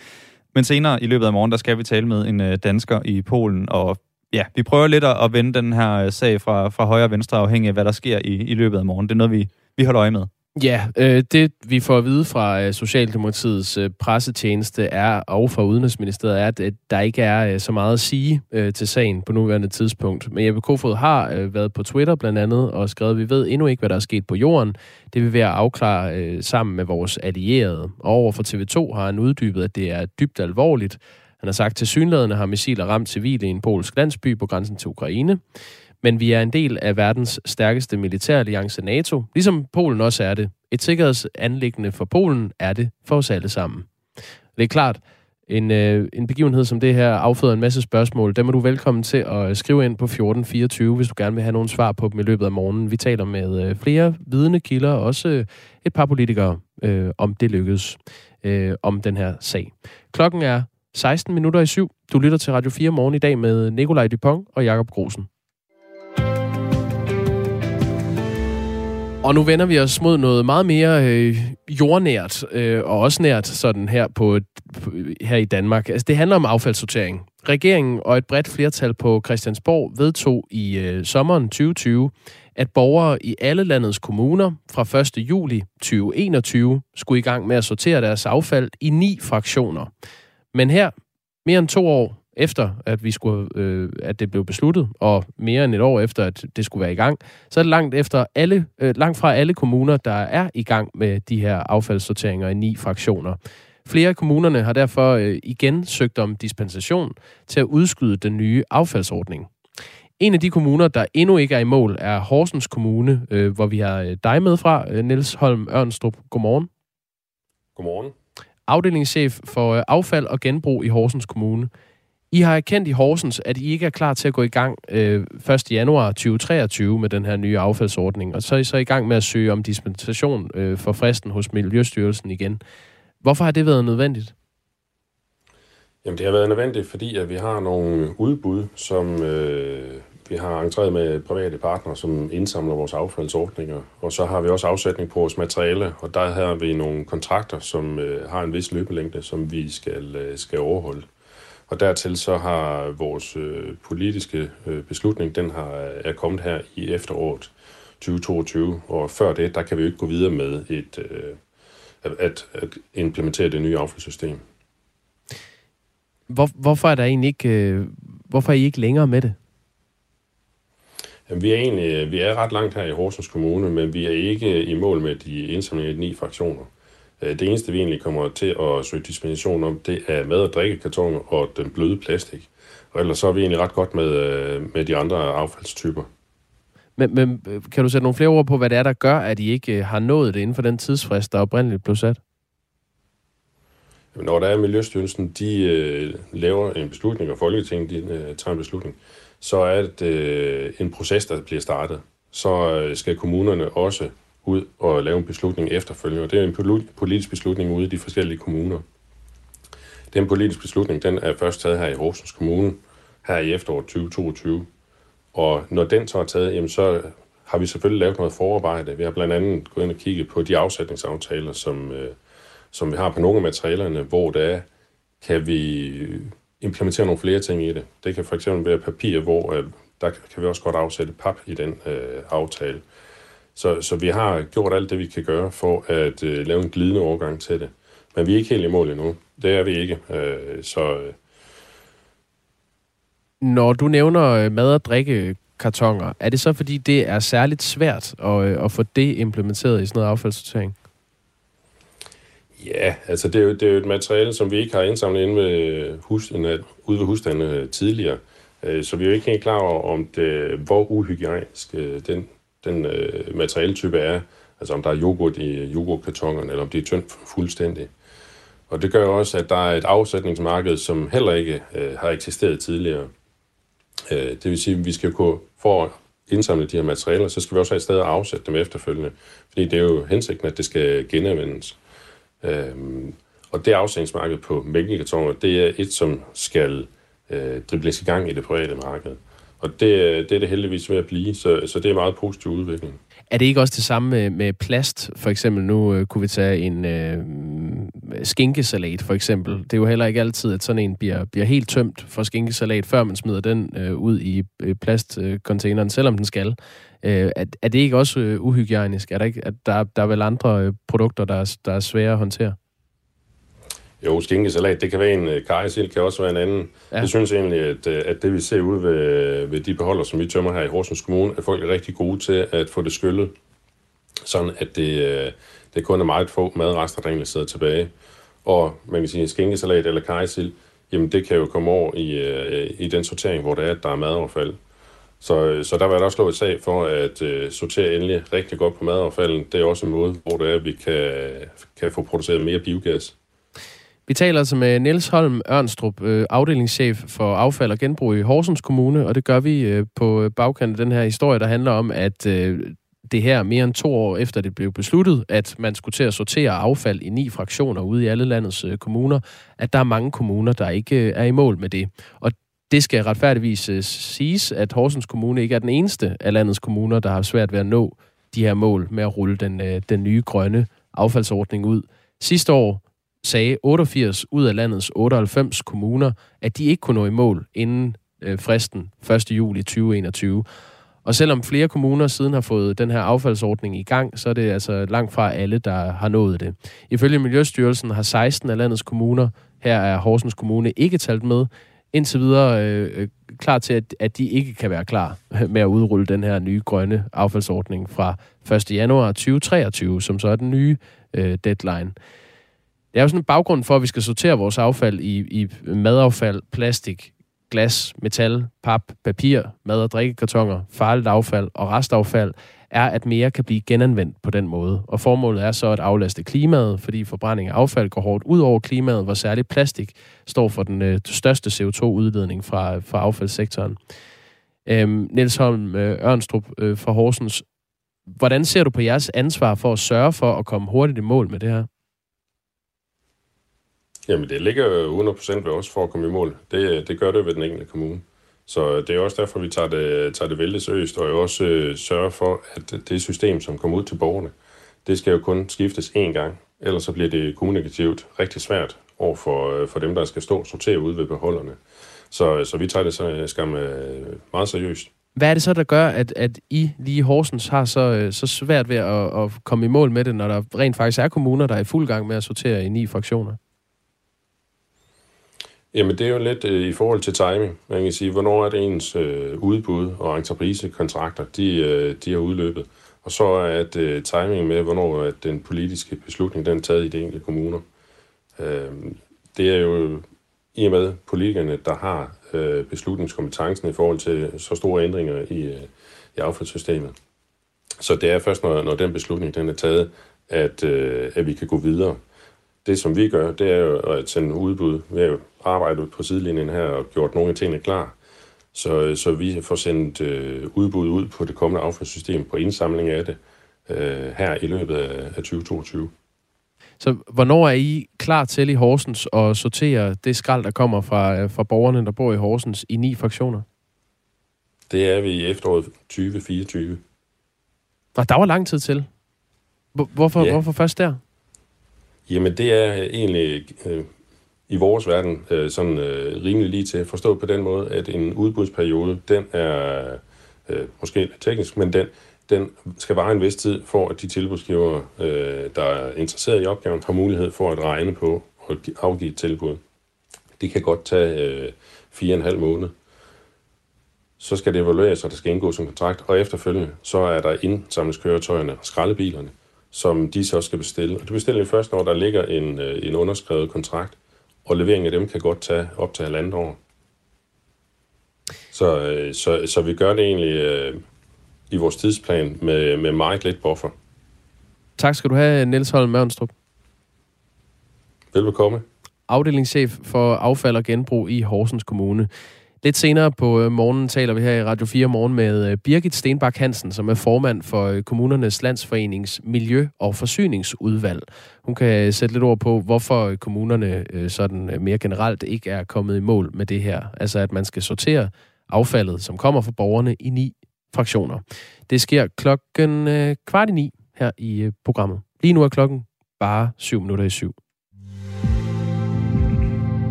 [0.56, 3.22] Men senere i løbet af morgen, der skal vi tale med en øh, dansker i
[3.22, 3.98] Polen, og
[4.34, 7.38] ja, vi prøver lidt at vende den her øh, sag fra, fra højre og venstre,
[7.38, 9.08] afhængig af, hvad der sker i, i løbet af morgen.
[9.08, 9.48] Det er noget, vi,
[9.78, 10.26] vi holder øje med.
[10.64, 15.64] Ja, øh, det vi får at vide fra øh, Socialdemokratiets øh, pressetjeneste er, og fra
[15.64, 19.22] Udenrigsministeriet er, at at der ikke er øh, så meget at sige øh, til sagen
[19.22, 20.32] på nuværende tidspunkt.
[20.32, 23.48] Men Jeppe Kofod har øh, været på Twitter blandt andet og skrevet, at vi ved
[23.50, 24.76] endnu ikke, hvad der er sket på jorden.
[25.14, 27.90] Det vil være at afklare øh, sammen med vores allierede.
[28.00, 30.98] Og over for TV2 har han uddybet, at det er dybt alvorligt.
[31.46, 34.76] Han har sagt, til synlædende har missiler ramt civile i en polsk landsby på grænsen
[34.76, 35.40] til Ukraine
[36.06, 40.50] men vi er en del af verdens stærkeste militæralliance NATO, ligesom Polen også er det.
[40.72, 43.84] Et sikkerhedsanlæggende for Polen er det for os alle sammen.
[44.58, 45.00] Det er klart,
[45.48, 48.36] en, øh, en begivenhed som det her afføder en masse spørgsmål.
[48.36, 51.44] Dem er du velkommen til at øh, skrive ind på 1424, hvis du gerne vil
[51.44, 52.92] have nogle svar på dem i løbet af morgenen.
[52.92, 55.46] Vi taler med øh, flere vidne kilder, også øh,
[55.86, 57.98] et par politikere, øh, om det lykkes,
[58.44, 59.72] øh, om den her sag.
[60.14, 60.62] Klokken er
[60.96, 61.90] 16 minutter i syv.
[62.14, 65.28] Du lytter til Radio 4 morgen i dag med Nikolaj Dupont og Jakob Grosen.
[69.24, 71.38] Og nu vender vi os mod noget meget mere øh,
[71.70, 74.40] jordnært, øh, og også nært sådan her, på,
[74.82, 74.92] på,
[75.22, 75.90] her i Danmark.
[75.90, 77.22] Altså, det handler om affaldssortering.
[77.50, 82.12] Regeringen og et bredt flertal på Christiansborg vedtog i øh, sommeren 2020,
[82.56, 85.18] at borgere i alle landets kommuner fra 1.
[85.18, 89.86] juli 2021 skulle i gang med at sortere deres affald i ni fraktioner.
[90.56, 90.90] Men her,
[91.46, 95.66] mere end to år efter, at vi skulle, øh, at det blev besluttet, og mere
[95.66, 98.26] end et år efter, at det skulle være i gang, så er det langt, efter
[98.36, 102.54] alle, øh, langt fra alle kommuner, der er i gang med de her affaldssorteringer i
[102.54, 103.36] ni fraktioner.
[103.88, 107.12] Flere af kommunerne har derfor øh, igen søgt om dispensation
[107.48, 109.48] til at udskyde den nye affaldsordning.
[110.20, 113.66] En af de kommuner, der endnu ikke er i mål, er Horsens Kommune, øh, hvor
[113.66, 116.18] vi har øh, dig med fra, øh, Niels Holm Ørnstrup.
[116.30, 116.70] Godmorgen.
[117.76, 118.25] Godmorgen.
[118.68, 121.70] Afdelingschef for øh, affald og genbrug i Horsens Kommune.
[122.32, 124.78] I har erkendt i Horsens, at I ikke er klar til at gå i gang
[124.90, 125.72] øh, 1.
[125.72, 129.18] januar 2023 med den her nye affaldsordning, og så er I så i gang med
[129.18, 132.62] at søge om dispensation øh, for fristen hos Miljøstyrelsen igen.
[133.20, 134.36] Hvorfor har det været nødvendigt?
[136.06, 140.62] Jamen, det har været nødvendigt, fordi at vi har nogle udbud, som øh, vi har
[140.62, 143.82] entreret med private partnere, som indsamler vores affaldsordninger.
[144.02, 147.60] Og så har vi også afsætning på vores materiale, og der har vi nogle kontrakter,
[147.60, 151.02] som øh, har en vis løbelængde, som vi skal, øh, skal overholde.
[151.68, 155.72] Og dertil så har vores øh, politiske øh, beslutning, den har,
[156.06, 157.52] er kommet her i efteråret
[158.02, 161.36] 2022, og før det, der kan vi jo ikke gå videre med et, øh,
[162.20, 164.40] at, at implementere det nye affaldssystem.
[166.28, 167.88] Hvor, hvorfor er der egentlig ikke, øh,
[168.26, 169.34] hvorfor er I ikke længere med det?
[171.30, 174.32] Jamen, vi er egentlig vi er ret langt her i Horsens Kommune, men vi er
[174.32, 176.66] ikke i mål med de indsamlede ni fraktioner.
[177.22, 180.54] Øh, det eneste, vi egentlig kommer til at søge dispensation om, det er mad- og
[180.54, 182.50] drikkekartoner og den bløde plastik.
[182.92, 186.04] Og ellers så er vi egentlig ret godt med, øh, med de andre affaldstyper.
[186.98, 189.40] Men, men kan du sætte nogle flere ord på, hvad det er, der gør, at
[189.40, 192.18] I ikke har nået det inden for den tidsfrist, der oprindeligt blev sat?
[194.16, 198.58] Når der er Miljøstyrelsen, de øh, laver en beslutning, og Folketinget de, øh, tager en
[198.58, 198.96] beslutning,
[199.46, 202.02] så er det øh, en proces, der bliver startet.
[202.32, 204.10] Så øh, skal kommunerne også
[204.46, 207.98] ud og lave en beslutning efterfølgende, og det er en politisk beslutning ude i de
[207.98, 208.80] forskellige kommuner.
[210.14, 212.74] Den politiske beslutning, den er først taget her i Horsens Kommune,
[213.28, 214.66] her i efteråret 2022.
[215.34, 217.02] Og når den så er taget, jamen så
[217.44, 218.98] har vi selvfølgelig lavet noget forarbejde.
[218.98, 222.12] Vi har blandt andet gået ind og kigget på de afsætningsaftaler, som, øh,
[222.72, 224.62] som vi har på nogle af materialerne, hvor der
[225.28, 225.92] kan vi
[226.66, 227.86] implementere nogle flere ting i det.
[228.04, 229.64] Det kan for eksempel være papir, hvor øh,
[230.02, 232.82] der kan vi også godt afsætte pap i den øh, aftale.
[233.56, 236.70] Så, så vi har gjort alt det, vi kan gøre for at øh, lave en
[236.70, 237.70] glidende overgang til det.
[238.16, 239.16] Men vi er ikke helt i mål endnu.
[239.42, 239.98] Det er vi ikke.
[240.10, 241.14] Øh, så, øh.
[243.42, 248.16] Når du nævner øh, mad- og drikkekartoner, er det så fordi, det er særligt svært
[248.24, 250.78] at, øh, at få det implementeret i sådan noget affaldssortering?
[252.66, 255.22] Ja, altså det er, jo, det er jo et materiale, som vi ikke har indsamlet
[255.22, 258.18] inde ved øh, hus, øh, ude ved husstandene øh, tidligere.
[258.82, 261.72] Så vi er jo ikke helt klar over, om det, hvor uhygiejnisk
[262.08, 262.28] den,
[262.64, 262.88] den
[263.34, 264.22] materialetype er.
[264.60, 267.06] Altså om der er yoghurt i yoghurtkartongerne, eller om det er tyndt
[267.36, 267.88] fuldstændig.
[268.70, 272.60] Og det gør også, at der er et afsætningsmarked, som heller ikke øh, har eksisteret
[272.60, 273.08] tidligere.
[274.12, 275.90] Øh, det vil sige, at vi skal kunne, for at
[276.32, 279.12] indsamle de her materialer, så skal vi også have et sted at afsætte dem efterfølgende.
[279.50, 281.78] Fordi det er jo hensigten, at det skal genanvendes.
[282.46, 283.14] Øhm,
[283.52, 286.88] og det afsætningsmarked på mælkekartoner, det er et, som skal
[287.30, 289.12] øh, dribles i gang i det private marked.
[289.60, 292.16] Og det, det er det heldigvis ved at blive, så, så det er en meget
[292.16, 292.94] positiv udvikling.
[293.32, 295.10] Er det ikke også det samme med, med plast?
[295.16, 297.18] For eksempel nu øh, kunne vi tage en øh,
[298.24, 299.58] skinkesalat, for eksempel.
[299.64, 302.86] Det er jo heller ikke altid, at sådan en bliver, bliver helt tømt for skinkesalat,
[302.86, 306.56] før man smider den øh, ud i øh, plastcontaineren, selvom den skal.
[307.04, 309.12] Øh, er, er det ikke også øh, uhygienisk?
[309.12, 311.80] Er der, ikke, at der, der er vel andre øh, produkter, der er, der er
[311.80, 312.54] svære at håndtere?
[314.06, 316.70] Jo, skinkesalat, det kan være en øh, kajsild, kan også være en anden.
[316.92, 317.00] Ja.
[317.00, 320.20] Jeg synes egentlig, at, øh, at det vi ser ude ved, ved de beholder, som
[320.20, 322.92] vi tømmer her i Horsens Kommune, at folk er rigtig gode til at få det
[322.92, 323.30] skyllet,
[324.26, 325.32] sådan at det, øh,
[325.76, 327.90] det kun er meget få madrester, der egentlig sidder tilbage.
[328.46, 330.52] Og man kan sige, skinkesalat eller kajsild,
[330.92, 333.84] jamen det kan jo komme over i, øh, i den sortering, hvor det er, at
[333.84, 334.54] der er madaffald.
[335.20, 338.34] Så, øh, så der vil jeg også slå et sag for at øh, sortere endelig
[338.34, 339.46] rigtig godt på madaffalden.
[339.52, 341.22] Det er også en måde, hvor det er, at vi kan,
[341.80, 343.16] kan få produceret mere biogas.
[344.08, 348.62] Vi taler altså med Niels Holm Ørnstrup, øh, afdelingschef for affald og genbrug i Horsens
[348.62, 352.28] Kommune, og det gør vi på bagkant af den her historie, der handler om, at
[353.16, 356.14] det her mere end to år efter det blev besluttet, at man skulle til at
[356.14, 359.20] sortere affald i ni fraktioner ude i alle landets øh, kommuner,
[359.58, 361.90] at der er mange kommuner, der ikke øh, er i mål med det.
[362.20, 362.32] Og
[362.72, 367.00] det skal retfærdigvis øh, siges, at Horsens Kommune ikke er den eneste af landets kommuner,
[367.00, 367.98] der har svært ved at nå
[368.36, 371.82] de her mål med at rulle den, den nye grønne affaldsordning ud.
[372.22, 372.82] Sidste år
[373.26, 376.12] sagde 88 ud af landets 98 kommuner,
[376.42, 379.32] at de ikke kunne nå i mål inden fristen 1.
[379.32, 380.44] juli 2021.
[381.06, 384.52] Og selvom flere kommuner siden har fået den her affaldsordning i gang, så er det
[384.52, 386.56] altså langt fra alle, der har nået det.
[386.90, 389.30] Ifølge Miljøstyrelsen har 16 af landets kommuner,
[389.62, 391.46] her er Horsens Kommune ikke talt med,
[391.94, 395.18] indtil videre øh, øh, klar til, at, at de ikke kan være klar
[395.50, 398.16] med at udrulle den her nye grønne affaldsordning fra
[398.56, 398.72] 1.
[398.72, 400.78] januar 2023, som så er den nye
[401.14, 401.92] øh, deadline.
[402.94, 405.48] Det er jo sådan en baggrund for, at vi skal sortere vores affald i, i
[405.64, 407.12] madaffald, plastik,
[407.52, 412.34] glas, metal, pap, papir, mad- og drikkekartoner, farligt affald og restaffald,
[412.72, 414.84] er, at mere kan blive genanvendt på den måde.
[414.88, 418.60] Og formålet er så at aflaste klimaet, fordi forbrænding af affald går hårdt ud over
[418.60, 419.92] klimaet, hvor særligt plastik
[420.28, 423.78] står for den øh, største CO2-udledning fra, fra affaldssektoren.
[424.70, 427.44] Øhm, Niels Holm øh, Ørnstrup øh, fra Horsens,
[428.06, 431.32] hvordan ser du på jeres ansvar for at sørge for at komme hurtigt i mål
[431.32, 431.64] med det her?
[434.08, 434.66] Jamen, det ligger
[435.14, 436.38] 100% ved os for at komme i mål.
[436.52, 438.02] Det, det gør det ved den enkelte kommune.
[438.46, 441.46] Så øh, det er også derfor, vi tager det, tager det vældig seriøst, og også
[441.46, 444.30] øh, sørger for, at det system, som kommer ud til borgerne,
[444.88, 446.40] det skal jo kun skiftes én gang.
[446.62, 450.40] Ellers så bliver det kommunikativt rigtig svært over for, øh, for dem, der skal stå
[450.40, 451.52] og sortere ud ved beholderne.
[452.10, 454.88] Så, øh, så vi tager det så skal skam øh, meget seriøst.
[455.16, 458.70] Hvad er det så, der gør, at, at I lige Horsens har så, så svært
[458.70, 461.56] ved at, at komme i mål med det, når der rent faktisk er kommuner, der
[461.56, 463.36] er i fuld gang med at sortere i ni fraktioner?
[465.76, 467.60] Jamen, det er jo lidt øh, i forhold til timing.
[467.68, 472.18] Man kan sige, hvornår er det ens øh, udbud og entreprisekontrakter, de, øh, de er
[472.18, 472.66] udløbet.
[473.04, 476.86] Og så er det øh, timing med, hvornår at den politiske beslutning den er taget
[476.86, 477.60] i de enkelte kommuner.
[478.40, 478.72] Øh,
[479.38, 480.00] det er jo
[480.56, 485.42] i og med politikerne, der har øh, beslutningskompetencen i forhold til så store ændringer i,
[485.42, 485.62] øh,
[486.18, 486.92] i affaldssystemet.
[487.80, 489.92] Så det er først, når, når den beslutning den er taget,
[490.30, 491.96] at, øh, at vi kan gå videre.
[492.66, 494.82] Det, som vi gør, det er jo at sende udbud.
[494.90, 497.96] Vi har jo arbejdet på sidelinjen her og gjort nogle af tingene klar.
[498.54, 503.06] Så, så vi får sendt øh, udbud ud på det kommende affaldssystem på indsamling af
[503.06, 503.18] det
[503.70, 505.90] øh, her i løbet af, af 2022.
[506.80, 511.26] Så hvornår er I klar til i Horsens at sortere det skrald, der kommer fra,
[511.26, 513.42] fra borgerne, der bor i Horsens, i ni fraktioner?
[514.72, 516.78] Det er vi i efteråret 2024.
[517.98, 518.86] Og der var lang tid til.
[519.74, 520.32] Hvorfor, ja.
[520.32, 520.96] hvorfor først der?
[522.10, 523.84] Jamen, det er øh, egentlig øh,
[524.50, 526.86] i vores verden øh, sådan øh, rimelig lige til.
[526.86, 529.86] Forstået på den måde, at en udbudsperiode, den er
[530.50, 531.88] øh, måske lidt teknisk, men den,
[532.30, 536.46] den skal vare en vis tid, for at de tilbudsgivere, øh, der er interesseret i
[536.46, 539.58] opgaven, har mulighed for at regne på og afgive et tilbud.
[540.42, 541.52] Det kan godt tage øh,
[541.92, 542.70] fire og en halv måned.
[544.18, 547.38] Så skal det evalueres, og der skal indgås en kontrakt, og efterfølgende så er der
[547.42, 549.30] indsamlingskøretøjerne og skraldebilerne,
[549.76, 550.96] som de så skal bestille.
[550.96, 553.98] Og det bestiller de først, når der ligger en, øh, en underskrevet kontrakt,
[554.46, 556.58] og leveringen af dem kan godt tage op til halvandet år.
[558.52, 560.82] Så, øh, så, så vi gør det egentlig øh,
[561.52, 563.70] i vores tidsplan med, med meget lidt buffer.
[564.78, 566.30] Tak skal du have, Niels Holm Mørnstrup.
[568.14, 568.62] Velbekomme.
[569.08, 572.10] Afdelingschef for affald og genbrug i Horsens Kommune.
[572.66, 575.96] Lidt senere på øh, morgenen taler vi her i Radio 4 morgen med øh, Birgit
[575.96, 581.02] Stenbak Hansen, som er formand for øh, Kommunernes Landsforenings Miljø- og Forsyningsudvalg.
[581.44, 586.00] Hun kan sætte lidt ord på, hvorfor kommunerne sådan mere generelt ikke er kommet i
[586.00, 586.82] mål med det her.
[587.00, 588.10] Altså at man skal sortere
[588.50, 590.34] affaldet, som kommer fra borgerne, i ni
[590.76, 591.20] fraktioner.
[591.70, 592.86] Det sker klokken
[593.28, 595.00] kvart i ni her i programmet.
[595.22, 595.82] Lige nu er klokken
[596.20, 597.34] bare 7 minutter i syv.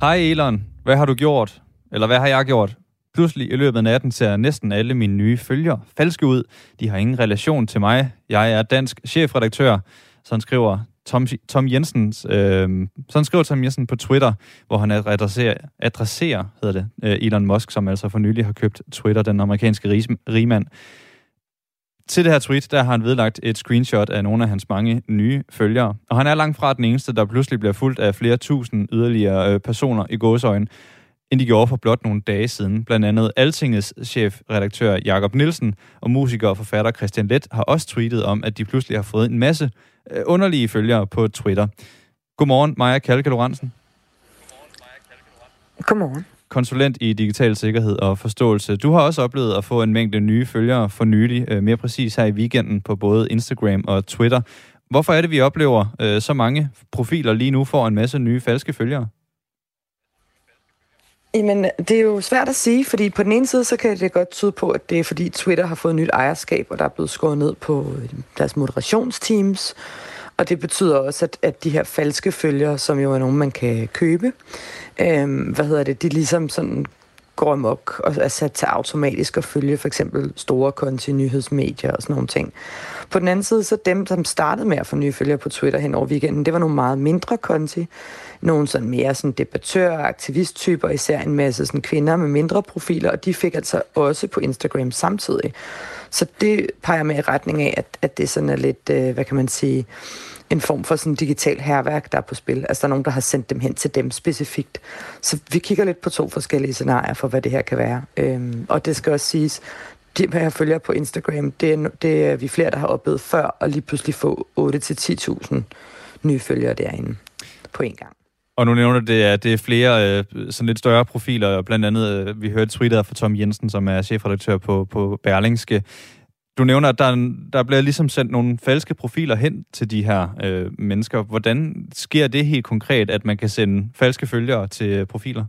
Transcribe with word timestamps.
Hej 0.00 0.16
Elon. 0.16 0.69
Hvad 0.82 0.96
har 0.96 1.06
du 1.06 1.14
gjort? 1.14 1.62
Eller 1.92 2.06
hvad 2.06 2.18
har 2.18 2.26
jeg 2.26 2.44
gjort? 2.44 2.76
Pludselig 3.14 3.52
i 3.52 3.56
løbet 3.56 3.76
af 3.76 3.84
natten 3.84 4.12
ser 4.12 4.36
næsten 4.36 4.72
alle 4.72 4.94
mine 4.94 5.16
nye 5.16 5.36
følgere 5.36 5.80
falske 5.96 6.26
ud. 6.26 6.42
De 6.80 6.88
har 6.88 6.96
ingen 6.96 7.18
relation 7.18 7.66
til 7.66 7.80
mig. 7.80 8.12
Jeg 8.28 8.52
er 8.52 8.62
dansk 8.62 9.00
chefredaktør. 9.06 9.78
Sådan 10.24 10.40
skriver 10.40 10.78
Tom, 11.06 11.26
Tom 11.48 11.68
Jensens, 11.68 12.26
øh, 12.30 12.88
sådan 13.08 13.24
skriver 13.24 13.44
Tom 13.44 13.62
Jensen 13.62 13.86
på 13.86 13.96
Twitter, 13.96 14.32
hvor 14.66 14.78
han 14.78 14.90
adresserer, 14.90 15.54
adresserer 15.78 16.44
hedder 16.62 16.80
det, 16.80 17.10
øh, 17.10 17.18
Elon 17.20 17.46
Musk, 17.46 17.70
som 17.70 17.88
altså 17.88 18.08
for 18.08 18.18
nylig 18.18 18.44
har 18.44 18.52
købt 18.52 18.82
Twitter, 18.92 19.22
den 19.22 19.40
amerikanske 19.40 19.88
rigmand. 20.28 20.66
Til 22.10 22.24
det 22.24 22.32
her 22.32 22.38
tweet, 22.38 22.70
der 22.70 22.82
har 22.82 22.90
han 22.90 23.02
vedlagt 23.02 23.40
et 23.42 23.58
screenshot 23.58 24.10
af 24.10 24.22
nogle 24.22 24.42
af 24.42 24.48
hans 24.48 24.68
mange 24.68 25.02
nye 25.08 25.42
følgere. 25.50 25.94
Og 26.10 26.16
han 26.16 26.26
er 26.26 26.34
langt 26.34 26.56
fra 26.56 26.72
den 26.72 26.84
eneste, 26.84 27.12
der 27.12 27.24
pludselig 27.24 27.60
bliver 27.60 27.72
fuldt 27.72 27.98
af 27.98 28.14
flere 28.14 28.36
tusind 28.36 28.88
yderligere 28.92 29.54
øh, 29.54 29.60
personer 29.60 30.06
i 30.10 30.16
gåsøjen, 30.16 30.68
end 31.30 31.40
de 31.40 31.46
gjorde 31.46 31.66
for 31.66 31.76
blot 31.76 32.04
nogle 32.04 32.20
dage 32.20 32.48
siden. 32.48 32.84
Blandt 32.84 33.06
andet 33.06 33.32
Altingets 33.36 33.94
chefredaktør 34.04 34.98
Jakob 35.04 35.34
Nielsen 35.34 35.74
og 36.00 36.10
musiker 36.10 36.48
og 36.48 36.56
forfatter 36.56 36.90
Christian 36.90 37.26
Let 37.26 37.48
har 37.52 37.62
også 37.62 37.86
tweetet 37.86 38.24
om, 38.24 38.44
at 38.44 38.58
de 38.58 38.64
pludselig 38.64 38.98
har 38.98 39.02
fået 39.02 39.30
en 39.30 39.38
masse 39.38 39.70
øh, 40.10 40.22
underlige 40.26 40.68
følgere 40.68 41.06
på 41.06 41.28
Twitter. 41.28 41.66
Godmorgen, 42.36 42.74
Maja 42.76 42.98
Kalke 42.98 43.30
Lorentzen. 43.30 43.72
Godmorgen 45.82 46.26
konsulent 46.50 46.98
i 47.00 47.12
digital 47.12 47.56
sikkerhed 47.56 47.96
og 47.96 48.18
forståelse. 48.18 48.76
Du 48.76 48.92
har 48.92 49.00
også 49.00 49.22
oplevet 49.22 49.54
at 49.54 49.64
få 49.64 49.82
en 49.82 49.92
mængde 49.92 50.20
nye 50.20 50.46
følgere 50.46 50.90
for 50.90 51.04
nylig, 51.04 51.44
øh, 51.48 51.62
mere 51.62 51.76
præcis 51.76 52.14
her 52.14 52.24
i 52.24 52.30
weekenden 52.30 52.80
på 52.80 52.96
både 52.96 53.28
Instagram 53.30 53.84
og 53.88 54.06
Twitter. 54.06 54.40
Hvorfor 54.90 55.12
er 55.12 55.20
det, 55.20 55.30
vi 55.30 55.40
oplever 55.40 55.86
øh, 56.00 56.20
så 56.20 56.34
mange 56.34 56.70
profiler 56.92 57.32
lige 57.32 57.50
nu 57.50 57.64
får 57.64 57.86
en 57.86 57.94
masse 57.94 58.18
nye 58.18 58.40
falske 58.40 58.72
følgere? 58.72 59.06
Jamen, 61.34 61.66
det 61.78 61.90
er 61.90 62.00
jo 62.00 62.20
svært 62.20 62.48
at 62.48 62.54
sige, 62.54 62.84
fordi 62.84 63.10
på 63.10 63.22
den 63.22 63.32
ene 63.32 63.46
side, 63.46 63.64
så 63.64 63.76
kan 63.76 63.98
det 63.98 64.12
godt 64.12 64.30
tyde 64.30 64.52
på, 64.52 64.70
at 64.70 64.90
det 64.90 64.98
er 64.98 65.04
fordi 65.04 65.28
Twitter 65.28 65.66
har 65.66 65.74
fået 65.74 65.94
nyt 65.94 66.10
ejerskab, 66.12 66.66
og 66.70 66.78
der 66.78 66.84
er 66.84 66.88
blevet 66.88 67.10
skåret 67.10 67.38
ned 67.38 67.54
på 67.54 67.86
øh, 67.96 68.08
deres 68.38 68.56
moderationsteams. 68.56 69.74
Og 70.40 70.48
det 70.48 70.60
betyder 70.60 70.96
også, 70.96 71.24
at, 71.24 71.38
at 71.42 71.64
de 71.64 71.70
her 71.70 71.84
falske 71.84 72.32
følgere, 72.32 72.78
som 72.78 72.98
jo 72.98 73.12
er 73.12 73.18
nogen, 73.18 73.36
man 73.36 73.50
kan 73.50 73.88
købe, 73.92 74.32
øh, 75.00 75.48
hvad 75.54 75.64
hedder 75.64 75.82
det, 75.82 76.02
de 76.02 76.08
ligesom 76.08 76.48
sådan 76.48 76.86
går 77.36 77.52
amok 77.52 78.00
og 78.04 78.14
er 78.20 78.28
sat 78.28 78.52
til 78.52 78.66
automatisk 78.66 79.36
at 79.36 79.44
følge 79.44 79.76
for 79.76 79.88
eksempel 79.88 80.32
store 80.36 80.72
konti, 80.72 81.12
nyhedsmedier 81.12 81.92
og 81.92 82.02
sådan 82.02 82.14
nogle 82.14 82.26
ting. 82.26 82.52
På 83.10 83.18
den 83.18 83.28
anden 83.28 83.42
side, 83.42 83.64
så 83.64 83.76
dem, 83.86 84.06
som 84.06 84.24
startede 84.24 84.68
med 84.68 84.76
at 84.76 84.86
få 84.86 84.96
nye 84.96 85.12
følgere 85.12 85.38
på 85.38 85.48
Twitter 85.48 85.78
hen 85.78 85.94
over 85.94 86.06
weekenden, 86.06 86.44
det 86.44 86.52
var 86.52 86.58
nogle 86.58 86.74
meget 86.74 86.98
mindre 86.98 87.36
konti. 87.36 87.86
Nogle 88.40 88.68
sådan 88.68 88.88
mere 88.88 89.14
sådan 89.14 89.32
debattører 89.32 89.98
og 89.98 90.08
aktivisttyper, 90.08 90.88
især 90.88 91.20
en 91.20 91.34
masse 91.34 91.66
sådan 91.66 91.82
kvinder 91.82 92.16
med 92.16 92.28
mindre 92.28 92.62
profiler, 92.62 93.10
og 93.10 93.24
de 93.24 93.34
fik 93.34 93.54
altså 93.54 93.82
også 93.94 94.26
på 94.26 94.40
Instagram 94.40 94.90
samtidig. 94.90 95.52
Så 96.10 96.26
det 96.40 96.70
peger 96.82 97.02
med 97.02 97.16
i 97.16 97.20
retning 97.20 97.62
af, 97.62 97.74
at, 97.76 97.86
at 98.02 98.18
det 98.18 98.28
sådan 98.28 98.48
er 98.48 98.56
lidt, 98.56 98.90
øh, 98.90 99.14
hvad 99.14 99.24
kan 99.24 99.36
man 99.36 99.48
sige, 99.48 99.86
en 100.50 100.60
form 100.60 100.84
for 100.84 100.96
sådan 100.96 101.14
digital 101.14 101.60
herværk, 101.60 102.12
der 102.12 102.18
er 102.18 102.22
på 102.22 102.34
spil. 102.34 102.66
Altså 102.68 102.80
der 102.80 102.86
er 102.86 102.88
nogen, 102.88 103.04
der 103.04 103.10
har 103.10 103.20
sendt 103.20 103.50
dem 103.50 103.60
hen 103.60 103.74
til 103.74 103.94
dem 103.94 104.10
specifikt. 104.10 104.80
Så 105.22 105.38
vi 105.52 105.58
kigger 105.58 105.84
lidt 105.84 106.00
på 106.00 106.10
to 106.10 106.28
forskellige 106.28 106.74
scenarier 106.74 107.14
for, 107.14 107.28
hvad 107.28 107.42
det 107.42 107.52
her 107.52 107.62
kan 107.62 107.78
være. 107.78 108.02
Øhm, 108.16 108.66
og 108.68 108.84
det 108.84 108.96
skal 108.96 109.12
også 109.12 109.26
siges, 109.26 109.60
de 110.18 110.28
her 110.32 110.48
følger 110.48 110.78
på 110.78 110.92
Instagram, 110.92 111.52
det 111.52 111.72
er, 111.72 111.88
det 112.02 112.26
er 112.26 112.36
vi 112.36 112.48
flere, 112.48 112.70
der 112.70 112.78
har 112.78 112.86
oplevet 112.86 113.20
før, 113.20 113.42
og 113.42 113.68
lige 113.68 113.82
pludselig 113.82 114.14
få 114.14 114.46
8-10.000 114.60 115.60
nye 116.22 116.38
følgere 116.38 116.74
derinde 116.74 117.16
på 117.72 117.82
en 117.82 117.94
gang. 117.94 118.12
Og 118.60 118.66
nu 118.66 118.74
nævner 118.74 119.00
det, 119.00 119.22
at 119.22 119.42
det 119.42 119.52
er 119.52 119.56
flere 119.56 120.18
øh, 120.18 120.24
sådan 120.50 120.66
lidt 120.66 120.78
større 120.78 121.04
profiler, 121.04 121.62
blandt 121.62 121.84
andet, 121.84 122.28
øh, 122.28 122.42
vi 122.42 122.50
hørte 122.50 122.70
tweetet 122.70 123.06
fra 123.06 123.14
Tom 123.14 123.36
Jensen, 123.36 123.70
som 123.70 123.88
er 123.88 124.02
chefredaktør 124.02 124.58
på, 124.58 124.84
på 124.90 125.20
Berlingske. 125.22 125.82
Du 126.58 126.64
nævner, 126.64 126.88
at 126.88 126.98
der, 126.98 127.34
der 127.52 127.62
bliver 127.62 127.80
ligesom 127.80 128.08
sendt 128.08 128.30
nogle 128.30 128.58
falske 128.62 128.94
profiler 128.94 129.34
hen 129.34 129.64
til 129.72 129.90
de 129.90 130.04
her 130.04 130.28
øh, 130.44 130.70
mennesker. 130.78 131.22
Hvordan 131.22 131.88
sker 131.94 132.28
det 132.28 132.46
helt 132.46 132.64
konkret, 132.64 133.10
at 133.10 133.24
man 133.24 133.36
kan 133.36 133.48
sende 133.48 133.88
falske 133.94 134.26
følgere 134.26 134.66
til 134.66 135.06
profiler? 135.06 135.44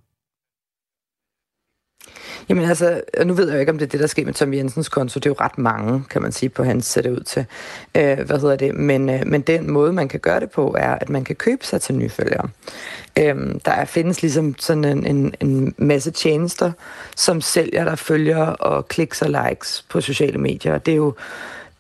Jamen 2.50 2.70
altså, 2.70 3.02
nu 3.26 3.34
ved 3.34 3.48
jeg 3.48 3.56
jo 3.56 3.60
ikke, 3.60 3.72
om 3.72 3.78
det 3.78 3.86
er 3.86 3.90
det, 3.90 4.00
der 4.00 4.08
sker 4.08 4.26
med 4.26 4.34
Tom 4.34 4.54
Jensens 4.54 4.90
konto. 4.90 5.20
Det 5.20 5.26
er 5.26 5.30
jo 5.30 5.36
ret 5.40 5.58
mange, 5.58 6.04
kan 6.10 6.22
man 6.22 6.32
sige, 6.32 6.50
på 6.50 6.64
hans 6.64 6.86
ser 6.86 7.02
det 7.02 7.10
ud 7.10 7.24
til. 7.24 7.46
Øh, 7.98 8.20
hvad 8.20 8.40
hedder 8.40 8.56
det? 8.56 8.76
Men, 8.76 9.10
øh, 9.10 9.22
men 9.28 9.42
den 9.42 9.72
måde, 9.72 9.94
man 9.94 10.08
kan 10.08 10.20
gøre 10.20 10.40
det 10.40 10.52
på, 10.52 10.76
er, 10.80 10.96
at 10.96 11.10
man 11.10 11.24
kan 11.24 11.36
købe 11.36 11.66
sig 11.66 11.82
til 11.82 11.96
nye 11.96 12.10
følgere. 12.10 12.50
Øh, 13.20 13.36
der 13.66 13.86
findes 13.86 14.22
ligesom 14.22 14.56
sådan 14.60 14.86
en, 14.86 15.06
en, 15.06 15.34
en 15.40 15.74
masse 15.78 16.12
tjenester, 16.12 16.72
som 17.16 17.42
sælger 17.42 17.86
der 17.86 17.96
følger 17.96 18.46
og 18.46 18.88
kliks 18.88 19.22
og 19.22 19.30
likes 19.30 19.86
på 19.90 20.02
sociale 20.02 20.38
medier. 20.38 20.78
Det 20.78 20.92
er 20.92 20.96
jo 20.96 21.14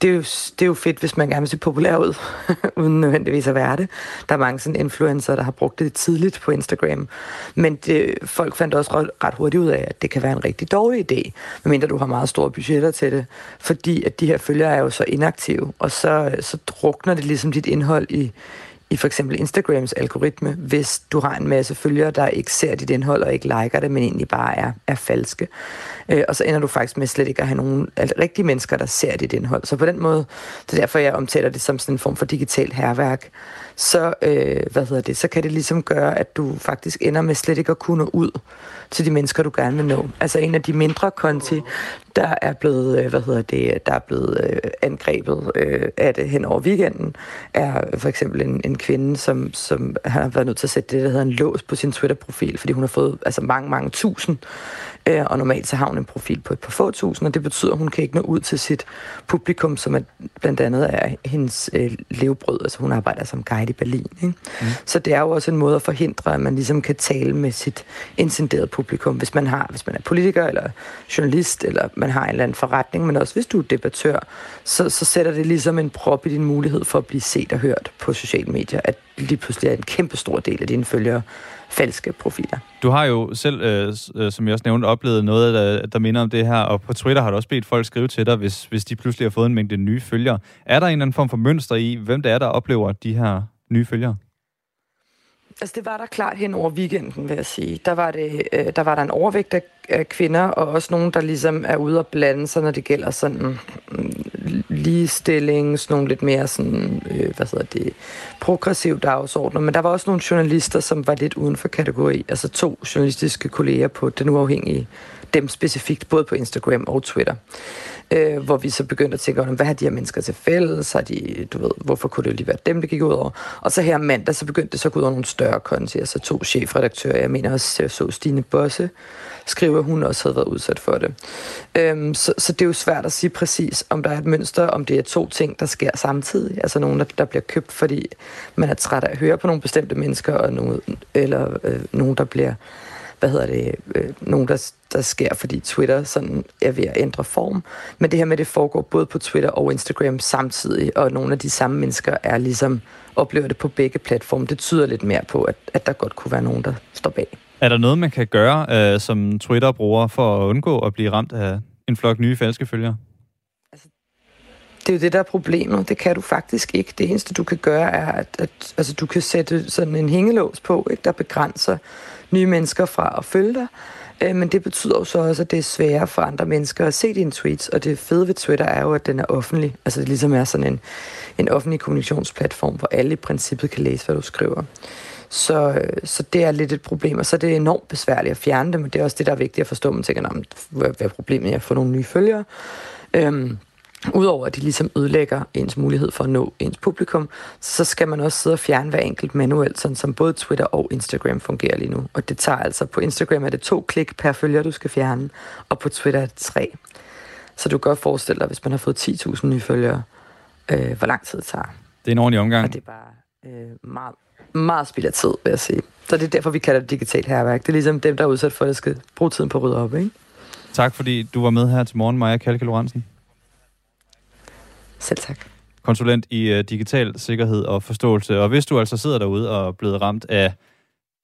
det 0.02 0.10
er, 0.10 0.14
jo, 0.14 0.22
det 0.22 0.62
er 0.62 0.66
jo 0.66 0.74
fedt, 0.74 1.00
hvis 1.00 1.18
man 1.18 1.30
gerne 1.30 1.42
vil 1.42 1.50
se 1.50 1.58
populær 1.58 1.98
ud, 1.98 2.14
uden 2.82 3.02
nødvendigvis 3.02 3.48
at 3.48 3.56
være 3.56 3.78
det. 3.78 3.90
Der 4.30 4.36
er 4.36 4.40
mange 4.40 4.60
sådan 4.60 4.80
influencer, 4.80 5.36
der 5.36 5.44
har 5.44 5.52
brugt 5.52 5.80
det 5.80 5.94
tidligt 5.94 6.42
på 6.42 6.52
Instagram. 6.52 7.08
Men 7.56 7.76
det, 7.76 8.18
folk 8.24 8.56
fandt 8.56 8.74
også 8.74 9.10
ret, 9.24 9.34
hurtigt 9.34 9.62
ud 9.62 9.68
af, 9.68 9.86
at 9.88 10.02
det 10.02 10.10
kan 10.10 10.24
være 10.24 10.32
en 10.32 10.46
rigtig 10.46 10.72
dårlig 10.72 11.12
idé, 11.12 11.32
medmindre 11.64 11.88
du 11.88 11.98
har 11.98 12.06
meget 12.06 12.30
store 12.30 12.52
budgetter 12.52 12.92
til 12.92 13.12
det. 13.12 13.26
Fordi 13.60 14.04
at 14.04 14.20
de 14.20 14.28
her 14.28 14.38
følgere 14.38 14.76
er 14.76 14.80
jo 14.80 14.90
så 14.90 15.06
inaktive, 15.08 15.74
og 15.80 15.92
så, 15.92 16.36
så 16.40 16.58
drukner 16.68 17.14
det 17.14 17.26
ligesom 17.26 17.52
dit 17.52 17.66
indhold 17.66 18.08
i, 18.10 18.32
i 18.90 18.98
for 18.98 19.08
eksempel 19.08 19.40
Instagrams 19.40 19.94
algoritme, 19.94 20.52
hvis 20.52 21.02
du 21.12 21.20
har 21.20 21.36
en 21.36 21.48
masse 21.48 21.76
følgere, 21.76 22.12
der 22.12 22.28
ikke 22.28 22.54
ser 22.54 22.76
dit 22.76 22.90
indhold 22.90 23.24
og 23.24 23.34
ikke 23.34 23.48
liker 23.48 23.80
det, 23.80 23.92
men 23.92 24.04
egentlig 24.04 24.28
bare 24.28 24.58
er, 24.58 24.72
er 24.88 24.96
falske. 24.96 25.48
Øh, 26.12 26.24
og 26.28 26.36
så 26.36 26.44
ender 26.44 26.60
du 26.60 26.68
faktisk 26.68 26.98
med 26.98 27.08
slet 27.08 27.28
ikke 27.28 27.42
at 27.42 27.48
have 27.48 27.58
nogen 27.58 27.90
altså, 27.98 28.16
rigtige 28.20 28.46
mennesker, 28.46 28.78
der 28.78 28.86
ser 28.86 29.18
dit 29.18 29.34
indhold. 29.34 29.66
Så 29.66 29.76
på 29.76 29.86
den 29.86 30.00
måde, 30.00 30.26
det 30.72 30.78
er 30.78 30.82
derfor, 30.82 31.00
jeg 31.00 31.14
omtaler 31.14 31.50
det 31.50 31.62
som 31.62 31.80
sådan 31.80 31.96
en 31.96 32.00
form 32.00 32.16
for 32.16 32.26
digital 32.26 32.72
herværk, 32.72 33.30
så, 33.76 34.14
øh, 34.22 34.62
hvad 34.72 34.86
hedder 34.86 35.02
det, 35.02 35.18
så 35.18 35.28
kan 35.28 35.44
det 35.44 35.52
ligesom 35.52 35.84
gøre, 35.84 36.20
at 36.20 36.36
du 36.38 36.56
faktisk 36.58 36.98
ender 37.02 37.22
med 37.22 37.36
slet 37.36 37.58
ikke 37.58 37.72
at 37.72 37.80
kunne 37.80 37.98
nå 37.98 38.10
ud 38.14 38.32
til 38.92 39.06
de 39.06 39.12
mennesker, 39.12 39.44
du 39.44 39.52
gerne 39.56 39.78
vil 39.78 39.86
nå. 39.86 40.08
Altså 40.20 40.40
en 40.40 40.56
af 40.56 40.62
de 40.62 40.74
mindre 40.74 41.12
konti, 41.12 41.62
der 42.16 42.36
er 42.42 42.54
blevet, 42.54 43.00
øh, 43.00 43.10
hvad 43.10 43.22
hedder 43.22 43.42
det, 43.42 43.86
der 43.86 43.94
er 43.94 44.00
blevet 44.00 44.50
øh, 44.50 44.72
angrebet 44.82 45.52
øh, 45.56 45.90
af 45.98 46.14
det 46.14 46.30
hen 46.30 46.46
over 46.46 46.60
weekenden, 46.60 47.16
er 47.54 47.98
for 47.98 48.10
eksempel 48.10 48.42
en, 48.42 48.62
en 48.64 48.78
kvinde, 48.78 49.18
som, 49.18 49.54
som 49.54 49.96
har 50.06 50.28
været 50.28 50.46
nødt 50.46 50.58
til 50.58 50.68
at 50.68 50.72
sætte 50.72 50.96
det, 50.96 51.04
der 51.04 51.10
hedder 51.10 51.26
en 51.26 51.32
lås 51.32 51.64
på 51.64 51.76
sin 51.76 51.92
Twitter-profil, 51.92 52.58
fordi 52.58 52.74
hun 52.74 52.84
har 52.84 52.88
fået 52.88 53.18
altså 53.26 53.42
mange, 53.42 53.70
mange 53.70 53.90
tusind 53.90 54.38
Øh, 55.06 55.26
og 55.26 55.38
normalt 55.38 55.68
så 55.68 55.76
har 55.76 55.86
hun 55.86 55.98
en 56.02 56.06
profil 56.06 56.42
på 56.42 56.54
et 56.54 56.60
par 56.60 56.72
få 56.72 56.92
tusind, 56.92 57.28
og 57.28 57.34
det 57.34 57.44
betyder, 57.44 57.72
at 57.72 57.78
hun 57.78 57.88
kan 57.88 58.02
ikke 58.02 58.16
nå 58.16 58.22
ud 58.22 58.40
til 58.40 58.60
sit 58.60 58.86
publikum, 59.28 59.78
som 59.78 59.96
er, 59.96 60.02
blandt 60.42 60.60
andet 60.60 60.90
er 60.94 61.16
hendes 61.26 61.70
øh, 61.74 61.92
levebrød. 62.10 62.60
Altså 62.62 62.80
hun 62.80 62.92
arbejder 62.92 63.26
som 63.26 63.44
guide 63.44 63.70
i 63.70 63.74
Berlin. 63.74 64.08
Ikke? 64.22 64.28
Mm. 64.62 64.68
Så 64.86 65.00
det 65.00 65.14
er 65.14 65.20
jo 65.20 65.30
også 65.30 65.52
en 65.52 65.58
måde 65.58 65.76
at 65.76 65.82
forhindre, 65.82 66.34
at 66.34 66.40
man 66.40 66.56
ligesom 66.56 66.82
kan 66.82 66.96
tale 66.96 67.34
med 67.34 67.52
sit 67.52 67.86
incenderede 68.18 68.68
publikum, 68.68 69.16
hvis 69.16 69.34
man 69.34 69.48
har, 69.48 69.68
hvis 69.70 69.88
man 69.88 69.96
er 69.96 70.02
politiker 70.02 70.48
eller 70.48 70.70
journalist, 71.18 71.64
eller 71.64 71.90
man 71.96 72.10
har 72.10 72.24
en 72.24 72.30
eller 72.30 72.44
anden 72.44 72.56
forretning, 72.56 73.06
men 73.06 73.18
også 73.18 73.34
hvis 73.34 73.46
du 73.46 73.60
er 73.60 73.64
debattør, 73.64 74.20
så, 74.64 74.90
så 74.90 75.06
sætter 75.06 75.32
det 75.32 75.46
ligesom 75.46 75.80
en 75.80 75.90
prop 75.90 76.26
i 76.26 76.30
din 76.30 76.46
mulighed 76.46 76.84
for 76.84 76.98
at 76.98 77.06
blive 77.06 77.22
set 77.22 77.54
og 77.54 77.60
hørt 77.60 77.92
på 78.00 78.14
sociale 78.14 78.52
medier, 78.52 78.82
at 78.84 78.98
lige 79.18 79.38
pludselig 79.38 79.70
er 79.70 79.74
en 79.74 79.82
kæmpe 79.82 80.18
stor 80.18 80.40
del 80.40 80.58
af 80.62 80.68
dine 80.68 80.86
følgere 80.86 81.22
falske 81.72 82.14
profiler. 82.14 82.58
Du 82.84 82.90
har 82.90 83.06
jo 83.06 83.34
selv, 83.34 83.62
øh, 83.62 83.94
øh, 84.16 84.32
som 84.32 84.48
jeg 84.48 84.54
også 84.54 84.64
nævnte, 84.66 84.86
oplevet 84.86 85.26
noget, 85.26 85.54
der, 85.54 85.88
der 85.88 86.00
minder 86.00 86.22
om 86.22 86.30
det 86.30 86.48
her, 86.48 86.58
og 86.58 86.82
på 86.82 86.94
Twitter 86.94 87.22
har 87.22 87.30
du 87.30 87.36
også 87.36 87.50
bedt 87.50 87.66
folk 87.66 87.86
skrive 87.86 88.08
til 88.08 88.26
dig, 88.26 88.36
hvis, 88.36 88.66
hvis 88.66 88.86
de 88.86 88.96
pludselig 88.96 89.26
har 89.26 89.30
fået 89.30 89.46
en 89.46 89.56
mængde 89.56 89.78
nye 89.78 90.02
følgere. 90.02 90.40
Er 90.66 90.80
der 90.80 90.88
en 90.88 90.92
eller 90.92 91.04
anden 91.04 91.14
form 91.14 91.30
for 91.30 91.38
mønster 91.38 91.76
i, 91.76 91.96
hvem 91.96 92.22
det 92.22 92.32
er, 92.32 92.40
der 92.40 92.48
oplever 92.48 92.92
de 92.92 93.14
her 93.14 93.42
nye 93.70 93.86
følgere? 93.86 94.16
Altså 95.62 95.74
det 95.76 95.86
var 95.86 95.98
der 95.98 96.06
klart 96.06 96.38
hen 96.38 96.54
over 96.54 96.70
weekenden, 96.70 97.30
vil 97.30 97.36
jeg 97.36 97.46
sige. 97.46 97.80
Der 97.86 97.92
var, 97.92 98.12
det, 98.12 98.42
øh, 98.54 98.66
der 98.76 98.82
var 98.82 98.96
der 98.96 99.02
en 99.02 99.12
overvægt 99.12 99.54
af, 99.54 100.08
kvinder, 100.10 100.42
og 100.42 100.68
også 100.68 100.88
nogen, 100.92 101.12
der 101.12 101.22
ligesom 101.22 101.66
er 101.68 101.76
ude 101.76 102.00
og 102.00 102.08
blande 102.08 102.48
sig, 102.48 102.64
når 102.64 102.72
det 102.72 102.84
gælder 102.84 103.12
sådan 103.12 103.60
mm, 103.92 104.11
ligestilling, 104.70 105.80
sådan 105.80 105.94
nogle 105.94 106.10
lidt 106.10 106.22
mere 106.22 106.48
sådan, 106.48 107.02
øh, 107.12 107.36
hvad 107.38 107.48
hedder 107.52 107.66
det, 107.74 107.94
progressive 108.40 109.00
dagsordner. 109.00 109.62
Men 109.62 109.74
der 109.74 109.80
var 109.80 109.90
også 109.90 110.10
nogle 110.10 110.22
journalister, 110.32 110.80
som 110.80 111.08
var 111.08 111.16
lidt 111.16 111.34
uden 111.34 111.56
for 111.56 111.68
kategori. 111.68 112.26
Altså 112.30 112.48
to 112.48 112.80
journalistiske 112.96 113.50
kolleger 113.50 113.88
på 113.88 114.10
Den 114.10 114.30
Uafhængige, 114.30 114.88
dem 115.34 115.48
specifikt, 115.48 116.10
både 116.10 116.24
på 116.24 116.36
Instagram 116.36 116.84
og 116.88 117.04
Twitter 117.04 117.36
øh, 118.12 118.44
hvor 118.44 118.58
vi 118.58 118.70
så 118.70 118.84
begyndte 118.84 119.16
at 119.16 119.20
tænke, 119.20 119.42
hvad 119.42 119.66
har 119.66 119.74
de 119.74 119.86
her 119.86 119.92
mennesker 119.92 120.22
til 120.22 120.34
fælles? 120.34 120.94
Har 120.94 121.02
de, 121.02 121.48
du 121.52 121.58
ved, 121.58 121.72
hvorfor 121.78 122.08
kunne 122.08 122.24
det 122.24 122.36
lige 122.38 122.48
være 122.48 122.58
dem, 122.66 122.82
det 122.82 122.90
gik 122.90 123.02
ud 123.02 123.12
over? 123.12 123.30
Og 123.62 123.72
så 123.72 123.82
her 123.82 123.98
mandag, 123.98 124.36
så 124.36 124.46
begyndte 124.46 124.72
det 124.72 124.80
så 124.80 124.88
at 124.88 124.92
gå 124.92 125.00
ud 125.00 125.04
over 125.04 125.12
nogle 125.12 125.26
større 125.26 125.60
konti, 125.60 126.00
altså 126.00 126.20
to 126.20 126.44
chefredaktører. 126.44 127.18
Jeg 127.18 127.32
mener 127.32 127.54
også, 127.54 127.84
jeg 127.84 127.92
så 127.92 128.12
Stine 128.12 128.42
Bosse 128.42 128.90
skrive, 129.46 129.78
at 129.78 129.84
hun 129.84 130.04
også 130.04 130.24
havde 130.24 130.36
været 130.36 130.48
udsat 130.48 130.80
for 130.80 130.98
det. 130.98 131.14
Øhm, 131.76 132.14
så, 132.14 132.34
så 132.38 132.54
det 132.54 132.62
er 132.62 132.66
jo 132.66 132.74
svært 132.74 133.06
at 133.06 133.12
sige 133.12 133.30
præcis, 133.30 133.86
om 133.90 134.04
der 134.04 134.10
er 134.10 134.18
et 134.18 134.26
mønster, 134.26 134.68
om 134.68 134.86
det 134.86 134.98
er 134.98 135.02
to 135.02 135.30
ting, 135.30 135.60
der 135.60 135.66
sker 135.66 135.92
samtidig. 135.96 136.58
Altså 136.64 136.80
nogen, 136.80 137.00
der, 137.00 137.06
der 137.18 137.26
bliver 137.26 137.42
købt, 137.42 137.72
fordi 137.72 138.06
man 138.56 138.70
er 138.70 138.74
træt 138.74 139.04
af 139.04 139.12
at 139.12 139.18
høre 139.18 139.38
på 139.38 139.48
nogle 139.48 139.62
bestemte 139.62 139.96
mennesker, 139.96 140.34
og 140.34 140.54
nogen, 140.54 140.82
eller 141.14 141.58
øh, 141.64 141.80
nogen, 141.92 142.16
der 142.16 142.24
bliver 142.24 142.54
hvad 143.22 143.30
hedder 143.30 143.46
det, 143.46 143.76
øh, 143.96 144.14
nogen, 144.22 144.48
der, 144.48 144.72
der 144.94 145.02
sker, 145.02 145.36
fordi 145.36 145.60
Twitter 145.60 146.04
sådan 146.04 146.46
er 146.62 146.72
ved 146.72 146.84
at 146.84 146.98
ændre 146.98 147.24
form. 147.24 147.64
Men 148.00 148.12
det 148.12 148.18
her 148.18 148.26
med, 148.26 148.38
det 148.38 148.48
foregår 148.48 148.82
både 148.82 149.06
på 149.06 149.20
Twitter 149.20 149.50
og 149.50 149.72
Instagram 149.72 150.20
samtidig, 150.20 150.98
og 150.98 151.12
nogle 151.12 151.32
af 151.32 151.40
de 151.40 151.50
samme 151.50 151.80
mennesker 151.80 152.18
er 152.24 152.38
ligesom, 152.38 152.82
oplever 153.16 153.48
det 153.48 153.58
på 153.58 153.68
begge 153.68 154.00
platforme. 154.00 154.46
Det 154.46 154.58
tyder 154.58 154.86
lidt 154.86 155.04
mere 155.04 155.22
på, 155.28 155.44
at, 155.44 155.56
at 155.74 155.86
der 155.86 155.94
godt 155.94 156.16
kunne 156.16 156.32
være 156.32 156.42
nogen, 156.42 156.62
der 156.62 156.74
står 156.94 157.10
bag. 157.10 157.38
Er 157.62 157.70
der 157.70 157.78
noget, 157.78 157.98
man 157.98 158.12
kan 158.12 158.28
gøre 158.28 158.66
øh, 158.70 159.00
som 159.00 159.40
Twitter-bruger 159.40 160.08
for 160.08 160.38
at 160.38 160.50
undgå 160.50 160.80
at 160.80 160.94
blive 160.94 161.12
ramt 161.12 161.34
af 161.34 161.60
en 161.88 161.98
flok 161.98 162.20
nye 162.20 162.36
falske 162.36 162.66
følgere? 162.66 162.98
Altså, 163.74 163.88
det 164.80 164.90
er 164.90 164.94
jo 164.94 165.00
det, 165.00 165.14
der 165.14 165.20
er 165.20 165.24
problemet. 165.24 165.90
Det 165.90 165.98
kan 165.98 166.16
du 166.16 166.22
faktisk 166.22 166.76
ikke. 166.76 166.94
Det 166.98 167.10
eneste, 167.10 167.34
du 167.34 167.44
kan 167.44 167.58
gøre, 167.58 167.92
er, 167.92 168.12
at, 168.12 168.28
at 168.40 168.74
altså, 168.78 168.94
du 168.94 169.06
kan 169.06 169.22
sætte 169.22 169.72
sådan 169.72 169.96
en 169.96 170.10
hængelås 170.10 170.60
på, 170.60 170.88
ikke, 170.92 171.02
der 171.04 171.12
begrænser 171.12 171.78
nye 172.32 172.46
mennesker 172.46 172.86
fra 172.86 173.16
at 173.18 173.26
følge 173.26 173.54
dig. 173.54 173.68
Øh, 174.22 174.36
men 174.36 174.48
det 174.48 174.64
betyder 174.64 175.00
jo 175.00 175.04
så 175.04 175.20
også, 175.20 175.42
at 175.42 175.52
det 175.52 175.60
er 175.60 175.64
sværere 175.64 176.08
for 176.08 176.22
andre 176.22 176.46
mennesker 176.46 176.86
at 176.86 176.94
se 176.94 177.14
dine 177.14 177.32
tweets. 177.32 177.70
Og 177.70 177.84
det 177.84 178.00
fede 178.00 178.28
ved 178.28 178.34
Twitter 178.34 178.66
er 178.66 178.82
jo, 178.82 178.94
at 178.94 179.06
den 179.06 179.20
er 179.20 179.26
offentlig. 179.30 179.76
Altså 179.86 180.00
det 180.00 180.10
ligesom 180.10 180.34
er 180.34 180.44
sådan 180.44 180.68
en, 180.68 180.80
en 181.38 181.50
offentlig 181.50 181.80
kommunikationsplatform, 181.80 182.76
hvor 182.76 182.88
alle 182.92 183.14
i 183.14 183.16
princippet 183.16 183.72
kan 183.72 183.84
læse, 183.84 184.06
hvad 184.06 184.16
du 184.16 184.22
skriver. 184.22 184.64
Så, 185.30 185.70
øh, 185.70 185.98
så 186.04 186.24
det 186.34 186.44
er 186.44 186.52
lidt 186.52 186.72
et 186.72 186.82
problem, 186.82 187.20
og 187.20 187.26
så 187.26 187.36
er 187.36 187.40
det 187.40 187.56
enormt 187.56 187.88
besværligt 187.88 188.32
at 188.32 188.38
fjerne 188.38 188.72
det, 188.72 188.82
men 188.82 188.90
det 188.90 189.00
er 189.00 189.04
også 189.04 189.16
det, 189.20 189.26
der 189.26 189.32
er 189.32 189.36
vigtigt 189.36 189.62
at 189.64 189.68
forstå. 189.68 189.92
Man 189.92 190.04
tænker, 190.04 190.44
hvad 190.70 190.94
er 191.00 191.08
problemet 191.08 191.44
med 191.44 191.54
at 191.54 191.62
få 191.62 191.74
nogle 191.74 191.92
nye 191.92 192.04
følgere? 192.04 192.44
Øhm, 193.14 193.58
Udover 194.14 194.46
at 194.46 194.56
de 194.56 194.62
ligesom 194.62 194.92
ødelægger 194.98 195.42
ens 195.54 195.78
mulighed 195.78 196.12
for 196.12 196.24
at 196.24 196.30
nå 196.30 196.54
ens 196.60 196.78
publikum, 196.78 197.30
så 197.60 197.84
skal 197.84 198.08
man 198.08 198.20
også 198.20 198.38
sidde 198.38 198.54
og 198.54 198.60
fjerne 198.60 198.90
hver 198.90 199.00
enkelt 199.00 199.36
manuelt, 199.36 199.80
sådan 199.80 199.96
som 199.96 200.14
både 200.14 200.34
Twitter 200.34 200.66
og 200.66 200.88
Instagram 200.92 201.40
fungerer 201.40 201.78
lige 201.78 201.92
nu. 201.92 202.08
Og 202.14 202.30
det 202.30 202.38
tager 202.38 202.58
altså, 202.58 202.86
på 202.86 203.00
Instagram 203.00 203.44
er 203.44 203.50
det 203.50 203.62
to 203.62 203.82
klik 203.82 204.18
per 204.18 204.32
følger, 204.32 204.64
du 204.64 204.72
skal 204.72 204.90
fjerne, 204.90 205.30
og 205.70 205.80
på 205.80 205.90
Twitter 205.90 206.22
er 206.22 206.26
det 206.26 206.36
tre. 206.36 206.72
Så 207.56 207.70
du 207.70 207.78
kan 207.78 207.90
godt 207.90 208.00
forestille 208.00 208.40
dig, 208.40 208.48
hvis 208.48 208.64
man 208.64 208.72
har 208.72 208.78
fået 208.78 209.10
10.000 209.10 209.48
nye 209.48 209.60
følgere, 209.60 210.04
øh, 210.72 210.98
hvor 210.98 211.08
lang 211.08 211.26
tid 211.26 211.38
det 211.38 211.48
tager. 211.48 211.66
Det 212.06 212.08
er 212.08 212.12
en 212.12 212.18
ordentlig 212.18 212.40
omgang. 212.40 212.68
Og 212.68 212.74
det 212.74 212.84
er 212.88 212.92
bare 212.92 213.52
øh, 213.52 213.92
meget, 213.92 214.16
meget 214.54 214.88
spild 214.88 215.06
af 215.06 215.14
tid, 215.14 215.34
vil 215.44 215.50
jeg 215.50 215.60
sige. 215.60 215.82
Så 216.10 216.18
det 216.18 216.24
er 216.24 216.30
derfor, 216.30 216.50
vi 216.50 216.60
kalder 216.60 216.80
det 216.80 216.90
digitalt 216.90 217.26
herværk. 217.26 217.62
Det 217.62 217.70
er 217.70 217.74
ligesom 217.74 218.00
dem, 218.00 218.18
der 218.18 218.24
er 218.24 218.28
udsat 218.28 218.54
for, 218.54 218.66
at 218.66 218.76
skal 218.76 219.02
bruge 219.16 219.32
tiden 219.32 219.50
på 219.50 219.58
at 219.58 219.64
rydde 219.64 219.78
op, 219.78 219.94
ikke? 219.94 220.12
Tak 220.74 220.96
fordi 220.96 221.24
du 221.24 221.42
var 221.42 221.50
med 221.50 221.70
her 221.70 221.84
til 221.84 221.98
morgen, 221.98 222.18
Maja 222.18 222.38
Kalke 222.38 222.66
Lorentzen. 222.66 223.06
Selv 225.02 225.18
tak. 225.18 225.46
Konsulent 225.82 226.26
i 226.30 226.54
uh, 226.54 226.60
digital 226.60 227.20
sikkerhed 227.20 227.64
og 227.64 227.84
forståelse. 227.84 228.40
Og 228.40 228.50
hvis 228.50 228.66
du 228.66 228.80
altså 228.80 228.98
sidder 228.98 229.20
derude 229.20 229.50
og 229.50 229.68
er 229.68 229.72
blevet 229.72 230.02
ramt 230.02 230.26
af 230.30 230.54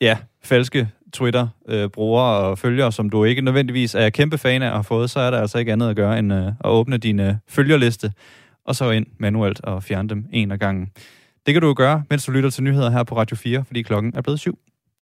ja, 0.01 0.17
falske 0.43 0.89
Twitter-brugere 1.13 2.43
øh, 2.43 2.49
og 2.49 2.59
følgere, 2.59 2.91
som 2.91 3.09
du 3.09 3.23
ikke 3.23 3.41
nødvendigvis 3.41 3.95
er 3.95 4.09
kæmpe 4.09 4.37
fan 4.37 4.61
af 4.61 4.69
og 4.69 4.75
har 4.75 4.81
fået, 4.81 5.09
så 5.09 5.19
er 5.19 5.31
der 5.31 5.41
altså 5.41 5.57
ikke 5.57 5.71
andet 5.71 5.89
at 5.89 5.95
gøre 5.95 6.19
end 6.19 6.33
uh, 6.33 6.47
at 6.47 6.53
åbne 6.65 6.97
din 6.97 7.19
uh, 7.19 7.33
følgerliste, 7.47 8.13
og 8.65 8.75
så 8.75 8.91
ind 8.91 9.05
manuelt 9.17 9.61
og 9.61 9.83
fjerne 9.83 10.09
dem 10.09 10.25
en 10.31 10.51
af 10.51 10.59
gangen. 10.59 10.91
Det 11.45 11.53
kan 11.53 11.61
du 11.61 11.73
gøre, 11.73 12.03
mens 12.09 12.25
du 12.25 12.31
lytter 12.31 12.49
til 12.49 12.63
nyheder 12.63 12.89
her 12.89 13.03
på 13.03 13.17
Radio 13.17 13.35
4, 13.35 13.63
fordi 13.65 13.81
klokken 13.81 14.13
er 14.15 14.21
blevet 14.21 14.39
syv. 14.39 14.59